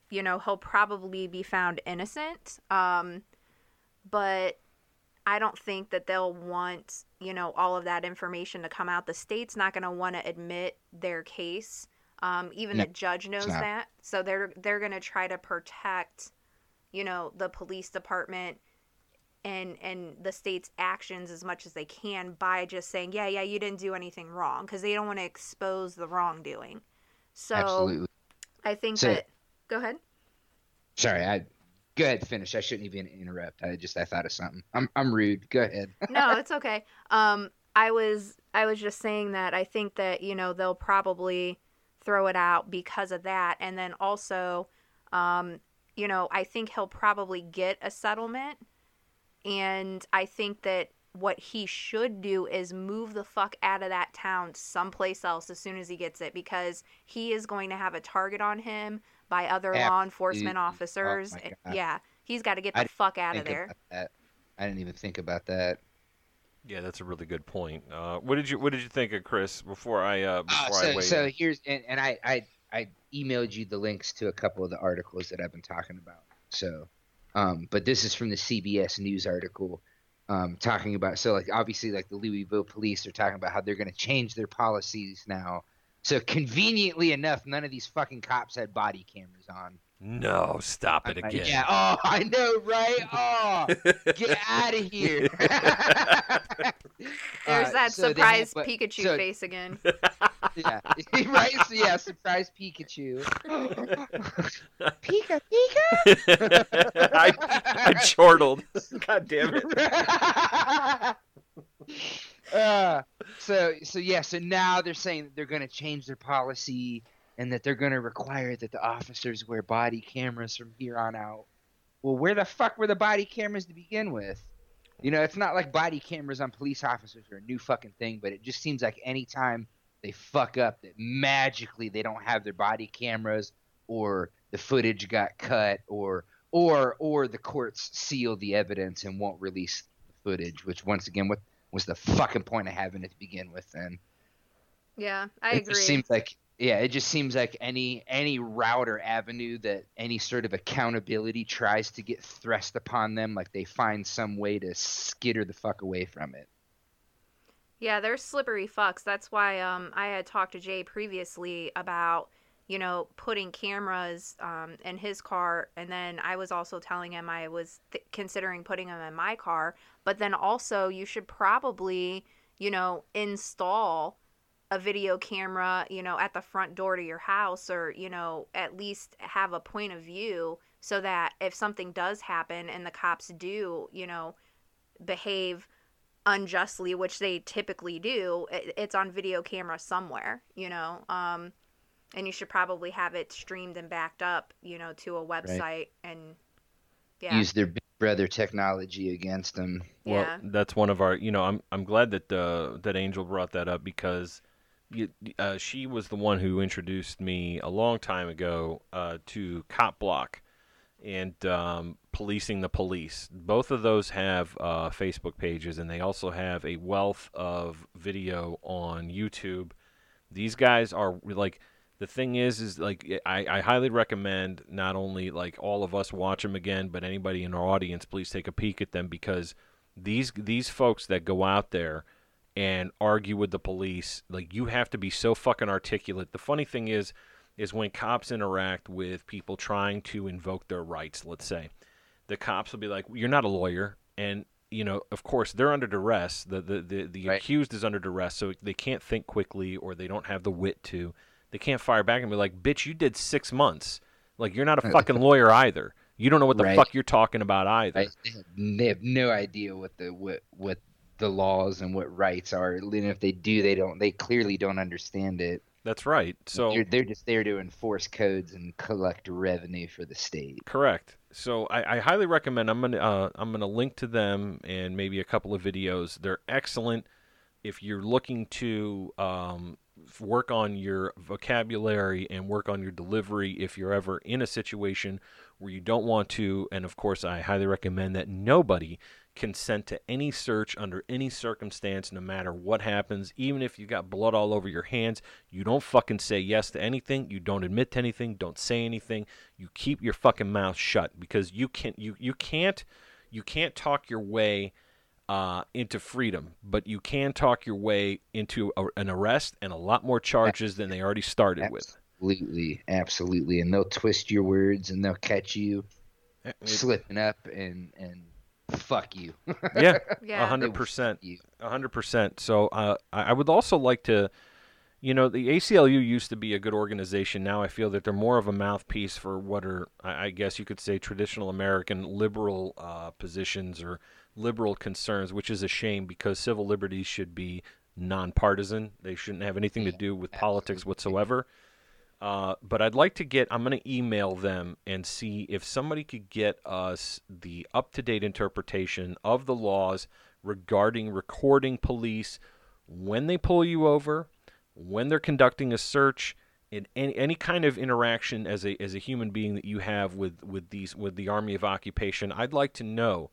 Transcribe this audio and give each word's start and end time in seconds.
you 0.10 0.24
know 0.24 0.40
he'll 0.40 0.58
probably 0.58 1.28
be 1.28 1.44
found 1.44 1.82
innocent. 1.86 2.60
Um, 2.72 3.24
but 4.10 4.60
I 5.26 5.40
don't 5.40 5.58
think 5.60 5.90
that 5.92 6.08
they'll 6.08 6.34
want, 6.34 7.06
you 7.20 7.34
know, 7.34 7.52
all 7.58 7.76
of 7.78 7.86
that 7.86 8.06
information 8.06 8.64
to 8.64 8.70
come 8.70 8.90
out. 8.90 9.08
The 9.08 9.14
state's 9.14 9.56
not 9.58 9.74
going 9.74 9.84
to 9.84 9.92
want 9.92 10.16
to 10.16 10.28
admit 10.28 10.78
their 10.94 11.24
case. 11.24 11.88
Um, 12.22 12.52
even 12.54 12.78
No, 12.78 12.86
the 12.86 12.88
judge 12.88 13.30
knows 13.30 13.58
that. 13.58 13.88
So 14.02 14.24
they're 14.24 14.54
they're 14.58 14.80
going 14.80 14.92
to 14.94 15.00
try 15.02 15.28
to 15.28 15.38
protect, 15.38 16.32
you 16.92 17.04
know, 17.04 17.32
the 17.38 17.50
police 17.50 17.90
department 17.90 18.58
and 19.46 19.78
and 19.82 20.16
the 20.22 20.32
state's 20.32 20.72
actions 20.78 21.32
as 21.32 21.44
much 21.44 21.66
as 21.66 21.74
they 21.74 21.86
can 21.86 22.34
by 22.40 22.66
just 22.66 22.90
saying, 22.90 23.12
yeah, 23.14 23.28
yeah, 23.28 23.42
you 23.44 23.60
didn't 23.60 23.80
do 23.80 23.94
anything 23.94 24.30
wrong 24.30 24.66
because 24.66 24.82
they 24.82 24.94
don't 24.94 25.08
want 25.08 25.20
to 25.20 25.26
expose 25.26 25.96
the 25.96 26.08
wrongdoing. 26.08 26.82
So 27.34 27.56
Absolutely. 27.56 28.08
I 28.64 28.76
think 28.76 28.98
So- 28.98 29.14
that. 29.14 29.28
Go 29.68 29.78
ahead. 29.78 29.98
Sorry, 30.96 31.24
I 31.24 31.46
go 31.96 32.06
ahead. 32.06 32.28
Finish. 32.28 32.56
I 32.56 32.60
shouldn't 32.62 32.86
even 32.86 33.06
interrupt. 33.08 33.62
I 33.64 33.76
just 33.76 33.98
I 33.98 34.06
thought 34.06 34.26
of 34.26 34.32
something. 34.32 34.64
I'm 34.74 34.90
I'm 34.96 35.14
rude. 35.14 35.50
Go 35.50 35.62
ahead. 35.62 35.94
no, 36.10 36.32
it's 36.38 36.52
okay. 36.52 36.86
Um, 37.12 37.50
I 37.76 37.92
was 37.92 38.36
I 38.54 38.66
was 38.66 38.80
just 38.80 39.00
saying 39.00 39.34
that 39.34 39.54
I 39.54 39.64
think 39.64 39.96
that 39.96 40.22
you 40.22 40.34
know 40.34 40.54
they'll 40.54 40.74
probably 40.74 41.60
throw 42.04 42.28
it 42.28 42.36
out 42.36 42.72
because 42.72 43.12
of 43.12 43.24
that, 43.24 43.58
and 43.60 43.78
then 43.78 43.94
also, 44.00 44.68
um, 45.12 45.60
you 45.98 46.08
know, 46.08 46.30
I 46.32 46.44
think 46.46 46.70
he'll 46.74 46.88
probably 46.88 47.42
get 47.42 47.78
a 47.82 47.92
settlement, 47.92 48.58
and 49.44 50.06
I 50.14 50.26
think 50.26 50.62
that 50.62 50.92
what 51.14 51.40
he 51.40 51.66
should 51.66 52.22
do 52.22 52.46
is 52.46 52.72
move 52.74 53.14
the 53.16 53.24
fuck 53.24 53.56
out 53.64 53.82
of 53.82 53.90
that 53.90 54.14
town 54.14 54.54
someplace 54.54 55.26
else 55.26 55.50
as 55.50 55.58
soon 55.60 55.76
as 55.78 55.90
he 55.90 55.98
gets 55.98 56.22
it 56.22 56.32
because 56.34 56.84
he 57.06 57.34
is 57.34 57.48
going 57.48 57.70
to 57.72 57.76
have 57.76 57.96
a 57.96 58.00
target 58.00 58.40
on 58.40 58.60
him 58.60 59.02
by 59.28 59.48
other 59.48 59.74
law 59.74 60.04
enforcement 60.04 60.56
Absolutely. 60.58 60.62
Oh 60.62 61.12
officers. 61.12 61.32
my 61.34 61.40
And- 61.44 61.56
God. 61.66 61.76
yeah, 61.76 62.00
he's 62.24 62.44
got 62.44 62.54
to 62.56 62.62
get 62.62 62.76
the 62.76 62.88
fuck 62.88 63.18
out 63.18 63.36
of 63.36 63.46
there. 63.46 63.72
I 63.92 64.68
didn't 64.68 64.80
even 64.80 64.94
think 64.94 65.18
about 65.18 65.48
that. 65.48 65.80
Yeah, 66.68 66.82
that's 66.82 67.00
a 67.02 67.04
really 67.04 67.26
good 67.26 67.46
point. 67.46 67.84
Uh, 67.92 68.20
what 68.20 68.36
did 68.36 68.50
you 68.50 68.60
What 68.60 68.74
did 68.74 68.84
you 68.84 68.90
think 68.90 69.14
of 69.14 69.24
Chris 69.24 69.62
before 69.62 70.04
I 70.04 70.24
uh, 70.24 70.40
Uh, 70.40 70.44
before 70.44 70.80
I 70.84 70.94
so 70.94 71.00
so 71.00 71.30
here's 71.30 71.62
and, 71.66 71.82
and 71.88 72.00
I, 72.00 72.20
I 72.24 72.46
I 72.72 72.90
emailed 73.14 73.54
you 73.54 73.66
the 73.66 73.78
links 73.78 74.14
to 74.14 74.28
a 74.28 74.34
couple 74.34 74.64
of 74.64 74.70
the 74.70 74.80
articles 74.80 75.30
that 75.30 75.40
I've 75.42 75.52
been 75.52 75.62
talking 75.62 75.98
about. 75.98 76.24
So, 76.50 76.88
um, 77.36 77.68
but 77.70 77.86
this 77.86 78.04
is 78.04 78.14
from 78.14 78.30
the 78.30 78.36
CBS 78.36 79.00
News 79.00 79.26
article, 79.26 79.82
um, 80.30 80.58
talking 80.60 80.96
about 80.96 81.20
so 81.20 81.34
like 81.34 81.48
obviously 81.52 81.92
like 81.92 82.10
the 82.10 82.18
Louisville 82.18 82.64
police 82.64 83.08
are 83.08 83.12
talking 83.12 83.36
about 83.36 83.54
how 83.54 83.62
they're 83.62 83.76
going 83.76 83.90
to 83.90 83.96
change 83.96 84.36
their 84.36 84.48
policies 84.48 85.24
now. 85.28 85.64
So 86.04 86.20
conveniently 86.20 87.12
enough, 87.12 87.46
none 87.46 87.64
of 87.64 87.72
these 87.72 87.86
fucking 87.88 88.22
cops 88.22 88.56
had 88.56 88.74
body 88.74 89.06
cameras 89.14 89.46
on. 89.50 89.80
No, 90.00 90.60
stop 90.62 91.10
it 91.10 91.18
again. 91.18 91.42
Yeah. 91.46 91.64
Oh, 91.68 91.98
I 92.04 92.24
know, 92.24 92.60
right? 92.64 93.00
Oh, 93.12 93.66
get 94.14 94.38
out 94.48 94.74
of 94.76 94.84
here. 94.92 95.28
There's 97.48 97.70
Uh, 97.70 97.72
that 97.72 97.92
so 97.94 98.10
surprise 98.10 98.50
have- 98.50 98.54
but- 98.54 98.68
Pikachu 98.68 99.04
so- 99.04 99.18
face 99.18 99.42
again. 99.42 99.80
yeah, 100.56 100.82
right. 101.28 101.52
So 101.68 101.74
yeah, 101.74 101.98
surprise 101.98 102.52
Pikachu. 102.60 103.24
Pika, 105.02 105.42
Pika. 105.52 107.10
I, 107.14 107.34
I 107.88 107.94
chortled. 108.04 108.64
God 109.06 109.28
damn 109.28 109.54
it. 109.56 109.66
uh, 112.54 113.02
so 113.40 113.74
so 113.84 114.00
yeah, 114.00 114.22
so 114.22 114.38
now 114.40 114.82
they're 114.82 114.94
saying 114.94 115.24
that 115.26 115.36
they're 115.36 115.46
going 115.46 115.62
to 115.62 115.68
change 115.68 116.06
their 116.06 116.16
policy 116.16 117.04
and 117.38 117.52
that 117.52 117.64
they're 117.64 117.76
going 117.76 117.92
to 117.92 118.02
require 118.02 118.56
that 118.56 118.72
the 118.72 118.82
officers 118.82 119.48
wear 119.48 119.62
body 119.62 120.02
cameras 120.02 120.56
from 120.56 120.72
here 120.78 120.98
on 120.98 121.16
out. 121.16 121.46
Well, 122.02 122.18
where 122.18 122.36
the 122.36 122.46
fuck 122.46 122.78
were 122.78 122.88
the 122.88 122.96
body 122.96 123.26
cameras 123.26 123.66
to 123.68 123.74
begin 123.74 124.12
with? 124.12 124.42
You 125.02 125.12
know, 125.12 125.22
it's 125.22 125.38
not 125.38 125.54
like 125.54 125.72
body 125.72 126.00
cameras 126.00 126.42
on 126.42 126.52
police 126.52 126.84
officers 126.84 127.26
are 127.32 127.38
a 127.38 127.42
new 127.42 127.60
fucking 127.60 127.94
thing, 128.00 128.20
but 128.22 128.32
it 128.34 128.42
just 128.42 128.62
seems 128.62 128.82
like 128.82 129.00
anytime 129.04 129.68
they 130.02 130.12
fuck 130.12 130.58
up 130.58 130.82
that 130.82 130.94
magically 130.98 131.90
they 131.90 132.02
don't 132.02 132.24
have 132.24 132.44
their 132.44 132.54
body 132.54 132.88
cameras 132.88 133.52
or 133.88 134.32
the 134.52 134.58
footage 134.58 135.08
got 135.08 135.38
cut 135.38 135.80
or 135.88 136.26
or 136.52 136.96
or 137.00 137.28
the 137.28 137.38
courts 137.38 137.90
seal 137.94 138.36
the 138.38 138.56
evidence 138.56 139.04
and 139.04 139.20
won't 139.20 139.40
release 139.40 139.84
the 140.08 140.14
footage, 140.32 140.66
which 140.66 140.86
once 140.86 141.08
again 141.08 141.28
what 141.28 141.40
was 141.72 141.86
the 141.86 141.96
fucking 141.96 142.44
point 142.44 142.68
of 142.68 142.74
having 142.74 143.04
it 143.04 143.12
to 143.12 143.20
begin 143.20 143.52
with 143.52 143.72
then? 143.72 144.00
Yeah, 144.98 145.28
I 145.42 145.52
it 145.52 145.62
agree. 145.62 145.74
just 145.74 145.86
seems 145.86 146.10
like 146.10 146.36
yeah, 146.58 146.80
it 146.80 146.90
just 146.90 147.08
seems 147.08 147.36
like 147.36 147.56
any 147.62 148.04
any 148.08 148.40
route 148.40 148.90
or 148.90 149.00
avenue 149.00 149.60
that 149.60 149.86
any 149.96 150.18
sort 150.18 150.46
of 150.46 150.54
accountability 150.54 151.46
tries 151.46 151.92
to 151.92 152.02
get 152.02 152.24
thrust 152.24 152.76
upon 152.76 153.16
them, 153.16 153.36
like 153.36 153.52
they 153.52 153.64
find 153.64 154.06
some 154.06 154.38
way 154.38 154.58
to 154.60 154.74
skitter 154.74 155.46
the 155.46 155.54
fuck 155.54 155.84
away 155.84 156.06
from 156.06 156.34
it. 156.34 156.48
Yeah, 157.80 158.00
they're 158.00 158.18
slippery 158.18 158.68
fucks. 158.68 159.04
That's 159.04 159.32
why 159.32 159.60
um, 159.62 159.92
I 159.94 160.08
had 160.08 160.26
talked 160.26 160.54
to 160.54 160.60
Jay 160.60 160.84
previously 160.84 161.72
about, 161.76 162.30
you 162.68 162.80
know, 162.80 163.08
putting 163.18 163.52
cameras 163.52 164.36
um, 164.40 164.78
in 164.84 164.98
his 164.98 165.22
car. 165.22 165.70
And 165.78 165.92
then 165.92 166.20
I 166.20 166.38
was 166.38 166.52
also 166.52 166.80
telling 166.80 167.12
him 167.12 167.30
I 167.30 167.48
was 167.50 167.80
th- 167.92 168.04
considering 168.12 168.64
putting 168.64 168.88
them 168.88 169.00
in 169.02 169.14
my 169.14 169.36
car. 169.36 169.76
But 170.04 170.18
then 170.18 170.34
also, 170.34 170.88
you 170.88 171.06
should 171.06 171.28
probably, 171.28 172.26
you 172.58 172.72
know, 172.72 173.04
install 173.14 174.18
a 174.70 174.80
video 174.80 175.18
camera, 175.18 175.86
you 175.90 176.04
know, 176.04 176.20
at 176.20 176.34
the 176.34 176.42
front 176.42 176.76
door 176.76 176.96
to 176.96 177.04
your 177.04 177.18
house 177.18 177.70
or, 177.70 177.92
you 177.92 178.10
know, 178.10 178.48
at 178.54 178.76
least 178.76 179.16
have 179.20 179.54
a 179.54 179.60
point 179.60 179.94
of 179.94 180.02
view 180.02 180.58
so 180.82 181.00
that 181.02 181.34
if 181.40 181.54
something 181.54 181.92
does 181.92 182.22
happen 182.22 182.70
and 182.70 182.86
the 182.86 182.92
cops 182.92 183.30
do, 183.38 183.88
you 183.92 184.06
know, 184.06 184.36
behave 185.04 185.68
unjustly, 186.26 186.96
which 186.96 187.20
they 187.20 187.40
typically 187.40 188.00
do, 188.00 188.46
it, 188.52 188.74
it's 188.78 188.96
on 188.96 189.12
video 189.12 189.42
camera 189.42 189.80
somewhere, 189.80 190.42
you 190.56 190.70
know. 190.70 191.04
Um, 191.08 191.54
and 192.14 192.26
you 192.26 192.34
should 192.34 192.50
probably 192.50 192.90
have 192.92 193.16
it 193.16 193.32
streamed 193.32 193.78
and 193.78 193.90
backed 193.90 194.22
up, 194.22 194.54
you 194.62 194.78
know, 194.78 194.94
to 194.98 195.18
a 195.18 195.26
website 195.26 195.88
and 196.04 196.36
yeah, 197.20 197.38
Use 197.38 197.52
their 197.54 197.66
big 197.66 197.82
brother 198.00 198.28
technology 198.28 199.14
against 199.14 199.56
them. 199.56 199.84
Well, 200.06 200.22
yeah, 200.22 200.38
that's 200.44 200.76
one 200.76 200.90
of 200.90 201.02
our. 201.02 201.16
You 201.16 201.32
know, 201.32 201.44
I'm 201.44 201.62
I'm 201.72 201.84
glad 201.84 202.12
that 202.12 202.32
uh, 202.32 202.78
that 202.84 202.96
Angel 202.96 203.24
brought 203.26 203.52
that 203.54 203.68
up 203.68 203.84
because 203.84 204.42
you, 204.44 204.47
uh, 205.38 205.58
she 205.58 205.86
was 205.86 206.08
the 206.08 206.16
one 206.16 206.40
who 206.40 206.62
introduced 206.62 207.20
me 207.20 207.60
a 207.60 207.70
long 207.70 208.00
time 208.00 208.30
ago 208.30 208.82
uh, 208.94 209.18
to 209.28 209.64
Cop 209.68 210.00
Block 210.00 210.42
and 211.04 211.46
um, 211.46 211.98
policing 212.12 212.62
the 212.62 212.70
police. 212.70 213.30
Both 213.32 213.70
of 213.72 213.82
those 213.82 214.10
have 214.12 214.58
uh, 214.60 214.90
Facebook 214.90 215.38
pages, 215.38 215.78
and 215.78 215.90
they 215.90 216.00
also 216.00 216.32
have 216.32 216.66
a 216.66 216.78
wealth 216.78 217.30
of 217.34 217.86
video 217.96 218.60
on 218.64 219.10
YouTube. 219.10 219.72
These 220.32 220.56
guys 220.56 220.94
are 220.94 221.16
like 221.24 221.60
The 222.00 222.08
thing 222.08 222.36
is, 222.36 222.62
is 222.62 222.80
like 222.80 223.22
I, 223.26 223.46
I 223.50 223.62
highly 223.62 223.90
recommend 223.90 224.62
not 224.70 224.96
only 224.96 225.32
like 225.32 225.58
all 225.60 225.84
of 225.84 225.96
us 225.96 226.14
watch 226.14 226.44
them 226.44 226.56
again, 226.56 226.90
but 226.90 227.04
anybody 227.04 227.44
in 227.44 227.54
our 227.54 227.68
audience, 227.68 228.06
please 228.06 228.30
take 228.30 228.48
a 228.48 228.52
peek 228.52 228.82
at 228.82 228.92
them 228.92 229.08
because 229.08 229.56
these 229.96 230.32
these 230.36 230.70
folks 230.70 231.08
that 231.08 231.26
go 231.26 231.44
out 231.44 231.72
there 231.72 232.06
and 232.58 232.90
argue 233.00 233.38
with 233.38 233.52
the 233.52 233.60
police, 233.60 234.24
like 234.30 234.52
you 234.52 234.66
have 234.66 234.90
to 234.90 234.98
be 234.98 235.12
so 235.12 235.36
fucking 235.36 235.70
articulate. 235.70 236.32
The 236.32 236.40
funny 236.40 236.66
thing 236.66 236.88
is, 236.88 237.14
is 237.56 237.72
when 237.72 237.92
cops 237.92 238.32
interact 238.32 238.90
with 238.90 239.28
people 239.28 239.56
trying 239.58 240.02
to 240.02 240.28
invoke 240.28 240.68
their 240.68 240.84
rights. 240.84 241.24
Let's 241.24 241.46
say 241.46 241.70
the 242.26 242.36
cops 242.38 242.72
will 242.72 242.80
be 242.80 242.88
like, 242.88 243.06
"You're 243.14 243.30
not 243.30 243.44
a 243.46 243.48
lawyer," 243.48 243.96
and 244.18 244.46
you 244.72 244.84
know, 244.84 245.02
of 245.12 245.22
course, 245.24 245.54
they're 245.54 245.72
under 245.72 245.86
duress. 245.88 246.44
The 246.44 246.60
the 246.62 246.82
the, 246.82 247.04
the 247.06 247.28
Right. 247.28 247.40
accused 247.40 247.74
is 247.76 247.84
under 247.86 248.00
duress, 248.00 248.34
so 248.36 248.54
they 248.62 248.74
can't 248.74 249.04
think 249.04 249.28
quickly 249.28 249.78
or 249.78 249.94
they 249.94 250.08
don't 250.08 250.26
have 250.26 250.42
the 250.44 250.52
wit 250.52 250.82
to. 250.86 251.14
They 251.52 251.58
can't 251.60 251.80
fire 251.80 252.04
back 252.04 252.22
and 252.24 252.32
be 252.32 252.38
like, 252.38 252.64
"Bitch, 252.64 252.86
you 252.88 252.94
did 252.96 253.16
six 253.16 253.52
months. 253.54 254.02
Like 254.40 254.56
you're 254.56 254.66
not 254.66 254.84
a 254.84 254.90
fucking 254.92 255.20
lawyer 255.20 255.52
either. 255.52 255.94
You 256.18 256.32
don't 256.32 256.40
know 256.40 256.48
what 256.48 256.58
the 256.58 256.64
Right. 256.64 256.76
fuck 256.76 256.94
you're 256.96 257.04
talking 257.04 257.42
about 257.44 257.68
either." 257.68 258.00
Right? 258.00 258.10
They 258.24 258.32
have, 258.32 258.44
they 258.78 258.88
have 258.88 259.02
no 259.04 259.30
idea 259.30 259.76
what 259.76 259.96
the 259.98 260.10
what 260.10 260.42
what 260.50 260.80
the 261.18 261.30
laws 261.30 261.82
and 261.82 261.94
what 261.94 262.16
rights 262.16 262.54
are. 262.54 262.74
And 262.74 262.94
if 262.94 263.20
they 263.20 263.32
do, 263.32 263.62
they 263.62 263.76
don't. 263.76 264.00
They 264.00 264.12
clearly 264.12 264.58
don't 264.58 264.80
understand 264.80 265.42
it. 265.42 265.64
That's 265.84 266.06
right. 266.06 266.36
So 266.48 266.72
they're, 266.72 266.84
they're 266.84 267.06
just 267.06 267.26
there 267.26 267.46
to 267.46 267.60
enforce 267.60 268.10
codes 268.10 268.54
and 268.54 268.76
collect 268.76 269.30
revenue 269.30 269.88
for 269.88 270.04
the 270.04 270.16
state. 270.16 270.60
Correct. 270.66 271.16
So 271.32 271.66
I, 271.68 271.96
I 271.96 272.00
highly 272.00 272.26
recommend. 272.26 272.70
I'm 272.70 272.82
gonna 272.82 272.98
uh, 272.98 273.30
I'm 273.36 273.52
gonna 273.52 273.68
link 273.68 273.96
to 273.98 274.08
them 274.08 274.60
and 274.66 274.98
maybe 274.98 275.22
a 275.22 275.24
couple 275.24 275.54
of 275.54 275.62
videos. 275.62 276.20
They're 276.20 276.40
excellent. 276.50 277.06
If 277.64 277.82
you're 277.82 278.02
looking 278.02 278.48
to 278.48 279.14
um, 279.18 279.78
work 280.20 280.52
on 280.52 280.76
your 280.76 281.14
vocabulary 281.18 282.28
and 282.30 282.48
work 282.50 282.68
on 282.68 282.82
your 282.82 282.92
delivery, 282.92 283.52
if 283.54 283.78
you're 283.78 283.94
ever 283.94 284.18
in 284.20 284.42
a 284.42 284.48
situation 284.48 285.22
where 285.58 285.72
you 285.72 285.80
don't 285.80 286.06
want 286.06 286.30
to, 286.30 286.68
and 286.72 286.86
of 286.86 286.96
course 286.98 287.24
I 287.24 287.42
highly 287.42 287.66
recommend 287.66 288.16
that 288.16 288.28
nobody 288.28 289.00
consent 289.38 289.86
to 289.88 290.02
any 290.10 290.32
search 290.32 290.76
under 290.78 291.04
any 291.08 291.30
circumstance, 291.30 292.12
no 292.12 292.20
matter 292.20 292.52
what 292.52 292.82
happens. 292.82 293.32
Even 293.38 293.62
if 293.62 293.80
you've 293.80 293.88
got 293.90 294.10
blood 294.10 294.34
all 294.34 294.54
over 294.54 294.68
your 294.68 294.84
hands, 294.84 295.22
you 295.50 295.64
don't 295.64 295.84
fucking 295.84 296.20
say 296.20 296.40
yes 296.40 296.70
to 296.72 296.82
anything. 296.82 297.30
You 297.30 297.40
don't 297.40 297.64
admit 297.64 297.92
to 297.92 298.00
anything. 298.00 298.36
Don't 298.36 298.58
say 298.58 298.84
anything. 298.84 299.26
You 299.58 299.70
keep 299.74 300.02
your 300.02 300.14
fucking 300.14 300.52
mouth 300.52 300.76
shut 300.76 301.18
because 301.20 301.54
you 301.54 301.70
can't. 301.70 301.98
you 301.98 302.16
you 302.20 302.34
can't 302.34 302.84
you 303.30 303.44
can't 303.44 303.76
talk 303.76 304.10
your 304.10 304.22
way 304.22 304.74
uh, 305.30 305.64
into 305.74 306.00
freedom, 306.00 306.54
but 306.64 306.88
you 306.88 307.00
can 307.00 307.34
talk 307.34 307.66
your 307.66 307.76
way 307.76 308.22
into 308.34 308.72
a, 308.78 308.86
an 308.96 309.10
arrest 309.10 309.56
and 309.62 309.74
a 309.74 309.78
lot 309.78 310.04
more 310.06 310.20
charges 310.20 310.76
than 310.78 310.90
they 310.90 311.02
already 311.02 311.22
started 311.22 311.70
with. 311.72 311.98
Absolutely, 312.22 312.82
absolutely, 312.88 313.60
and 313.60 313.74
they'll 313.74 313.84
twist 313.84 314.32
your 314.32 314.44
words 314.44 314.90
and 314.90 315.04
they'll 315.04 315.16
catch 315.16 315.56
you 315.56 315.84
It- 316.46 316.56
slipping 316.64 317.18
up 317.18 317.36
and 317.54 317.92
and 317.98 318.24
fuck 318.72 319.16
you. 319.16 319.34
yeah, 319.76 319.98
a 320.10 320.18
Yeah. 320.24 320.46
hundred 320.48 320.74
percent, 320.74 321.24
you. 321.24 321.40
A 321.60 321.70
hundred 321.70 321.90
percent. 321.90 322.40
So 322.40 322.68
uh, 322.68 322.96
I 323.14 323.24
I 323.24 323.34
would 323.34 323.50
also 323.50 323.78
like 323.78 324.04
to, 324.04 324.30
you 325.02 325.14
know, 325.14 325.30
the 325.30 325.48
ACLU 325.50 326.06
used 326.06 326.30
to 326.30 326.36
be 326.36 326.54
a 326.54 326.60
good 326.60 326.74
organization. 326.74 327.44
Now 327.44 327.62
I 327.62 327.68
feel 327.68 327.90
that 327.92 328.04
they're 328.04 328.14
more 328.14 328.38
of 328.38 328.48
a 328.48 328.52
mouthpiece 328.52 329.18
for 329.18 329.38
what 329.40 329.66
are, 329.66 329.88
I 330.04 330.26
I 330.26 330.30
guess 330.32 330.60
you 330.60 330.66
could 330.66 330.80
say, 330.80 330.98
traditional 331.00 331.50
American 331.50 332.04
liberal 332.04 332.74
uh, 332.78 333.12
positions 333.12 333.82
or 333.82 334.00
liberal 334.36 334.76
concerns, 334.76 335.34
which 335.34 335.50
is 335.50 335.64
a 335.64 335.68
shame 335.68 336.06
because 336.06 336.38
civil 336.40 336.66
liberties 336.68 337.08
should 337.08 337.34
be 337.34 337.64
nonpartisan. 337.96 338.92
They 339.02 339.16
shouldn't 339.16 339.44
have 339.44 339.58
anything 339.58 339.86
to 339.86 339.92
do 339.92 340.16
with 340.16 340.32
politics 340.32 340.82
absolutely. 340.82 340.90
whatsoever. 340.90 341.48
Uh, 342.20 342.56
but 342.64 342.82
I'd 342.82 342.96
like 342.96 343.14
to 343.16 343.24
get, 343.24 343.48
I'm 343.52 343.64
going 343.64 343.78
to 343.78 343.92
email 343.92 344.36
them 344.36 344.78
and 344.88 345.06
see 345.06 345.46
if 345.50 345.64
somebody 345.64 346.04
could 346.04 346.30
get 346.30 346.60
us 346.66 347.20
the 347.30 347.68
up 347.74 347.92
to 347.94 348.02
date 348.02 348.24
interpretation 348.24 349.16
of 349.24 349.46
the 349.46 349.56
laws 349.56 350.08
regarding 350.44 351.12
recording 351.12 351.78
police 351.78 352.40
when 352.88 353.28
they 353.28 353.38
pull 353.38 353.64
you 353.64 353.86
over, 353.86 354.28
when 354.74 355.10
they're 355.10 355.20
conducting 355.20 355.72
a 355.72 355.78
search, 355.78 356.36
in 356.72 356.88
any, 356.96 357.16
any 357.16 357.36
kind 357.36 357.66
of 357.66 357.78
interaction 357.78 358.46
as 358.46 358.66
a, 358.66 358.82
as 358.82 358.94
a 358.94 359.00
human 359.00 359.30
being 359.30 359.56
that 359.56 359.66
you 359.66 359.80
have 359.80 360.16
with, 360.16 360.44
with 360.44 360.70
these 360.70 360.96
with 360.96 361.16
the 361.16 361.30
army 361.30 361.56
of 361.56 361.64
occupation. 361.64 362.32
I'd 362.32 362.54
like 362.54 362.74
to 362.74 362.84
know 362.84 363.32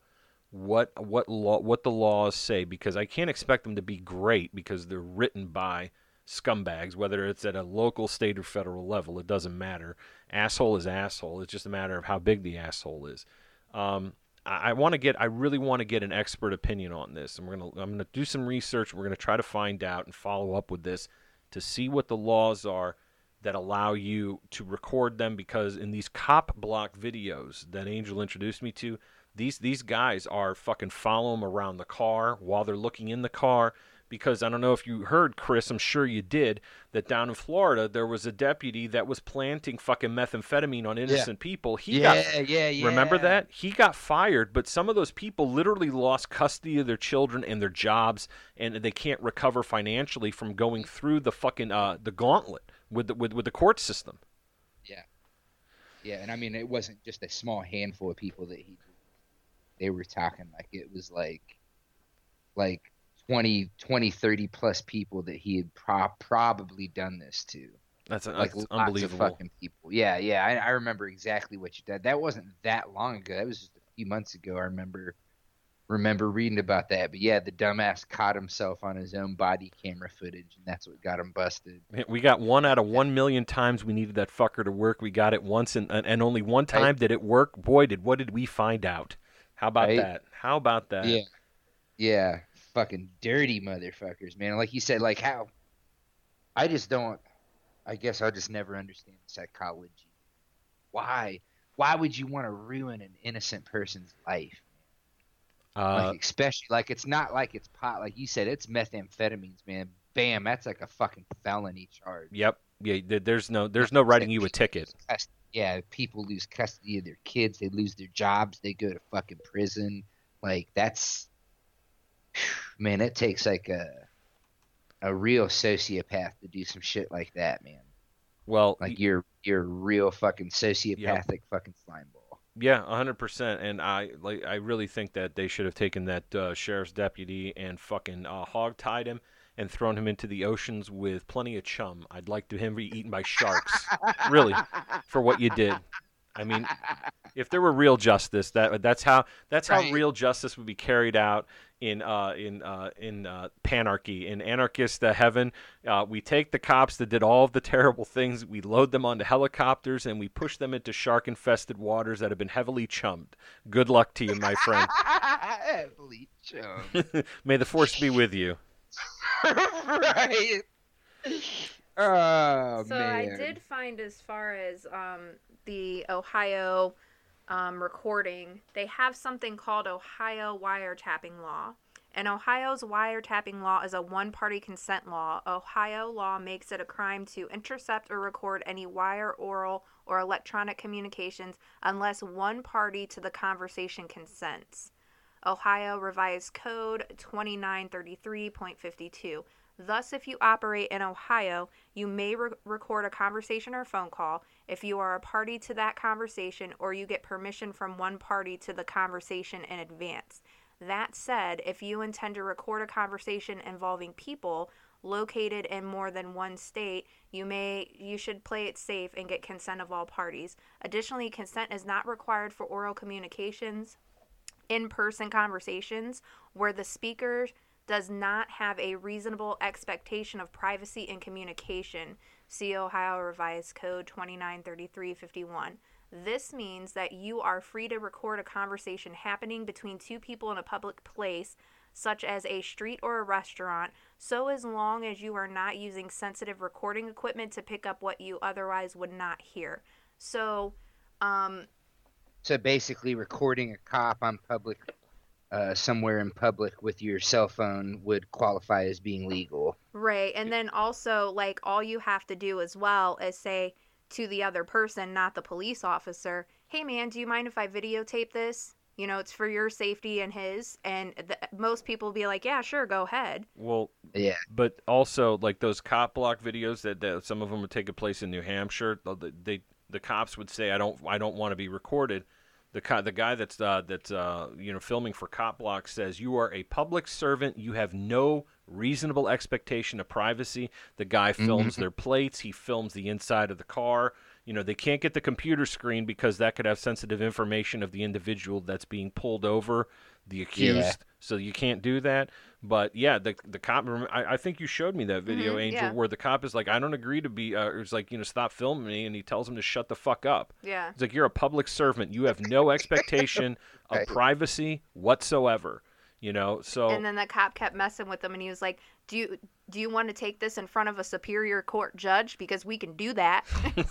what 0.51 0.91
what 0.97 1.27
law 1.27 1.59
what 1.59 1.83
the 1.83 1.91
laws 1.91 2.33
say 2.33 2.63
because 2.63 2.95
I 2.95 3.05
can't 3.05 3.29
expect 3.29 3.65
them 3.65 3.75
to 3.75 3.81
be 3.81 3.97
great 3.97 4.55
because 4.55 4.87
they're 4.87 4.99
written 4.99 5.47
by 5.47 5.91
scumbags, 6.27 6.95
whether 6.95 7.25
it's 7.25 7.45
at 7.45 7.55
a 7.55 7.63
local, 7.63 8.07
state, 8.07 8.39
or 8.39 8.43
federal 8.43 8.87
level. 8.87 9.19
It 9.19 9.27
doesn't 9.27 9.57
matter. 9.57 9.95
Asshole 10.31 10.75
is 10.77 10.87
asshole. 10.87 11.41
It's 11.41 11.51
just 11.51 11.65
a 11.65 11.69
matter 11.69 11.97
of 11.97 12.05
how 12.05 12.19
big 12.19 12.43
the 12.43 12.57
asshole 12.57 13.05
is. 13.07 13.25
Um, 13.73 14.13
I, 14.45 14.69
I 14.69 14.73
want 14.73 14.93
to 14.93 14.97
get. 14.97 15.19
I 15.19 15.25
really 15.25 15.57
want 15.57 15.81
to 15.81 15.85
get 15.85 16.03
an 16.03 16.11
expert 16.11 16.53
opinion 16.53 16.91
on 16.91 17.13
this, 17.13 17.37
and 17.37 17.47
we're 17.47 17.57
gonna. 17.57 17.81
I'm 17.81 17.91
gonna 17.91 18.07
do 18.13 18.25
some 18.25 18.45
research. 18.45 18.93
We're 18.93 19.03
gonna 19.03 19.15
try 19.15 19.37
to 19.37 19.43
find 19.43 19.83
out 19.83 20.05
and 20.05 20.15
follow 20.15 20.53
up 20.53 20.71
with 20.71 20.83
this 20.83 21.07
to 21.51 21.61
see 21.61 21.89
what 21.89 22.07
the 22.07 22.17
laws 22.17 22.65
are 22.65 22.95
that 23.43 23.55
allow 23.55 23.93
you 23.93 24.41
to 24.49 24.63
record 24.63 25.19
them 25.19 25.35
because 25.35 25.77
in 25.77 25.91
these 25.91 26.09
cop 26.09 26.55
block 26.55 26.97
videos 26.97 27.65
that 27.69 27.87
Angel 27.87 28.19
introduced 28.19 28.63
me 28.63 28.71
to, 28.71 28.97
these 29.35 29.59
these 29.59 29.83
guys 29.83 30.25
are 30.27 30.55
fucking 30.55 30.89
follow 30.89 31.35
them 31.35 31.43
around 31.43 31.77
the 31.77 31.85
car 31.85 32.37
while 32.39 32.63
they're 32.63 32.75
looking 32.75 33.09
in 33.09 33.21
the 33.21 33.29
car 33.29 33.73
because 34.15 34.41
I 34.41 34.49
don't 34.49 34.61
know 34.61 34.71
if 34.71 34.87
you 34.87 35.05
heard 35.05 35.35
Chris, 35.35 35.69
I'm 35.69 35.77
sure 35.77 36.05
you 36.05 36.21
did 36.21 36.61
that 36.93 37.07
down 37.09 37.27
in 37.27 37.35
Florida 37.35 37.89
there 37.89 38.07
was 38.07 38.25
a 38.25 38.31
deputy 38.31 38.87
that 38.87 39.05
was 39.05 39.19
planting 39.19 39.77
fucking 39.77 40.11
methamphetamine 40.11 40.87
on 40.87 40.97
innocent 40.97 41.39
people. 41.39 41.75
He 41.75 41.99
got 41.99 42.15
yeah, 42.15 42.39
yeah, 42.39 42.69
yeah. 42.69 42.85
Remember 42.87 43.17
that? 43.17 43.47
He 43.49 43.71
got 43.71 43.95
fired, 43.95 44.53
but 44.53 44.67
some 44.67 44.87
of 44.87 44.95
those 44.95 45.11
people 45.11 45.51
literally 45.51 45.91
lost 45.91 46.29
custody 46.29 46.79
of 46.79 46.87
their 46.87 46.97
children 46.97 47.43
and 47.43 47.61
their 47.61 47.69
jobs, 47.69 48.29
and 48.55 48.75
they 48.75 48.91
can't 48.91 49.19
recover 49.19 49.61
financially 49.61 50.31
from 50.31 50.53
going 50.53 50.85
through 50.85 51.19
the 51.19 51.33
fucking 51.33 51.71
uh, 51.71 51.97
the 52.01 52.11
gauntlet 52.11 52.71
with 52.89 53.07
the, 53.07 53.13
with 53.13 53.33
with 53.33 53.45
the 53.45 53.51
court 53.51 53.79
system. 53.79 54.19
Yeah, 54.85 55.03
yeah, 56.03 56.21
and 56.21 56.31
I 56.31 56.37
mean 56.37 56.55
it 56.55 56.69
wasn't 56.69 57.03
just 57.03 57.23
a 57.23 57.29
small 57.29 57.61
handful 57.61 58.09
of 58.09 58.15
people 58.15 58.45
that 58.45 58.59
he. 58.59 58.77
They 59.79 59.89
were 59.89 60.05
talking 60.05 60.45
like 60.53 60.69
it 60.71 60.89
was 60.93 61.11
like, 61.11 61.41
like 62.55 62.93
20, 63.27 63.69
20, 63.79 64.11
30 64.11 64.47
plus 64.47 64.81
people 64.81 65.21
that 65.23 65.35
he 65.35 65.57
had 65.57 65.73
pro- 65.73 66.11
probably 66.19 66.87
done 66.89 67.17
this 67.19 67.43
to. 67.45 67.69
That's, 68.07 68.27
Like 68.27 68.53
that's 68.53 68.65
unbelievable. 68.69 69.17
fucking 69.17 69.49
people. 69.59 69.91
Yeah, 69.91 70.17
yeah, 70.17 70.45
I, 70.45 70.67
I 70.67 70.69
remember 70.71 71.07
exactly 71.07 71.57
what 71.57 71.77
you 71.77 71.83
did. 71.87 72.03
That 72.03 72.21
wasn't 72.21 72.45
that 72.63 72.93
long 72.93 73.15
ago. 73.17 73.35
That 73.35 73.47
was 73.47 73.59
just 73.59 73.71
a 73.77 73.81
few 73.95 74.05
months 74.05 74.35
ago. 74.35 74.57
I 74.57 74.65
remember, 74.65 75.15
remember 75.87 76.29
reading 76.29 76.59
about 76.59 76.89
that. 76.89 77.09
But 77.09 77.19
yeah, 77.19 77.39
the 77.39 77.51
dumbass 77.51 78.07
caught 78.07 78.35
himself 78.35 78.83
on 78.83 78.95
his 78.95 79.15
own 79.15 79.33
body 79.33 79.71
camera 79.83 80.07
footage, 80.07 80.55
and 80.55 80.65
that's 80.67 80.87
what 80.87 81.01
got 81.01 81.19
him 81.19 81.31
busted. 81.31 81.81
We 82.07 82.21
got 82.21 82.39
one 82.39 82.63
out 82.63 82.77
of 82.77 82.85
one 82.85 83.15
million 83.15 83.43
times 83.43 83.83
we 83.83 83.93
needed 83.93 84.13
that 84.15 84.29
fucker 84.29 84.63
to 84.63 84.71
work. 84.71 85.01
We 85.01 85.09
got 85.09 85.33
it 85.33 85.41
once, 85.41 85.75
and 85.75 85.89
and 85.89 86.21
only 86.21 86.43
one 86.43 86.67
time 86.67 86.83
Right. 86.83 86.99
did 86.99 87.09
it 87.11 87.23
work. 87.23 87.55
Boy, 87.57 87.87
did 87.87 88.03
what 88.03 88.19
did 88.19 88.29
we 88.29 88.45
find 88.45 88.85
out? 88.85 89.15
How 89.55 89.69
about 89.69 89.87
Right. 89.87 89.97
that? 89.97 90.21
How 90.31 90.57
about 90.57 90.89
that? 90.89 91.05
Yeah. 91.07 91.21
Yeah. 91.97 92.39
Fucking 92.75 93.09
dirty 93.21 93.59
motherfuckers, 93.61 94.37
man. 94.37 94.57
Like 94.57 94.73
you 94.73 94.79
said, 94.81 95.01
like 95.01 95.19
how 95.19 95.47
I 96.55 96.67
just 96.67 96.89
don't 96.89 97.19
I 97.85 97.95
guess 97.95 98.21
I'll 98.21 98.31
just 98.31 98.49
never 98.49 98.75
understand 98.77 99.17
psychology. 99.27 100.09
Why? 100.91 101.39
Why 101.77 101.95
would 101.95 102.17
you 102.17 102.27
want 102.27 102.45
to 102.45 102.51
ruin 102.51 103.01
an 103.01 103.11
innocent 103.23 103.65
person's 103.65 104.13
life? 104.27 104.61
Uh, 105.75 106.09
Like 106.11 106.21
especially 106.21 106.67
like 106.69 106.89
it's 106.89 107.05
not 107.07 107.33
like 107.33 107.55
it's 107.55 107.67
pot 107.69 108.01
like 108.01 108.17
you 108.17 108.27
said, 108.27 108.47
it's 108.47 108.65
methamphetamines, 108.67 109.65
man. 109.65 109.89
Bam, 110.13 110.43
that's 110.43 110.65
like 110.65 110.81
a 110.81 110.87
fucking 110.87 111.25
felony 111.43 111.89
charge. 111.91 112.29
yep. 112.31 112.59
Yeah. 112.81 113.19
There's 113.23 113.49
no 113.49 113.67
there's 113.69 113.91
no 113.93 114.01
writing 114.01 114.29
you 114.29 114.43
a 114.45 114.49
ticket. 114.49 114.93
Yeah, 115.53 115.79
people 115.89 116.25
lose 116.25 116.45
custody 116.45 116.97
of 116.97 117.05
their 117.05 117.17
kids, 117.23 117.59
they 117.59 117.69
lose 117.69 117.95
their 117.95 118.09
jobs, 118.13 118.59
they 118.59 118.73
go 118.73 118.91
to 118.91 118.99
fucking 119.11 119.39
prison. 119.45 120.03
Like 120.43 120.67
that's 120.75 121.29
man, 122.79 123.01
it 123.01 123.15
takes 123.15 123.45
like 123.45 123.69
a 123.69 123.85
a 125.01 125.13
real 125.13 125.45
sociopath 125.45 126.31
to 126.41 126.47
do 126.47 126.65
some 126.65 126.81
shit 126.81 127.11
like 127.11 127.31
that, 127.35 127.63
man. 127.63 127.81
Well, 128.47 128.77
Like 128.79 128.99
you're 128.99 129.25
you're 129.43 129.61
a 129.61 129.65
real 129.65 130.11
fucking 130.11 130.49
sociopathic 130.49 131.41
fucking 131.49 131.73
slime 131.85 132.07
ball. 132.13 132.39
Yeah, 132.57 132.83
hundred 132.83 133.15
percent. 133.15 133.61
And 133.61 133.81
I 133.81 134.11
like 134.21 134.45
I 134.45 134.55
really 134.55 134.87
think 134.87 135.13
that 135.13 135.35
they 135.35 135.47
should 135.47 135.65
have 135.65 135.75
taken 135.75 136.05
that 136.05 136.33
uh, 136.35 136.53
sheriff's 136.53 136.91
deputy 136.91 137.53
and 137.57 137.79
fucking 137.79 138.25
uh, 138.25 138.45
hog 138.45 138.77
tied 138.77 139.07
him 139.07 139.19
and 139.57 139.71
thrown 139.71 139.97
him 139.97 140.07
into 140.07 140.27
the 140.27 140.45
oceans 140.45 140.91
with 140.91 141.27
plenty 141.27 141.57
of 141.57 141.63
chum. 141.63 142.05
I'd 142.11 142.29
like 142.29 142.47
to 142.49 142.57
him 142.57 142.75
be 142.75 142.85
eaten 142.97 143.09
by 143.09 143.23
sharks. 143.23 143.85
really, 144.29 144.53
for 145.07 145.21
what 145.21 145.39
you 145.39 145.49
did. 145.51 145.75
I 146.35 146.43
mean, 146.43 146.67
if 147.35 147.49
there 147.49 147.61
were 147.61 147.71
real 147.71 147.97
justice, 147.97 148.51
that 148.51 148.81
that's 148.81 149.03
how 149.03 149.25
that's 149.49 149.67
how 149.67 149.81
real 149.91 150.11
justice 150.11 150.57
would 150.57 150.65
be 150.65 150.75
carried 150.75 151.15
out 151.15 151.47
in 151.81 152.01
uh, 152.01 152.33
in 152.37 152.61
uh, 152.63 152.89
in 152.97 153.25
uh, 153.25 153.49
panarchy 153.63 154.27
in 154.27 154.41
anarchist 154.41 155.03
uh, 155.03 155.13
heaven. 155.13 155.51
Uh, 155.85 156.05
we 156.07 156.21
take 156.21 156.51
the 156.51 156.59
cops 156.59 156.97
that 156.97 157.09
did 157.09 157.23
all 157.23 157.45
of 157.45 157.51
the 157.51 157.61
terrible 157.61 158.05
things, 158.05 158.45
we 158.45 158.61
load 158.61 158.91
them 158.91 159.05
onto 159.05 159.23
helicopters, 159.23 160.05
and 160.05 160.19
we 160.19 160.27
push 160.27 160.57
them 160.57 160.73
into 160.73 160.91
shark-infested 160.91 161.77
waters 161.77 162.19
that 162.19 162.31
have 162.31 162.37
been 162.37 162.47
heavily 162.47 162.87
chummed. 162.87 163.35
Good 163.69 163.89
luck 163.89 164.13
to 164.15 164.25
you, 164.25 164.35
my 164.35 164.55
friend. 164.55 164.87
Heavily 165.65 166.29
chummed. 166.43 167.25
May 167.45 167.57
the 167.57 167.65
force 167.65 167.99
be 167.99 168.09
with 168.09 168.33
you. 168.33 168.57
right. 169.43 170.61
Oh 171.97 172.83
so 172.87 172.95
man. 172.95 173.15
I 173.15 173.37
did 173.37 173.61
find 173.61 173.99
as 173.99 174.21
far 174.21 174.53
as 174.53 174.85
um, 174.91 175.31
the 175.65 176.05
Ohio 176.09 176.95
um, 177.47 177.81
recording, 177.81 178.61
they 178.73 178.85
have 178.87 179.15
something 179.15 179.55
called 179.55 179.87
Ohio 179.87 180.59
wiretapping 180.61 181.41
law. 181.41 181.73
And 182.17 182.29
Ohio's 182.29 182.81
wiretapping 182.81 183.61
law 183.61 183.81
is 183.81 183.93
a 183.93 184.01
one 184.01 184.31
party 184.31 184.61
consent 184.61 185.09
law. 185.09 185.41
Ohio 185.45 186.09
law 186.09 186.39
makes 186.39 186.71
it 186.71 186.79
a 186.79 186.85
crime 186.85 187.25
to 187.27 187.49
intercept 187.49 188.09
or 188.09 188.21
record 188.21 188.63
any 188.65 188.85
wire, 188.85 189.31
oral, 189.31 189.83
or 190.05 190.19
electronic 190.19 190.77
communications 190.77 191.57
unless 191.83 192.23
one 192.23 192.63
party 192.63 193.05
to 193.07 193.19
the 193.19 193.29
conversation 193.29 194.07
consents. 194.07 194.93
Ohio 195.45 195.97
Revised 195.97 196.53
Code 196.53 197.05
2933.52. 197.17 199.43
Thus, 199.77 200.13
if 200.13 200.27
you 200.27 200.37
operate 200.39 200.87
in 200.89 201.01
Ohio, 201.01 201.69
you 201.93 202.07
may 202.07 202.35
re- 202.35 202.51
record 202.63 203.05
a 203.05 203.09
conversation 203.09 203.75
or 203.75 203.83
phone 203.83 204.09
call 204.09 204.43
if 204.67 204.83
you 204.83 204.99
are 204.99 205.15
a 205.15 205.19
party 205.19 205.59
to 205.59 205.73
that 205.73 205.95
conversation 205.95 206.73
or 206.79 206.93
you 206.93 207.05
get 207.05 207.23
permission 207.23 207.73
from 207.73 207.97
one 207.97 208.17
party 208.17 208.57
to 208.57 208.73
the 208.73 208.85
conversation 208.85 209.63
in 209.65 209.79
advance. 209.79 210.41
That 210.79 211.15
said, 211.15 211.61
if 211.65 211.81
you 211.81 212.01
intend 212.01 212.35
to 212.35 212.43
record 212.43 212.81
a 212.81 212.87
conversation 212.87 213.59
involving 213.59 214.13
people 214.13 214.69
located 215.03 215.65
in 215.67 215.85
more 215.85 216.09
than 216.09 216.33
one 216.33 216.57
state, 216.57 217.07
you 217.31 217.45
may 217.45 217.87
you 217.93 218.17
should 218.17 218.43
play 218.43 218.65
it 218.65 218.77
safe 218.77 219.11
and 219.15 219.29
get 219.29 219.41
consent 219.41 219.81
of 219.81 219.91
all 219.91 220.05
parties. 220.05 220.57
Additionally, 220.81 221.29
consent 221.29 221.73
is 221.73 221.85
not 221.85 222.07
required 222.07 222.51
for 222.51 222.65
oral 222.65 222.93
communications, 222.93 223.97
in-person 224.69 225.29
conversations 225.29 226.21
where 226.53 226.73
the 226.73 226.83
speaker 226.83 227.47
does 227.87 228.09
not 228.09 228.49
have 228.49 228.79
a 228.79 228.95
reasonable 228.95 229.57
expectation 229.61 230.39
of 230.39 230.51
privacy 230.51 231.07
and 231.09 231.21
communication. 231.21 232.17
See 232.47 232.75
Ohio 232.75 233.19
Revised 233.19 233.75
Code 233.75 234.07
293351. 234.07 235.77
This 236.23 236.53
means 236.53 236.93
that 236.93 237.11
you 237.11 237.41
are 237.41 237.59
free 237.61 237.87
to 237.89 237.97
record 237.97 238.39
a 238.39 238.43
conversation 238.43 239.13
happening 239.13 239.65
between 239.65 239.97
two 239.97 240.19
people 240.19 240.51
in 240.51 240.57
a 240.57 240.63
public 240.63 241.03
place, 241.03 241.57
such 241.93 242.23
as 242.23 242.45
a 242.45 242.61
street 242.61 242.99
or 243.03 243.19
a 243.19 243.23
restaurant, 243.23 243.91
so 244.17 244.47
as 244.47 244.63
long 244.63 245.05
as 245.05 245.21
you 245.21 245.33
are 245.35 245.47
not 245.47 245.77
using 245.77 246.09
sensitive 246.09 246.61
recording 246.61 247.07
equipment 247.07 247.51
to 247.53 247.61
pick 247.61 247.85
up 247.85 248.01
what 248.01 248.19
you 248.21 248.37
otherwise 248.41 248.95
would 248.95 249.13
not 249.13 249.41
hear. 249.41 249.81
So, 250.17 250.73
um, 251.21 251.67
So 252.43 252.57
basically, 252.57 253.15
recording 253.15 253.73
a 253.73 253.77
cop 253.77 254.17
on 254.21 254.37
public, 254.47 254.94
uh, 255.55 255.73
somewhere 255.73 256.19
in 256.19 256.31
public 256.31 256.81
with 256.83 257.01
your 257.01 257.19
cell 257.19 257.47
phone 257.47 258.01
would 258.03 258.29
qualify 258.31 258.85
as 258.85 258.99
being 258.99 259.27
legal. 259.29 259.77
Right. 259.93 260.33
And 260.35 260.51
then 260.51 260.69
also, 260.69 261.31
like, 261.31 261.59
all 261.63 261.81
you 261.81 261.99
have 261.99 262.25
to 262.27 262.35
do 262.35 262.59
as 262.61 262.75
well 262.75 263.17
is 263.21 263.37
say 263.37 263.73
to 264.09 264.27
the 264.27 264.43
other 264.43 264.63
person, 264.63 265.13
not 265.13 265.33
the 265.33 265.41
police 265.41 265.83
officer, 265.83 266.45
hey, 266.67 266.83
man, 266.83 267.09
do 267.09 267.19
you 267.19 267.27
mind 267.27 267.47
if 267.47 267.57
I 267.57 267.67
videotape 267.67 268.33
this? 268.33 268.75
You 268.97 269.07
know, 269.07 269.19
it's 269.19 269.31
for 269.31 269.47
your 269.47 269.69
safety 269.69 270.21
and 270.21 270.33
his. 270.33 270.77
And 270.83 271.13
th- 271.15 271.39
most 271.57 271.85
people 271.85 272.11
be 272.11 272.27
like, 272.27 272.43
yeah, 272.45 272.61
sure, 272.61 272.85
go 272.85 273.03
ahead. 273.03 273.45
Well, 273.55 273.91
Yeah. 274.13 274.35
but 274.53 274.81
also 274.87 275.37
like 275.41 275.59
those 275.59 275.79
cop 275.81 276.13
block 276.15 276.41
videos 276.43 276.81
that, 276.81 276.99
that 277.01 277.25
some 277.25 277.41
of 277.41 277.49
them 277.49 277.61
would 277.61 277.71
take 277.71 277.93
place 277.95 278.21
in 278.23 278.29
New 278.31 278.41
Hampshire. 278.41 278.99
the- 279.05 279.33
They 279.43 279.61
the 279.89 279.99
cops 279.99 280.35
would 280.35 280.49
say, 280.49 280.71
"I 280.71 280.79
don't 280.79 280.99
I 281.07 281.19
don't 281.19 281.35
want 281.35 281.51
to 281.51 281.55
be 281.55 281.67
recorded." 281.67 282.23
The 282.75 283.01
the 283.01 283.13
guy 283.13 283.35
that's 283.35 283.61
uh, 283.61 283.83
that's 283.87 284.11
uh, 284.11 284.49
you 284.59 284.73
know 284.73 284.81
filming 284.81 285.13
for 285.13 285.29
cop 285.29 285.59
block 285.59 285.87
says, 285.87 286.19
"You 286.19 286.35
are 286.35 286.53
a 286.53 286.63
public 286.63 287.07
servant. 287.07 287.57
You 287.57 287.71
have 287.71 287.93
no 287.93 288.47
reasonable 288.67 289.29
expectation 289.29 290.01
of 290.01 290.09
privacy." 290.09 290.69
The 290.97 291.05
guy 291.05 291.31
films 291.31 291.77
their 291.77 291.89
plates. 291.89 292.41
He 292.41 292.51
films 292.51 292.91
the 292.91 293.07
inside 293.07 293.49
of 293.49 293.57
the 293.59 293.63
car. 293.63 294.11
You 294.43 294.51
know 294.51 294.61
they 294.61 294.75
can't 294.75 294.99
get 294.99 295.13
the 295.13 295.21
computer 295.21 295.65
screen 295.65 296.05
because 296.05 296.37
that 296.39 296.57
could 296.57 296.65
have 296.65 296.77
sensitive 296.77 297.21
information 297.21 297.81
of 297.81 297.93
the 297.93 298.03
individual 298.03 298.59
that's 298.59 298.83
being 298.83 299.09
pulled 299.09 299.45
over, 299.45 299.87
the 300.27 300.41
accused. 300.41 301.05
So 301.21 301.37
you 301.37 301.53
can't 301.53 301.81
do 301.81 302.01
that. 302.01 302.29
But 302.67 302.95
yeah, 302.95 303.19
the 303.19 303.35
the 303.47 303.59
cop. 303.59 303.85
I, 304.11 304.25
I 304.33 304.37
think 304.37 304.59
you 304.59 304.65
showed 304.67 304.95
me 304.95 305.03
that 305.05 305.23
video, 305.23 305.55
Mhm, 305.57 305.61
Angel, 305.61 305.81
yeah. 305.83 305.91
where 305.91 306.07
the 306.07 306.17
cop 306.17 306.43
is 306.43 306.55
like, 306.55 306.67
"I 306.67 306.79
don't 306.79 306.93
agree 306.93 307.21
to 307.21 307.29
be." 307.29 307.55
Uh, 307.55 307.69
it's 307.69 307.91
like 307.93 308.11
you 308.11 308.17
know, 308.17 308.23
stop 308.23 308.51
filming 308.51 308.87
me, 308.87 309.05
and 309.05 309.15
he 309.15 309.21
tells 309.21 309.47
him 309.47 309.55
to 309.55 309.61
shut 309.61 309.87
the 309.89 309.95
fuck 309.95 310.25
up. 310.25 310.53
Yeah. 310.63 310.89
It's 310.89 311.01
like 311.01 311.13
you're 311.13 311.25
a 311.25 311.29
public 311.29 311.67
servant. 311.67 312.13
You 312.13 312.23
have 312.23 312.39
no 312.39 312.71
expectation 312.71 313.57
of 313.89 314.07
privacy 314.07 314.81
whatsoever. 314.93 315.83
You 316.21 316.33
know, 316.33 316.61
so 316.61 316.89
And 316.89 317.05
then 317.05 317.15
the 317.15 317.27
cop 317.27 317.53
kept 317.53 317.75
messing 317.75 318.09
with 318.09 318.23
him, 318.23 318.33
and 318.33 318.41
he 318.41 318.49
was 318.49 318.61
like, 318.61 318.79
"Do 319.07 319.17
you 319.17 319.37
do 319.69 319.79
you 319.79 319.89
want 319.89 320.07
to 320.09 320.13
take 320.13 320.39
this 320.39 320.57
in 320.57 320.67
front 320.67 320.89
of 320.89 320.99
a 320.99 321.03
superior 321.03 321.61
court 321.61 321.95
judge 321.95 322.37
because 322.37 322.65
we 322.65 322.77
can 322.77 322.95
do 322.95 323.13
that?" 323.13 323.45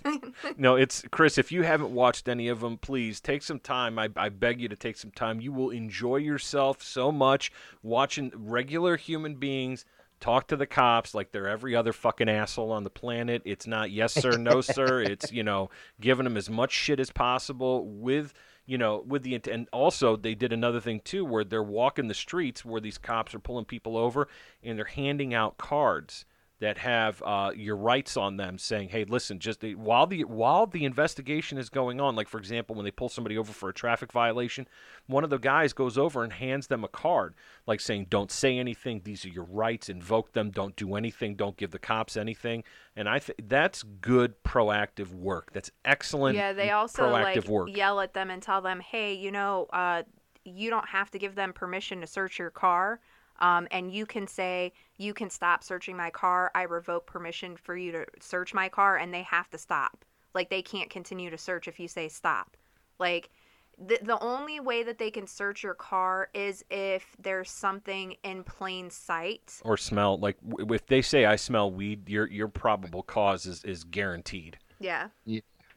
no, 0.56 0.76
it's 0.76 1.02
Chris. 1.10 1.38
If 1.38 1.52
you 1.52 1.62
haven't 1.62 1.92
watched 1.92 2.28
any 2.28 2.48
of 2.48 2.60
them, 2.60 2.78
please 2.78 3.20
take 3.20 3.42
some 3.42 3.60
time. 3.60 3.98
I, 3.98 4.08
I 4.16 4.28
beg 4.28 4.60
you 4.60 4.68
to 4.68 4.76
take 4.76 4.96
some 4.96 5.10
time. 5.10 5.40
You 5.40 5.52
will 5.52 5.70
enjoy 5.70 6.16
yourself 6.16 6.82
so 6.82 7.10
much 7.10 7.52
watching 7.82 8.32
regular 8.34 8.96
human 8.96 9.36
beings 9.36 9.84
talk 10.20 10.48
to 10.48 10.56
the 10.56 10.66
cops 10.66 11.14
like 11.14 11.32
they're 11.32 11.48
every 11.48 11.76
other 11.76 11.92
fucking 11.92 12.30
asshole 12.30 12.72
on 12.72 12.82
the 12.82 12.90
planet. 12.90 13.42
It's 13.44 13.66
not 13.66 13.90
yes 13.90 14.14
sir, 14.14 14.38
no 14.38 14.60
sir. 14.60 15.02
It's 15.04 15.30
you 15.32 15.42
know 15.42 15.70
giving 16.00 16.24
them 16.24 16.36
as 16.36 16.48
much 16.48 16.72
shit 16.72 16.98
as 16.98 17.10
possible 17.10 17.86
with 17.86 18.32
you 18.66 18.78
know 18.78 19.02
with 19.06 19.22
the 19.22 19.40
and 19.50 19.68
also 19.72 20.16
they 20.16 20.34
did 20.34 20.52
another 20.52 20.80
thing 20.80 21.00
too 21.04 21.24
where 21.24 21.44
they're 21.44 21.62
walking 21.62 22.08
the 22.08 22.14
streets 22.14 22.64
where 22.64 22.80
these 22.80 22.98
cops 22.98 23.34
are 23.34 23.38
pulling 23.38 23.64
people 23.64 23.96
over 23.96 24.28
and 24.62 24.78
they're 24.78 24.84
handing 24.84 25.34
out 25.34 25.58
cards 25.58 26.24
that 26.60 26.78
have 26.78 27.22
uh, 27.26 27.50
your 27.54 27.76
rights 27.76 28.16
on 28.16 28.36
them, 28.36 28.58
saying, 28.58 28.88
"Hey, 28.90 29.04
listen, 29.04 29.38
just 29.38 29.60
the, 29.60 29.74
while 29.74 30.06
the 30.06 30.24
while 30.24 30.66
the 30.66 30.84
investigation 30.84 31.58
is 31.58 31.68
going 31.68 32.00
on, 32.00 32.14
like 32.14 32.28
for 32.28 32.38
example, 32.38 32.76
when 32.76 32.84
they 32.84 32.90
pull 32.90 33.08
somebody 33.08 33.36
over 33.36 33.52
for 33.52 33.68
a 33.68 33.74
traffic 33.74 34.12
violation, 34.12 34.68
one 35.06 35.24
of 35.24 35.30
the 35.30 35.38
guys 35.38 35.72
goes 35.72 35.98
over 35.98 36.22
and 36.22 36.32
hands 36.32 36.68
them 36.68 36.84
a 36.84 36.88
card, 36.88 37.34
like 37.66 37.80
saying, 37.80 38.06
"Don't 38.08 38.30
say 38.30 38.56
anything. 38.56 39.00
These 39.04 39.24
are 39.24 39.30
your 39.30 39.44
rights. 39.44 39.88
Invoke 39.88 40.32
them. 40.32 40.50
Don't 40.50 40.76
do 40.76 40.94
anything. 40.94 41.34
Don't 41.34 41.56
give 41.56 41.72
the 41.72 41.78
cops 41.78 42.16
anything." 42.16 42.62
And 42.94 43.08
I 43.08 43.18
think 43.18 43.48
that's 43.48 43.82
good 43.82 44.42
proactive 44.44 45.12
work. 45.12 45.52
That's 45.52 45.72
excellent. 45.84 46.36
yeah, 46.36 46.52
they 46.52 46.70
also 46.70 47.10
like 47.10 47.48
work. 47.48 47.68
yell 47.76 48.00
at 48.00 48.14
them 48.14 48.30
and 48.30 48.40
tell 48.40 48.62
them, 48.62 48.78
"Hey, 48.78 49.14
you 49.14 49.32
know, 49.32 49.66
uh, 49.72 50.04
you 50.44 50.70
don't 50.70 50.88
have 50.88 51.10
to 51.10 51.18
give 51.18 51.34
them 51.34 51.52
permission 51.52 52.00
to 52.00 52.06
search 52.06 52.38
your 52.38 52.50
car." 52.50 53.00
Um, 53.40 53.66
and 53.70 53.92
you 53.92 54.06
can 54.06 54.26
say, 54.26 54.72
you 54.96 55.12
can 55.12 55.28
stop 55.28 55.64
searching 55.64 55.96
my 55.96 56.10
car. 56.10 56.50
I 56.54 56.62
revoke 56.62 57.06
permission 57.06 57.56
for 57.56 57.76
you 57.76 57.92
to 57.92 58.06
search 58.20 58.54
my 58.54 58.68
car, 58.68 58.96
and 58.96 59.12
they 59.12 59.22
have 59.22 59.50
to 59.50 59.58
stop. 59.58 60.04
Like, 60.34 60.50
they 60.50 60.62
can't 60.62 60.90
continue 60.90 61.30
to 61.30 61.38
search 61.38 61.68
if 61.68 61.80
you 61.80 61.88
say 61.88 62.08
stop. 62.08 62.56
Like, 62.98 63.30
the, 63.78 63.98
the 64.02 64.18
only 64.20 64.60
way 64.60 64.82
that 64.84 64.98
they 64.98 65.10
can 65.10 65.26
search 65.26 65.62
your 65.62 65.74
car 65.74 66.28
is 66.32 66.64
if 66.70 67.16
there's 67.20 67.50
something 67.50 68.14
in 68.22 68.44
plain 68.44 68.90
sight. 68.90 69.60
Or 69.64 69.76
smell 69.76 70.18
like 70.18 70.36
w- 70.48 70.72
if 70.72 70.86
they 70.86 71.02
say 71.02 71.24
I 71.24 71.36
smell 71.36 71.70
weed, 71.70 72.08
your 72.08 72.28
your 72.28 72.48
probable 72.48 73.02
cause 73.02 73.46
is, 73.46 73.64
is 73.64 73.84
guaranteed. 73.84 74.58
Yeah. 74.78 75.08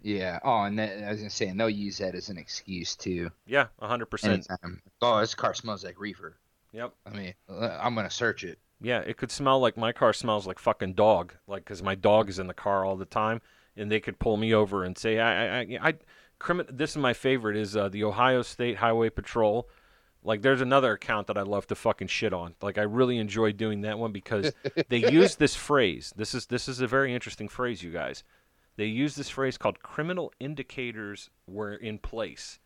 Yeah. 0.03 0.39
Oh, 0.43 0.61
and 0.61 0.77
that, 0.77 1.03
I 1.03 1.09
was 1.09 1.17
gonna 1.17 1.29
say, 1.29 1.47
and 1.47 1.59
they'll 1.59 1.69
use 1.69 1.97
that 1.97 2.13
as 2.13 2.29
an 2.29 2.37
excuse 2.37 2.95
too. 2.95 3.31
Yeah, 3.47 3.67
hundred 3.81 4.07
percent. 4.07 4.47
Anytime. 4.49 4.81
Oh, 5.01 5.19
this 5.19 5.33
car 5.33 5.53
smells 5.53 5.83
like 5.83 5.99
reefer. 5.99 6.37
Yep. 6.73 6.93
I 7.05 7.09
mean, 7.09 7.33
uh, 7.49 7.77
I'm 7.81 7.95
gonna 7.95 8.09
search 8.09 8.43
it. 8.43 8.59
Yeah, 8.79 8.99
it 8.99 9.17
could 9.17 9.31
smell 9.31 9.59
like 9.59 9.77
my 9.77 9.91
car 9.91 10.13
smells 10.13 10.45
like 10.45 10.59
fucking 10.59 10.93
dog, 10.93 11.33
like 11.47 11.63
because 11.63 11.81
my 11.81 11.95
dog 11.95 12.29
is 12.29 12.39
in 12.39 12.47
the 12.47 12.53
car 12.53 12.85
all 12.85 12.95
the 12.95 13.05
time, 13.05 13.41
and 13.75 13.91
they 13.91 13.99
could 13.99 14.19
pull 14.19 14.37
me 14.37 14.53
over 14.53 14.83
and 14.83 14.97
say, 14.97 15.19
I, 15.19 15.31
I, 15.31 15.59
I, 15.59 15.79
I 15.89 15.93
crimin- 16.39 16.67
This 16.69 16.91
is 16.91 16.97
my 16.97 17.13
favorite 17.13 17.57
is 17.57 17.75
uh, 17.75 17.89
the 17.89 18.03
Ohio 18.03 18.41
State 18.41 18.77
Highway 18.77 19.09
Patrol. 19.09 19.67
Like, 20.23 20.41
there's 20.41 20.61
another 20.61 20.91
account 20.91 21.27
that 21.27 21.37
I 21.37 21.43
love 21.43 21.67
to 21.67 21.75
fucking 21.75 22.09
shit 22.09 22.33
on. 22.33 22.55
Like, 22.61 22.77
I 22.77 22.81
really 22.81 23.17
enjoy 23.17 23.53
doing 23.53 23.81
that 23.81 23.97
one 23.97 24.11
because 24.11 24.51
they 24.89 25.09
use 25.11 25.35
this 25.35 25.55
phrase. 25.55 26.13
This 26.15 26.35
is 26.35 26.47
this 26.47 26.67
is 26.67 26.81
a 26.81 26.87
very 26.87 27.13
interesting 27.13 27.47
phrase, 27.47 27.81
you 27.81 27.91
guys. 27.91 28.23
They 28.75 28.85
use 28.85 29.15
this 29.15 29.29
phrase 29.29 29.57
called 29.57 29.79
"criminal 29.81 30.31
indicators 30.39 31.29
were 31.47 31.73
in 31.73 31.97
place." 31.97 32.59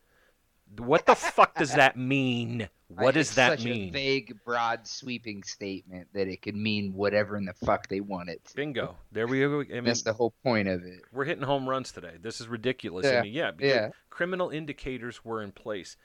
What 0.78 1.06
the 1.06 1.14
fuck 1.14 1.54
does 1.56 1.74
that 1.74 1.96
mean? 1.96 2.68
What 2.96 3.08
I- 3.08 3.18
does 3.18 3.28
it's 3.28 3.36
that 3.36 3.58
such 3.58 3.64
mean? 3.64 3.88
A 3.88 3.92
vague, 3.92 4.38
broad, 4.44 4.86
sweeping 4.86 5.42
statement 5.42 6.08
that 6.12 6.28
it 6.28 6.42
could 6.42 6.56
mean 6.56 6.92
whatever 6.94 7.36
in 7.36 7.44
the 7.44 7.54
fuck 7.54 7.88
they 7.88 8.00
want 8.00 8.28
it. 8.28 8.44
to. 8.46 8.54
Bingo. 8.54 8.96
There 9.12 9.26
we 9.26 9.40
go. 9.40 9.60
I 9.60 9.64
mean, 9.64 9.84
That's 9.84 10.02
the 10.02 10.12
whole 10.12 10.34
point 10.42 10.68
of 10.68 10.82
it. 10.84 11.00
we're 11.12 11.24
hitting 11.24 11.44
home 11.44 11.68
runs 11.68 11.92
today. 11.92 12.14
This 12.20 12.40
is 12.40 12.48
ridiculous. 12.48 13.06
I 13.06 13.12
Yeah, 13.12 13.22
mean, 13.22 13.32
yeah, 13.32 13.50
Yeah. 13.58 13.88
criminal 14.10 14.50
indicators 14.50 15.24
were 15.24 15.42
in 15.42 15.52
place. 15.52 15.96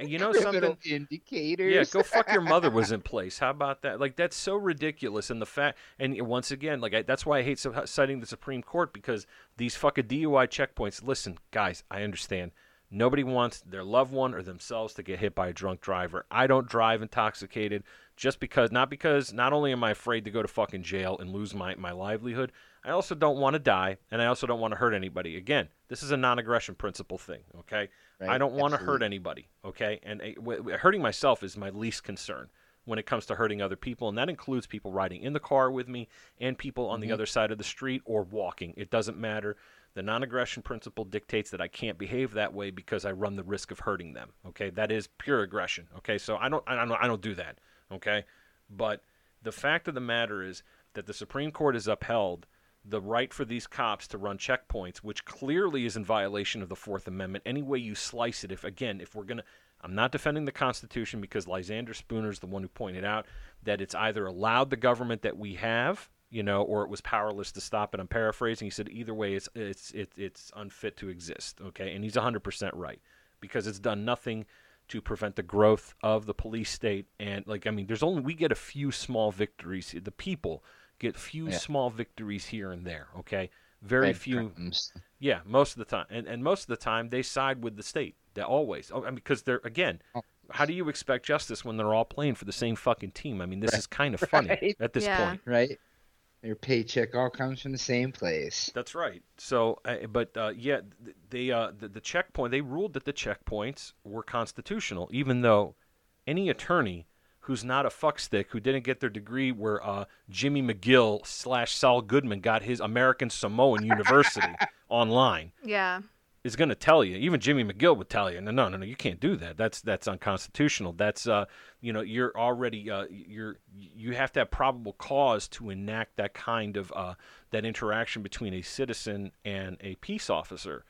You 0.00 0.18
know 0.20 0.30
Criminal 0.30 0.70
something? 0.70 0.92
indicators. 0.92 1.74
Yeah, 1.74 1.82
go 1.92 2.04
fuck 2.04 2.30
your 2.32 2.40
mother 2.40 2.70
was 2.70 2.92
in 2.92 3.00
place. 3.00 3.40
How 3.40 3.50
about 3.50 3.82
that? 3.82 3.98
Like 3.98 4.14
that's 4.14 4.36
so 4.36 4.54
ridiculous. 4.54 5.28
And 5.28 5.42
the 5.42 5.46
fact, 5.46 5.76
and 5.98 6.16
once 6.22 6.52
again, 6.52 6.80
like 6.80 6.94
I, 6.94 7.02
that's 7.02 7.26
why 7.26 7.38
I 7.38 7.42
hate 7.42 7.58
citing 7.86 8.20
the 8.20 8.26
Supreme 8.26 8.62
Court 8.62 8.92
because 8.92 9.26
these 9.56 9.74
fucking 9.74 10.04
DUI 10.04 10.46
checkpoints. 10.46 11.02
Listen, 11.04 11.36
guys, 11.50 11.82
I 11.90 12.02
understand. 12.04 12.52
Nobody 12.94 13.24
wants 13.24 13.60
their 13.60 13.82
loved 13.82 14.12
one 14.12 14.34
or 14.34 14.42
themselves 14.42 14.92
to 14.94 15.02
get 15.02 15.18
hit 15.18 15.34
by 15.34 15.48
a 15.48 15.52
drunk 15.52 15.80
driver. 15.80 16.26
I 16.30 16.46
don't 16.46 16.68
drive 16.68 17.00
intoxicated 17.00 17.84
just 18.16 18.38
because, 18.38 18.70
not 18.70 18.90
because, 18.90 19.32
not 19.32 19.54
only 19.54 19.72
am 19.72 19.82
I 19.82 19.92
afraid 19.92 20.24
to 20.26 20.30
go 20.30 20.42
to 20.42 20.48
fucking 20.48 20.82
jail 20.82 21.16
and 21.18 21.30
lose 21.30 21.54
my, 21.54 21.74
my 21.76 21.92
livelihood, 21.92 22.52
I 22.84 22.90
also 22.90 23.14
don't 23.14 23.38
want 23.38 23.54
to 23.54 23.58
die 23.58 23.96
and 24.10 24.20
I 24.20 24.26
also 24.26 24.46
don't 24.46 24.60
want 24.60 24.72
to 24.72 24.78
hurt 24.78 24.92
anybody. 24.92 25.38
Again, 25.38 25.68
this 25.88 26.02
is 26.02 26.10
a 26.10 26.16
non 26.18 26.38
aggression 26.38 26.74
principle 26.74 27.16
thing, 27.16 27.40
okay? 27.60 27.88
I 28.20 28.36
don't 28.38 28.52
want 28.52 28.72
to 28.72 28.78
hurt 28.78 29.02
anybody, 29.02 29.48
okay? 29.64 29.98
And 30.02 30.20
uh, 30.20 30.34
w- 30.36 30.58
w- 30.58 30.76
hurting 30.76 31.00
myself 31.02 31.42
is 31.42 31.56
my 31.56 31.70
least 31.70 32.04
concern 32.04 32.50
when 32.84 32.98
it 32.98 33.06
comes 33.06 33.24
to 33.26 33.34
hurting 33.36 33.62
other 33.62 33.76
people, 33.76 34.08
and 34.08 34.18
that 34.18 34.28
includes 34.28 34.66
people 34.66 34.92
riding 34.92 35.22
in 35.22 35.32
the 35.32 35.40
car 35.40 35.70
with 35.70 35.88
me 35.88 36.08
and 36.40 36.58
people 36.58 36.88
on 36.88 37.00
the 37.00 37.08
Mhm. 37.08 37.12
other 37.14 37.26
side 37.26 37.50
of 37.50 37.58
the 37.58 37.64
street 37.64 38.02
or 38.04 38.22
walking. 38.22 38.74
It 38.76 38.90
doesn't 38.90 39.16
matter. 39.16 39.56
The 39.94 40.02
non-aggression 40.02 40.62
principle 40.62 41.04
dictates 41.04 41.50
that 41.50 41.60
I 41.60 41.68
can't 41.68 41.98
behave 41.98 42.32
that 42.32 42.54
way 42.54 42.70
because 42.70 43.04
I 43.04 43.12
run 43.12 43.36
the 43.36 43.42
risk 43.42 43.70
of 43.70 43.80
hurting 43.80 44.14
them. 44.14 44.30
Okay, 44.48 44.70
that 44.70 44.90
is 44.90 45.08
pure 45.18 45.42
aggression. 45.42 45.86
Okay, 45.98 46.16
so 46.18 46.36
I 46.36 46.48
don't, 46.48 46.64
I 46.66 46.84
don't, 46.84 46.92
I 46.92 47.06
don't 47.06 47.20
do 47.20 47.34
that. 47.34 47.58
Okay, 47.92 48.24
but 48.70 49.02
the 49.42 49.52
fact 49.52 49.88
of 49.88 49.94
the 49.94 50.00
matter 50.00 50.42
is 50.42 50.62
that 50.94 51.06
the 51.06 51.14
Supreme 51.14 51.50
Court 51.50 51.74
has 51.74 51.88
upheld 51.88 52.46
the 52.84 53.00
right 53.00 53.32
for 53.32 53.44
these 53.44 53.66
cops 53.66 54.08
to 54.08 54.18
run 54.18 54.38
checkpoints, 54.38 54.98
which 54.98 55.24
clearly 55.24 55.84
is 55.84 55.96
in 55.96 56.04
violation 56.04 56.62
of 56.62 56.68
the 56.68 56.76
Fourth 56.76 57.06
Amendment. 57.06 57.44
Any 57.46 57.62
way 57.62 57.78
you 57.78 57.94
slice 57.94 58.44
it, 58.44 58.52
if 58.52 58.64
again, 58.64 59.00
if 59.00 59.14
we're 59.14 59.24
gonna, 59.24 59.44
I'm 59.82 59.94
not 59.94 60.12
defending 60.12 60.44
the 60.44 60.52
Constitution 60.52 61.20
because 61.20 61.46
Lysander 61.46 61.94
Spooner 61.94 62.30
is 62.30 62.40
the 62.40 62.46
one 62.46 62.62
who 62.62 62.68
pointed 62.68 63.04
out 63.04 63.26
that 63.62 63.80
it's 63.80 63.94
either 63.94 64.26
allowed 64.26 64.70
the 64.70 64.76
government 64.76 65.22
that 65.22 65.38
we 65.38 65.54
have, 65.54 66.08
you 66.32 66.42
know, 66.42 66.62
or 66.62 66.82
it 66.82 66.88
was 66.88 67.00
powerless 67.02 67.52
to 67.52 67.60
stop 67.60 67.94
it. 67.94 68.00
I'm 68.00 68.08
paraphrasing. 68.08 68.66
He 68.66 68.70
said 68.70 68.88
either 68.88 69.14
way, 69.14 69.34
it's 69.34 69.48
it's 69.54 69.90
it's, 69.92 70.16
it's 70.16 70.50
unfit 70.56 70.96
to 70.96 71.08
exist. 71.08 71.60
Okay, 71.60 71.94
and 71.94 72.02
he's 72.02 72.14
100% 72.16 72.70
right 72.74 73.00
because 73.40 73.66
it's 73.66 73.78
done 73.78 74.04
nothing 74.04 74.46
to 74.88 75.00
prevent 75.00 75.36
the 75.36 75.42
growth 75.42 75.94
of 76.02 76.26
the 76.26 76.34
police 76.34 76.70
state. 76.70 77.06
And 77.20 77.46
like, 77.46 77.66
I 77.66 77.70
mean, 77.70 77.86
there's 77.86 78.02
only 78.02 78.22
we 78.22 78.34
get 78.34 78.50
a 78.50 78.56
few 78.56 78.90
small 78.90 79.30
victories. 79.30 79.94
The 80.02 80.10
people 80.10 80.64
get 80.98 81.16
few 81.16 81.48
Yeah. 81.48 81.58
small 81.58 81.90
victories 81.90 82.46
here 82.46 82.72
and 82.72 82.86
there. 82.86 83.08
Okay, 83.18 83.50
very 83.82 84.12
few. 84.14 84.36
Breadcrumbs. 84.48 84.92
Yeah, 85.18 85.40
most 85.44 85.72
of 85.72 85.78
the 85.78 85.84
time, 85.84 86.06
and 86.10 86.26
and 86.26 86.42
most 86.42 86.62
of 86.62 86.68
the 86.68 86.76
time 86.76 87.10
they 87.10 87.22
side 87.22 87.62
with 87.62 87.76
the 87.76 87.82
state. 87.82 88.16
They 88.34 88.40
always, 88.42 88.90
oh, 88.94 89.02
I 89.02 89.06
mean, 89.06 89.16
because 89.16 89.42
they're 89.42 89.60
again. 89.64 90.00
Oh. 90.14 90.22
How 90.50 90.64
do 90.66 90.72
you 90.72 90.88
expect 90.88 91.24
justice 91.24 91.64
when 91.64 91.76
they're 91.76 91.94
all 91.94 92.04
playing 92.04 92.34
for 92.34 92.44
the 92.44 92.52
same 92.52 92.76
fucking 92.76 93.12
team? 93.12 93.40
I 93.40 93.46
mean, 93.46 93.60
this 93.60 93.74
is 93.74 93.86
kind 93.86 94.12
of 94.14 94.20
funny 94.34 94.48
Right. 94.48 94.76
at 94.80 94.92
this 94.92 95.04
Yeah. 95.04 95.24
point. 95.28 95.40
Right. 95.46 95.78
Their 96.42 96.56
paycheck 96.56 97.14
all 97.14 97.30
comes 97.30 97.62
from 97.62 97.70
the 97.70 97.78
same 97.78 98.10
place. 98.10 98.70
That's 98.74 98.96
right. 98.96 99.22
So, 99.38 99.78
uh, 99.84 100.06
but 100.10 100.36
uh, 100.36 100.52
yeah, 100.56 100.80
they 101.30 101.52
uh, 101.52 101.70
the, 101.78 101.88
the 101.88 102.00
checkpoint 102.00 102.50
they 102.50 102.60
ruled 102.60 102.94
that 102.94 103.04
the 103.04 103.12
checkpoints 103.12 103.92
were 104.04 104.24
constitutional, 104.24 105.08
even 105.12 105.42
though 105.42 105.76
any 106.26 106.50
attorney 106.50 107.06
who's 107.42 107.64
not 107.64 107.86
a 107.86 107.90
fuckstick 107.90 108.46
who 108.50 108.60
didn't 108.60 108.84
get 108.84 109.00
their 109.00 109.10
degree 109.10 109.52
where 109.52 109.84
uh, 109.84 110.04
Jimmy 110.30 110.62
McGill 110.62 111.26
slash 111.26 111.74
Saul 111.74 112.00
Goodman 112.02 112.40
got 112.40 112.62
his 112.62 112.80
American 112.80 113.30
Samoan 113.30 113.84
University 113.84 114.54
online 114.88 115.52
Yeah. 115.64 116.00
Is 116.44 116.56
going 116.56 116.68
to 116.68 116.74
tell 116.74 117.04
you. 117.04 117.16
Even 117.16 117.40
Jimmy 117.40 117.64
McGill 117.64 117.96
would 117.96 118.08
tell 118.08 118.30
you, 118.30 118.40
no, 118.40 118.50
no, 118.50 118.68
no, 118.68 118.76
no, 118.76 118.84
you 118.84 118.96
can't 118.96 119.20
do 119.20 119.36
that. 119.36 119.56
That's 119.56 119.80
that's 119.80 120.08
unconstitutional. 120.08 120.92
That's 120.92 121.26
uh, 121.26 121.44
you 121.80 121.92
know, 121.92 122.00
you're 122.00 122.36
already 122.36 122.90
uh, 122.90 123.06
you're 123.10 123.58
you 123.74 124.12
have 124.12 124.32
to 124.32 124.40
have 124.40 124.50
probable 124.50 124.94
cause 124.94 125.46
to 125.48 125.70
enact 125.70 126.16
that 126.16 126.34
kind 126.34 126.76
of 126.76 126.92
uh, 126.96 127.14
that 127.50 127.64
interaction 127.64 128.22
between 128.22 128.54
a 128.54 128.62
citizen 128.62 129.32
and 129.44 129.76
a 129.80 129.94
peace 129.96 130.28
officer. 130.28 130.84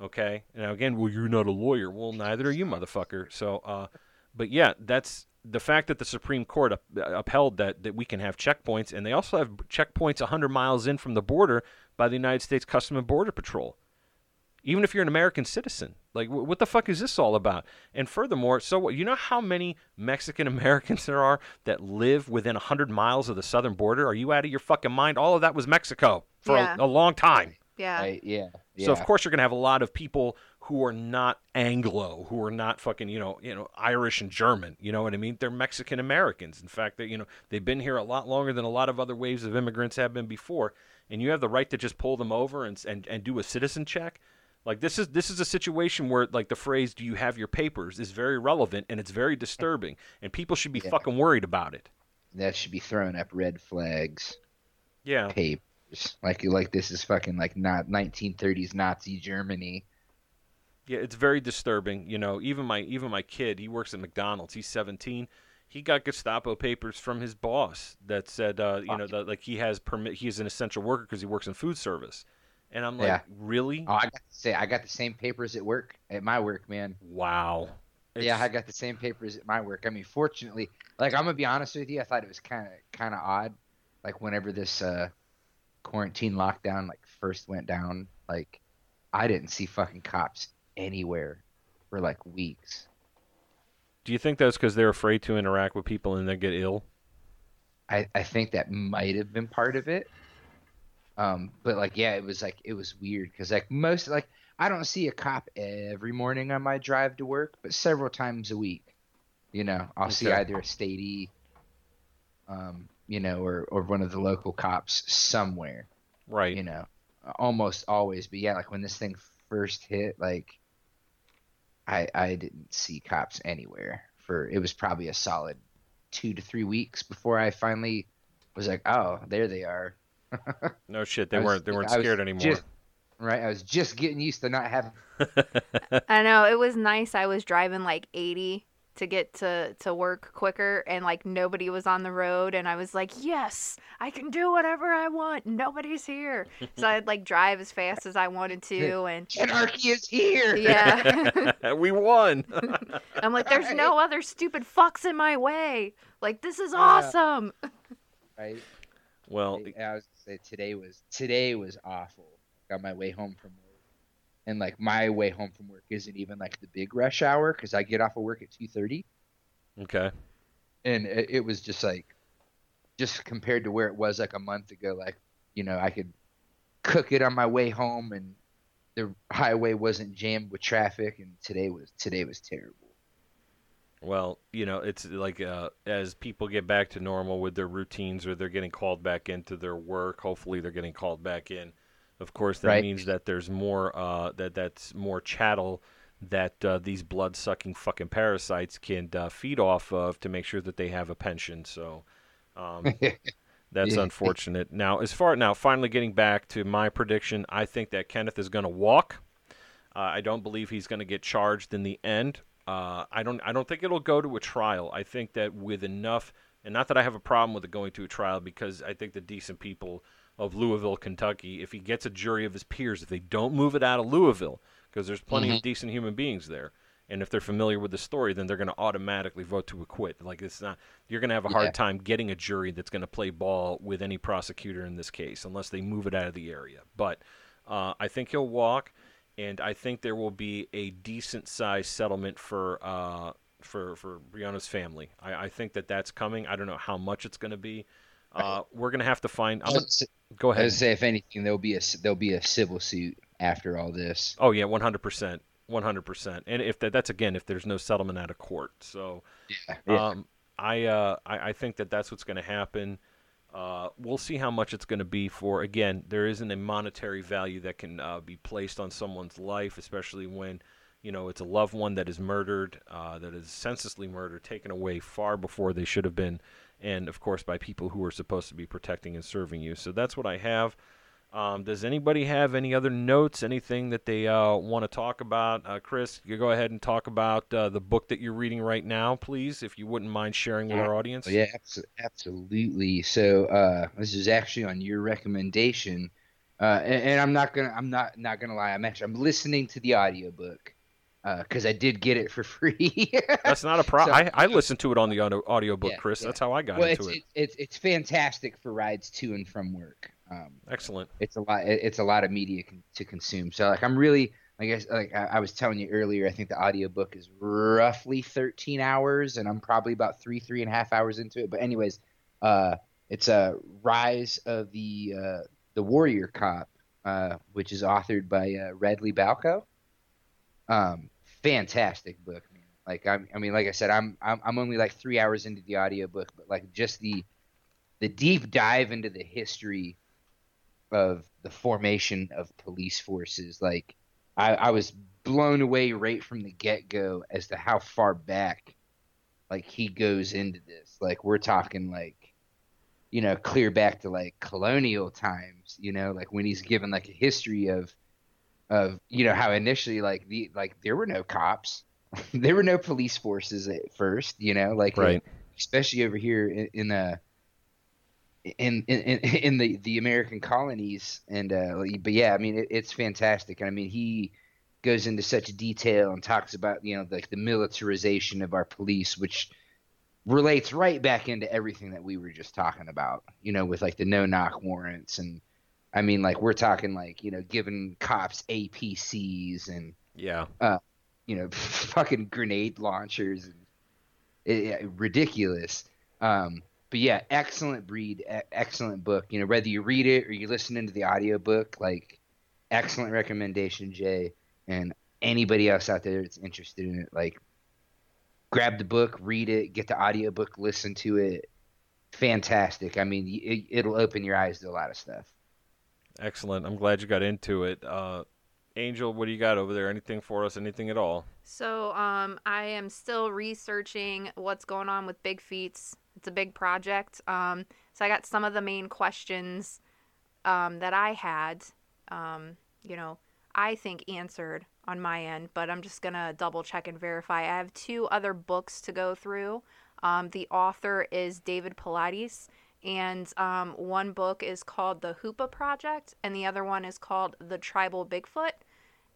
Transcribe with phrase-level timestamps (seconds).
[0.00, 0.44] Okay.
[0.54, 1.90] Now again, well, you're not a lawyer.
[1.90, 3.32] Well, neither are you, motherfucker.
[3.32, 3.88] So, uh,
[4.34, 8.20] but yeah, that's the fact that the Supreme Court up, upheld that that we can
[8.20, 11.64] have checkpoints, and they also have checkpoints 100 miles in from the border
[11.96, 13.76] by the United States Custom and Border Patrol
[14.62, 15.94] even if you're an American citizen.
[16.14, 17.64] Like, wh- what the fuck is this all about?
[17.94, 18.94] And furthermore, so what?
[18.94, 23.42] You know how many Mexican Americans there are that live within 100 miles of the
[23.42, 24.06] southern border?
[24.06, 25.18] Are you out of your fucking mind?
[25.18, 26.76] All of that was Mexico for Yeah.
[26.78, 27.54] a, a long time.
[27.78, 27.98] Yeah.
[28.00, 28.20] Right?
[28.22, 28.48] Yeah.
[28.76, 28.86] yeah.
[28.86, 30.36] So of course you're gonna have a lot of people
[30.66, 34.76] who are not Anglo, who are not fucking you know you know Irish and German.
[34.78, 35.38] You know what I mean?
[35.40, 36.60] They're Mexican Americans.
[36.60, 39.00] In fact, they you know they've been here a lot longer than a lot of
[39.00, 40.74] other waves of immigrants have been before.
[41.10, 43.42] And you have the right to just pull them over and and, and do a
[43.42, 44.20] citizen check.
[44.64, 47.48] Like this is this is a situation where like the phrase "Do you have your
[47.48, 50.90] papers?" is very relevant and it's very disturbing, and people should be Yeah.
[50.90, 51.88] fucking worried about it.
[52.34, 54.36] that should be throwing up red flags.
[55.04, 55.28] Yeah.
[55.28, 56.16] Papers.
[56.22, 59.84] Like like this is fucking like not 1930s Nazi Germany.
[60.86, 62.08] Yeah, it's very disturbing.
[62.08, 64.54] You know, even my even my kid, he works at McDonald's.
[64.54, 65.28] He's 17.
[65.68, 69.56] He got Gestapo papers from his boss that said, uh, you know, that like he
[69.56, 70.14] has permit.
[70.14, 72.24] he is an essential worker because he works in food service.
[72.72, 73.20] And I'm like, Yeah.
[73.38, 73.84] really?
[73.86, 76.68] Oh, I got to say, I got the same papers at work, at my work,
[76.68, 76.96] man.
[77.00, 77.68] Wow.
[78.16, 79.84] yeah, I got the same papers at my work.
[79.86, 82.66] I mean, fortunately, like I'm gonna be honest with you, I thought it was kind
[82.66, 83.54] of kind of odd.
[84.04, 85.08] Like whenever this uh,
[85.84, 88.60] quarantine lockdown like first went down, like
[89.12, 91.44] I didn't see fucking cops anywhere
[91.90, 92.88] for like weeks.
[94.04, 96.84] Do you think that's because they're afraid to interact with people and they get ill?
[97.88, 100.08] I, I think that might have been part of it.
[101.16, 104.68] Um, but like, yeah, it was like it was weird because like most like I
[104.68, 108.56] don't see a cop every morning on my drive to work, but several times a
[108.56, 108.84] week.
[109.52, 111.28] You know, I'll see either a statey,
[112.48, 115.86] um, you know, or or one of the local cops somewhere.
[116.26, 116.56] Right.
[116.56, 116.86] You know,
[117.38, 118.26] almost always.
[118.26, 119.16] But yeah, like when this thing
[119.50, 120.58] first hit, like
[121.86, 125.56] I I didn't see cops anywhere for it was probably a solid
[126.10, 128.06] two to three weeks before I finally
[128.54, 129.94] was like, oh, there they are.
[130.88, 131.30] No shit.
[131.30, 131.64] They was- weren't.
[131.64, 132.40] They weren't I scared anymore.
[132.40, 132.62] just-
[133.18, 134.92] right, I was just getting used to not having.
[136.08, 137.14] I know it was nice.
[137.14, 141.86] I was driving like 80 to get to to work quicker and like nobody was
[141.86, 145.46] on the road and I was like, "Yes, I can do whatever I want.
[145.46, 146.46] Nobody's here."
[146.76, 150.56] so I'd like drive as fast as I wanted to and Anarchy is here.
[150.56, 151.72] yeah.
[151.76, 152.44] we won.
[153.22, 155.94] I'm like, "There's no other stupid fucks in my way.
[156.20, 156.78] Like this is Yeah.
[156.80, 157.52] awesome."
[158.38, 158.58] right.
[159.32, 162.26] Well, I I was gonna say today was today was awful.
[162.70, 163.82] On my way home from work,
[164.46, 167.74] and like my way home from work isn't even like the big rush hour because
[167.74, 169.04] I get off of work at two thirty,
[169.82, 170.10] okay.
[170.84, 172.06] and it, it was just like,
[172.98, 175.16] just compared to where it was like a month ago, like
[175.54, 176.14] you know I could
[176.82, 178.34] cook it on my way home, and
[178.96, 182.81] the highway wasn't jammed with traffic, and today was today was terrible.
[184.02, 188.26] Well, you know, it's like uh, as people get back to normal with their routines
[188.26, 191.72] or they're getting called back into their work, hopefully they're getting called back in.
[192.20, 192.78] Of course, that Right.
[192.78, 195.82] means that there's more uh, that that's more chattel
[196.30, 200.76] that uh, these blood-sucking fucking parasites can uh, feed off of to make sure that
[200.76, 201.64] they have a pension.
[201.64, 202.04] So
[202.56, 202.98] um,
[203.72, 204.72] that's unfortunate.
[204.72, 208.48] Now, as far now, finally getting back to my prediction, I think that Kenneth is
[208.48, 209.22] going to walk.
[209.94, 212.40] Uh, I don't believe he's going to get charged in the end.
[212.66, 213.40] Uh, I don't.
[213.44, 214.90] I don't think it'll go to a trial.
[214.92, 216.32] I think that with enough,
[216.64, 218.94] and not that I have a problem with it going to a trial, because I
[218.94, 220.04] think the decent people
[220.38, 223.74] of Louisville, Kentucky, if he gets a jury of his peers, if they don't move
[223.74, 224.60] it out of Louisville,
[224.90, 226.72] because there's plenty of decent human beings there,
[227.08, 230.22] and if they're familiar with the story, then they're going to automatically vote to acquit.
[230.24, 230.78] Like it's not.
[231.08, 231.70] You're going to have a hard Yeah.
[231.72, 235.44] time getting a jury that's going to play ball with any prosecutor in this case,
[235.44, 236.82] unless they move it out of the area.
[236.96, 237.20] But
[237.66, 238.92] uh, I think he'll walk
[239.42, 244.66] and I think there will be a decent sized settlement for uh, for for Breonna's
[244.68, 245.10] family.
[245.20, 246.46] I, I think that that's coming.
[246.46, 247.86] I don't know how much it's going to be.
[248.34, 249.62] Uh, we're going to have to find.
[249.62, 249.86] I'm gonna,
[250.36, 250.64] go I ahead.
[250.66, 254.36] would say if anything, there'll be a there'll be a civil suit after all this.
[254.38, 256.44] Oh yeah, one hundred percent, one hundred percent.
[256.46, 258.72] And if that, that's again, if there's no settlement out of court.
[258.80, 259.22] So
[259.86, 260.08] Yeah.
[260.08, 260.26] um,
[260.58, 262.98] I, uh, I I think that that's what's going to happen.
[263.52, 265.62] Uh, we'll see how much it's going to be for.
[265.62, 270.26] Again, there isn't a monetary value that can uh, be placed on someone's life, especially
[270.26, 270.62] when
[271.02, 274.70] you know it's a loved one that is murdered, uh, that is senselessly murdered, taken
[274.70, 276.40] away far before they should have been,
[276.80, 279.74] and of course by people who are supposed to be protecting and serving you.
[279.74, 280.74] So that's what I have.
[281.32, 283.42] Um, does anybody have any other notes?
[283.42, 285.62] Anything that they uh, want to talk about?
[285.64, 288.84] Uh, Chris, you go ahead and talk about uh, the book that you're reading right
[288.84, 291.26] now, please, if you wouldn't mind sharing with our audience.
[291.26, 293.00] Yeah, abso- absolutely.
[293.00, 296.10] So uh, this is actually on your recommendation,
[296.60, 298.72] uh, and, and I'm not gonna I'm not not gonna lie.
[298.72, 300.74] I'm actually I'm listening to the audiobook
[301.38, 303.10] because I did get it for free.
[303.42, 304.14] That's not a problem.
[304.18, 306.20] So- I, I listened to it on the audio audiobook, Yeah, Chris.
[306.20, 306.26] yeah.
[306.28, 307.24] That's how I got well, into it's, it.
[307.34, 310.11] it's it's fantastic for rides to and from work.
[310.32, 311.10] Um, Excellent.
[311.20, 313.52] it's a lot it's a lot of media con- to consume.
[313.52, 316.48] So like i'm really i guess like I, I was telling you earlier i think
[316.48, 320.92] the audiobook is roughly 13 hours and i'm probably about three three and a half
[320.92, 321.50] hours into it.
[321.50, 321.98] But anyways
[322.40, 322.76] uh
[323.10, 325.40] it's a rise of the uh
[325.74, 326.68] the warrior cop
[327.04, 329.64] uh which is authored by uh, Radley Balko.
[330.68, 331.10] Um
[331.42, 332.62] fantastic book man.
[332.86, 335.62] Like I'm, i mean like i said I'm, I'm i'm only like three hours into
[335.62, 337.24] the audiobook but like just the
[338.00, 339.96] the deep dive into the history
[340.92, 343.60] of the formation of police forces.
[343.62, 343.96] Like,
[344.36, 344.92] I, I was
[345.24, 348.74] blown away right from the get go as to how far back,
[349.50, 350.96] like, he goes into this.
[351.00, 352.16] Like, we're talking, like,
[353.10, 357.08] you know, clear back to, like, colonial times, you know, like when he's given, like,
[357.08, 357.94] a history of,
[358.70, 361.84] of, you know, how initially, like, the, like, there were no cops.
[362.34, 365.22] there were no police forces at first, you know, like, Right.
[365.58, 367.16] especially over here in, in uh
[368.44, 372.92] in, in in the the American colonies and uh but yeah I mean it, it's
[372.92, 374.32] fantastic and I mean he
[374.82, 379.16] goes into such detail and talks about you know like the militarization of our police
[379.16, 379.50] which
[380.26, 383.96] relates right back into everything that we were just talking about you know with like
[383.96, 385.40] the no knock warrants and
[385.94, 390.46] I mean like we're talking like you know giving cops APCs and Yeah.
[391.26, 393.54] you know, fucking grenade launchers and
[394.44, 395.84] it, ridiculous.
[396.20, 396.62] Um,
[396.92, 399.24] but yeah, excellent breed, excellent book.
[399.30, 402.20] You know, whether you read it or you listen into the audiobook, like
[402.70, 404.34] excellent recommendation, Jay.
[404.68, 404.92] And
[405.22, 407.40] anybody else out there that's interested in it, like
[408.50, 411.48] grab the book, read it, get the audiobook, listen to it.
[412.12, 412.98] Fantastic.
[412.98, 415.24] I mean, it, it'll open your eyes to a lot of stuff.
[416.20, 416.66] Excellent.
[416.66, 417.82] I'm glad you got into it.
[417.82, 418.24] Uh,
[418.76, 419.88] Angel, what do you got over there?
[419.88, 420.58] Anything for us?
[420.58, 421.24] Anything at all?
[421.44, 425.96] So, um, I am still researching what's going on with Big Feets.
[426.16, 427.20] It's a big project.
[427.26, 429.80] Um, so I got some of the main questions
[430.44, 431.64] um, that I had,
[432.08, 433.18] um, you know,
[433.54, 437.42] I think answered on my end, but I'm just gonna double check and verify.
[437.42, 439.62] I have two other books to go through.
[440.02, 442.48] Um, the author is David Paulides,
[442.82, 447.36] and um, one book is called The Hoopa Project, and the other one is called
[447.38, 448.52] The Tribal Bigfoot.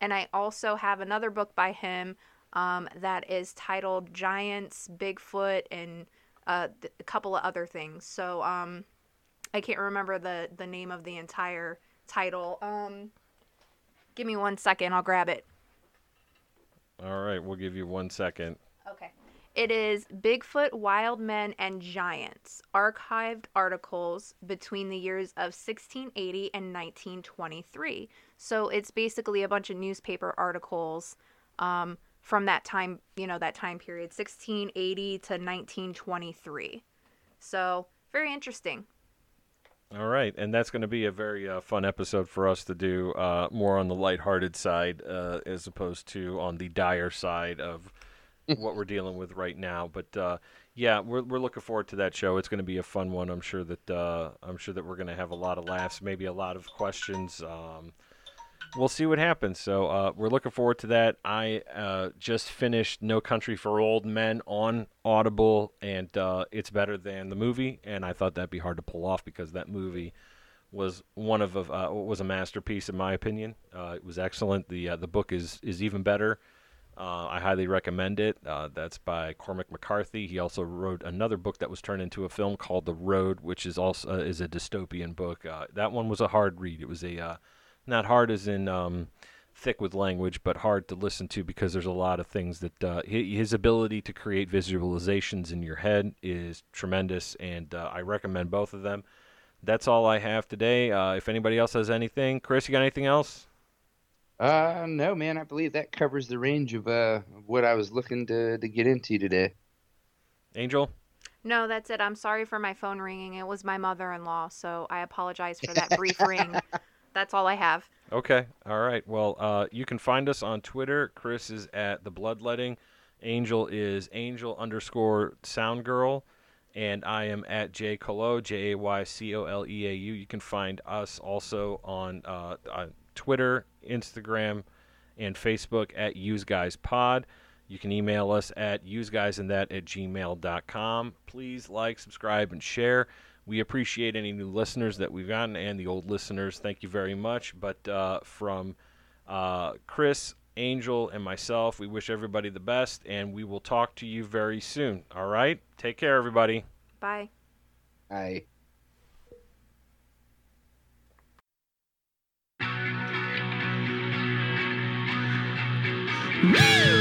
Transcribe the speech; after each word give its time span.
And 0.01 0.15
I 0.15 0.29
also 0.33 0.77
have 0.77 1.01
another 1.01 1.31
book 1.31 1.55
by 1.55 1.73
him 1.73 2.17
um, 2.53 2.89
that 3.01 3.29
is 3.29 3.55
titled 3.55 4.15
Giants, 4.15 4.89
Bigfoot, 4.97 5.63
and 5.71 6.07
uh, 6.47 6.69
th- 6.81 6.93
a 7.01 7.05
couple 7.05 7.37
of 7.37 7.43
other 7.43 7.67
things. 7.67 8.05
So 8.05 8.43
um, 8.43 8.85
I 9.55 9.61
can't 9.61 9.79
remember 9.79 10.19
the 10.19 10.49
the 10.57 10.67
name 10.67 10.91
of 10.91 11.05
the 11.05 11.17
entire 11.17 11.79
title. 12.07 12.59
Um, 12.63 13.11
give 14.15 14.27
me 14.27 14.37
one 14.37 14.57
second, 14.57 14.93
I'll 14.93 15.03
grab 15.03 15.29
it. 15.29 15.45
All 17.03 17.23
right, 17.23 17.43
we'll 17.43 17.57
give 17.57 17.77
you 17.77 17.87
one 17.87 18.09
second. 18.09 18.57
Okay. 18.91 19.13
It 19.55 19.71
is 19.71 20.05
Bigfoot, 20.21 20.75
Wild 20.75 21.19
Men, 21.19 21.55
and 21.59 21.81
Giants, 21.81 22.61
archived 22.75 23.47
articles 23.55 24.35
between 24.45 24.91
the 24.91 24.99
years 24.99 25.31
of 25.33 25.55
1680 25.55 26.51
and 26.53 26.75
1923. 26.75 28.09
So 28.37 28.69
it's 28.69 28.91
basically 28.91 29.43
a 29.43 29.49
bunch 29.49 29.71
of 29.71 29.79
newspaper 29.79 30.35
articles 30.37 31.17
um, 31.59 31.97
from 32.27 32.47
that 32.47 32.65
time, 32.65 32.99
you 33.15 33.25
know, 33.25 33.39
that 33.39 33.55
time 33.55 33.79
period, 33.79 34.11
1680 34.11 35.19
to 35.19 35.35
1923. 35.35 36.83
So 37.39 37.87
very 38.13 38.33
interesting. 38.33 38.85
All 39.97 40.09
right, 40.09 40.35
and 40.37 40.53
that's 40.53 40.71
going 40.71 40.83
to 40.83 40.89
be 40.89 41.05
a 41.05 41.13
very 41.13 41.49
uh, 41.49 41.61
fun 41.61 41.85
episode 41.85 42.29
for 42.29 42.49
us 42.49 42.65
to 42.65 42.75
do, 42.75 43.13
uh, 43.13 43.47
more 43.53 43.79
on 43.79 43.87
the 43.87 43.95
lighthearted 43.95 44.57
side 44.57 45.03
uh, 45.09 45.39
as 45.47 45.69
opposed 45.69 46.09
to 46.09 46.41
on 46.41 46.57
the 46.57 46.69
dire 46.69 47.11
side 47.11 47.61
of 47.61 47.93
what 48.57 48.75
we're 48.75 48.85
dealing 48.85 49.17
with 49.17 49.35
right 49.35 49.57
now. 49.57 49.89
But 49.93 50.17
uh, 50.17 50.39
yeah, 50.75 50.99
we're 50.99 51.23
we're 51.23 51.39
looking 51.39 51.63
forward 51.63 51.87
to 51.89 51.97
that 51.97 52.17
show. 52.17 52.39
It's 52.39 52.49
going 52.49 52.59
to 52.59 52.65
be 52.65 52.79
a 52.79 52.83
fun 52.83 53.13
one. 53.13 53.31
I'm 53.31 53.41
sure 53.41 53.63
that 53.63 53.89
uh, 53.89 54.31
I'm 54.43 54.57
sure 54.57 54.75
that 54.75 54.85
we're 54.85 54.97
going 54.97 55.07
to 55.07 55.15
have 55.15 55.31
a 55.31 55.37
lot 55.37 55.59
of 55.59 55.67
laughs, 55.67 56.03
maybe 56.03 56.25
a 56.25 56.33
lot 56.33 56.57
of 56.57 56.67
questions. 56.67 57.41
Um, 57.41 57.93
we'll 58.77 58.89
see 58.89 59.07
what 59.07 59.19
happens. 59.19 59.59
So 59.59 59.87
uh, 59.87 60.13
we're 60.15 60.29
looking 60.29 60.53
forward 60.53 60.79
to 60.81 60.87
that. 60.89 61.17
I 61.25 61.63
uh, 61.75 62.11
just 62.19 62.51
finished 62.51 63.03
No 63.03 63.21
Country 63.21 63.57
for 63.57 63.81
Old 63.81 64.05
Men 64.07 64.43
on 64.47 64.87
Audible, 65.05 65.73
and 65.81 66.17
uh, 66.17 66.45
it's 66.53 66.71
better 66.71 66.97
than 66.97 67.29
the 67.29 67.37
movie. 67.37 67.81
And 67.85 68.05
I 68.05 68.13
thought 68.13 68.35
that'd 68.35 68.51
be 68.51 68.59
hard 68.59 68.77
to 68.77 68.83
pull 68.83 69.05
off 69.05 69.25
because 69.25 69.53
that 69.53 69.69
movie 69.69 70.13
was 70.73 71.03
one 71.15 71.43
of 71.43 71.57
a, 71.57 71.61
uh, 71.61 71.91
was 71.91 72.21
a 72.21 72.25
masterpiece 72.25 72.89
in 72.89 72.97
my 72.97 73.13
opinion. 73.13 73.55
Uh, 73.75 73.95
it 73.97 74.05
was 74.05 74.19
excellent. 74.19 74.69
The 74.69 74.91
uh, 74.91 74.97
the 74.97 75.09
book 75.09 75.33
is 75.33 75.61
is 75.63 75.83
even 75.83 76.03
better. 76.03 76.39
Uh, 76.99 77.27
I 77.27 77.41
highly 77.41 77.67
recommend 77.67 78.19
it. 78.21 78.39
Uh, 78.47 78.71
that's 78.73 78.97
by 78.97 79.35
Cormac 79.35 79.71
McCarthy. 79.71 80.27
He 80.27 80.39
also 80.39 80.63
wrote 80.63 81.03
another 81.03 81.37
book 81.37 81.59
that 81.59 81.69
was 81.69 81.83
turned 81.83 82.01
into 82.01 82.25
a 82.25 82.31
film 82.31 82.57
called 82.57 82.87
The 82.87 82.95
Road, 82.95 83.41
which 83.41 83.67
is 83.67 83.77
also 83.77 84.19
is 84.19 84.41
a 84.41 84.49
dystopian 84.49 85.15
book. 85.15 85.45
Uh, 85.45 85.67
that 85.75 85.93
one 85.93 86.09
was 86.09 86.23
a 86.23 86.29
hard 86.29 86.61
read. 86.61 86.81
It 86.81 86.89
was 86.89 87.05
a 87.05 87.19
uh, 87.19 87.37
not 87.87 88.07
hard 88.07 88.31
as 88.31 88.49
in 88.49 88.69
um, 88.69 89.09
thick 89.55 89.81
with 89.81 89.95
language, 89.95 90.43
but 90.43 90.59
hard 90.59 90.89
to 90.89 90.95
listen 90.95 91.29
to 91.29 91.45
because 91.45 91.73
there's 91.73 91.87
a 91.87 91.91
lot 91.91 92.21
of 92.21 92.27
things 92.27 92.61
that 92.61 92.85
uh, 92.85 93.03
his 93.05 93.53
ability 93.53 94.03
to 94.03 94.13
create 94.13 94.51
visualizations 94.51 95.53
in 95.53 95.63
your 95.63 95.77
head 95.77 96.15
is 96.23 96.63
tremendous, 96.73 97.35
and 97.41 97.75
uh, 97.75 97.91
I 97.93 98.01
recommend 98.01 98.51
both 98.51 98.75
of 98.75 98.83
them. 98.83 99.05
That's 99.63 99.89
all 99.89 100.07
I 100.07 100.19
have 100.19 100.47
today. 100.47 100.93
Uh, 100.93 101.15
if 101.15 101.29
anybody 101.29 101.59
else 101.59 101.73
has 101.73 101.91
anything, 101.91 102.41
Chris, 102.41 102.69
you 102.69 102.73
got 102.73 102.83
anything 102.83 103.07
else? 103.07 103.47
Uh, 104.39 104.85
no, 104.87 105.15
man. 105.15 105.39
I 105.39 105.45
believe 105.45 105.73
that 105.73 105.93
covers 105.93 106.29
the 106.29 106.39
range 106.39 106.75
of 106.75 106.87
uh 106.87 107.21
what 107.47 107.65
I 107.65 107.73
was 107.75 107.91
looking 107.91 108.27
to 108.27 108.59
to 108.59 108.69
get 108.69 108.87
into 108.87 109.19
today. 109.19 109.55
Angel? 110.55 110.91
No, 111.43 111.67
that's 111.69 111.91
it. 111.91 112.01
I'm 112.01 112.17
sorry 112.17 112.45
for 112.45 112.59
my 112.59 112.75
phone 112.75 112.99
ringing. 112.99 113.35
It 113.35 113.47
was 113.47 113.65
my 113.65 113.79
mother 113.79 114.13
in 114.13 114.25
law, 114.25 114.49
so 114.49 114.87
I 114.91 115.01
apologize 115.01 115.59
for 115.61 115.73
that 115.75 115.91
brief 115.97 116.21
ring. 116.21 116.55
That's 117.17 117.33
all 117.33 117.47
I 117.47 117.55
have. 117.55 117.89
Okay. 118.13 118.45
All 118.67 118.79
right. 118.79 119.03
Well, 119.09 119.37
uh, 119.39 119.69
you 119.73 119.87
can 119.87 119.97
find 119.97 120.29
us 120.29 120.43
on 120.43 120.61
Twitter. 120.61 121.13
Chris 121.15 121.49
is 121.49 121.67
at 121.73 122.05
the 122.05 122.11
Bloodletting. 122.11 122.77
Angel 123.23 123.69
is 123.69 124.11
Angel 124.13 124.55
underscore 124.59 125.39
Sound 125.43 125.87
Girl, 125.87 126.27
and 126.75 127.03
I 127.07 127.25
am 127.25 127.43
at 127.49 127.73
JayColeau 127.73 128.43
J 128.43 128.73
A 128.73 128.77
Y 128.77 129.05
C 129.05 129.35
O 129.35 129.47
L 129.47 129.67
E 129.67 129.87
A 129.87 129.93
U. 129.95 130.13
You 130.13 130.27
can 130.27 130.41
find 130.41 130.83
us 130.85 131.19
also 131.19 131.81
on 131.83 132.21
uh, 132.27 132.57
on 132.71 132.93
Twitter, 133.15 133.65
Instagram, 133.89 134.63
and 135.17 135.35
Facebook 135.35 135.93
at 135.97 136.17
Use 136.17 136.45
Guys 136.45 136.77
Pod. 136.77 137.27
You 137.67 137.79
can 137.79 137.93
email 137.93 138.31
us 138.31 138.53
at 138.59 138.85
useguysinThat 138.85 139.75
at 139.75 139.87
gmail.com. 139.87 141.15
Please 141.27 141.71
like, 141.71 141.99
subscribe, 141.99 142.53
and 142.53 142.63
share. 142.63 143.09
We 143.47 143.61
appreciate 143.61 144.17
any 144.17 144.33
new 144.33 144.49
listeners 144.49 144.99
that 144.99 145.13
we've 145.13 145.29
gotten 145.29 145.55
and 145.55 145.79
the 145.79 145.87
old 145.87 146.11
listeners. 146.11 146.59
Thank 146.59 146.83
you 146.83 146.89
very 146.89 147.15
much. 147.15 147.59
But 147.59 147.87
uh, 147.89 148.21
from 148.25 148.75
uh, 149.29 149.75
Chris, 149.87 150.35
Angel, 150.57 151.11
and 151.11 151.23
myself, 151.23 151.79
we 151.79 151.87
wish 151.87 152.11
everybody 152.11 152.49
the 152.49 152.61
best, 152.61 153.03
and 153.07 153.33
we 153.33 153.45
will 153.45 153.61
talk 153.61 153.95
to 153.97 154.07
you 154.07 154.25
very 154.25 154.61
soon. 154.61 155.05
All 155.15 155.27
right? 155.27 155.61
Take 155.77 155.97
care, 155.97 156.17
everybody. 156.17 156.65
Bye. 156.99 157.31
I. 158.11 158.45
Woo! 166.43 166.96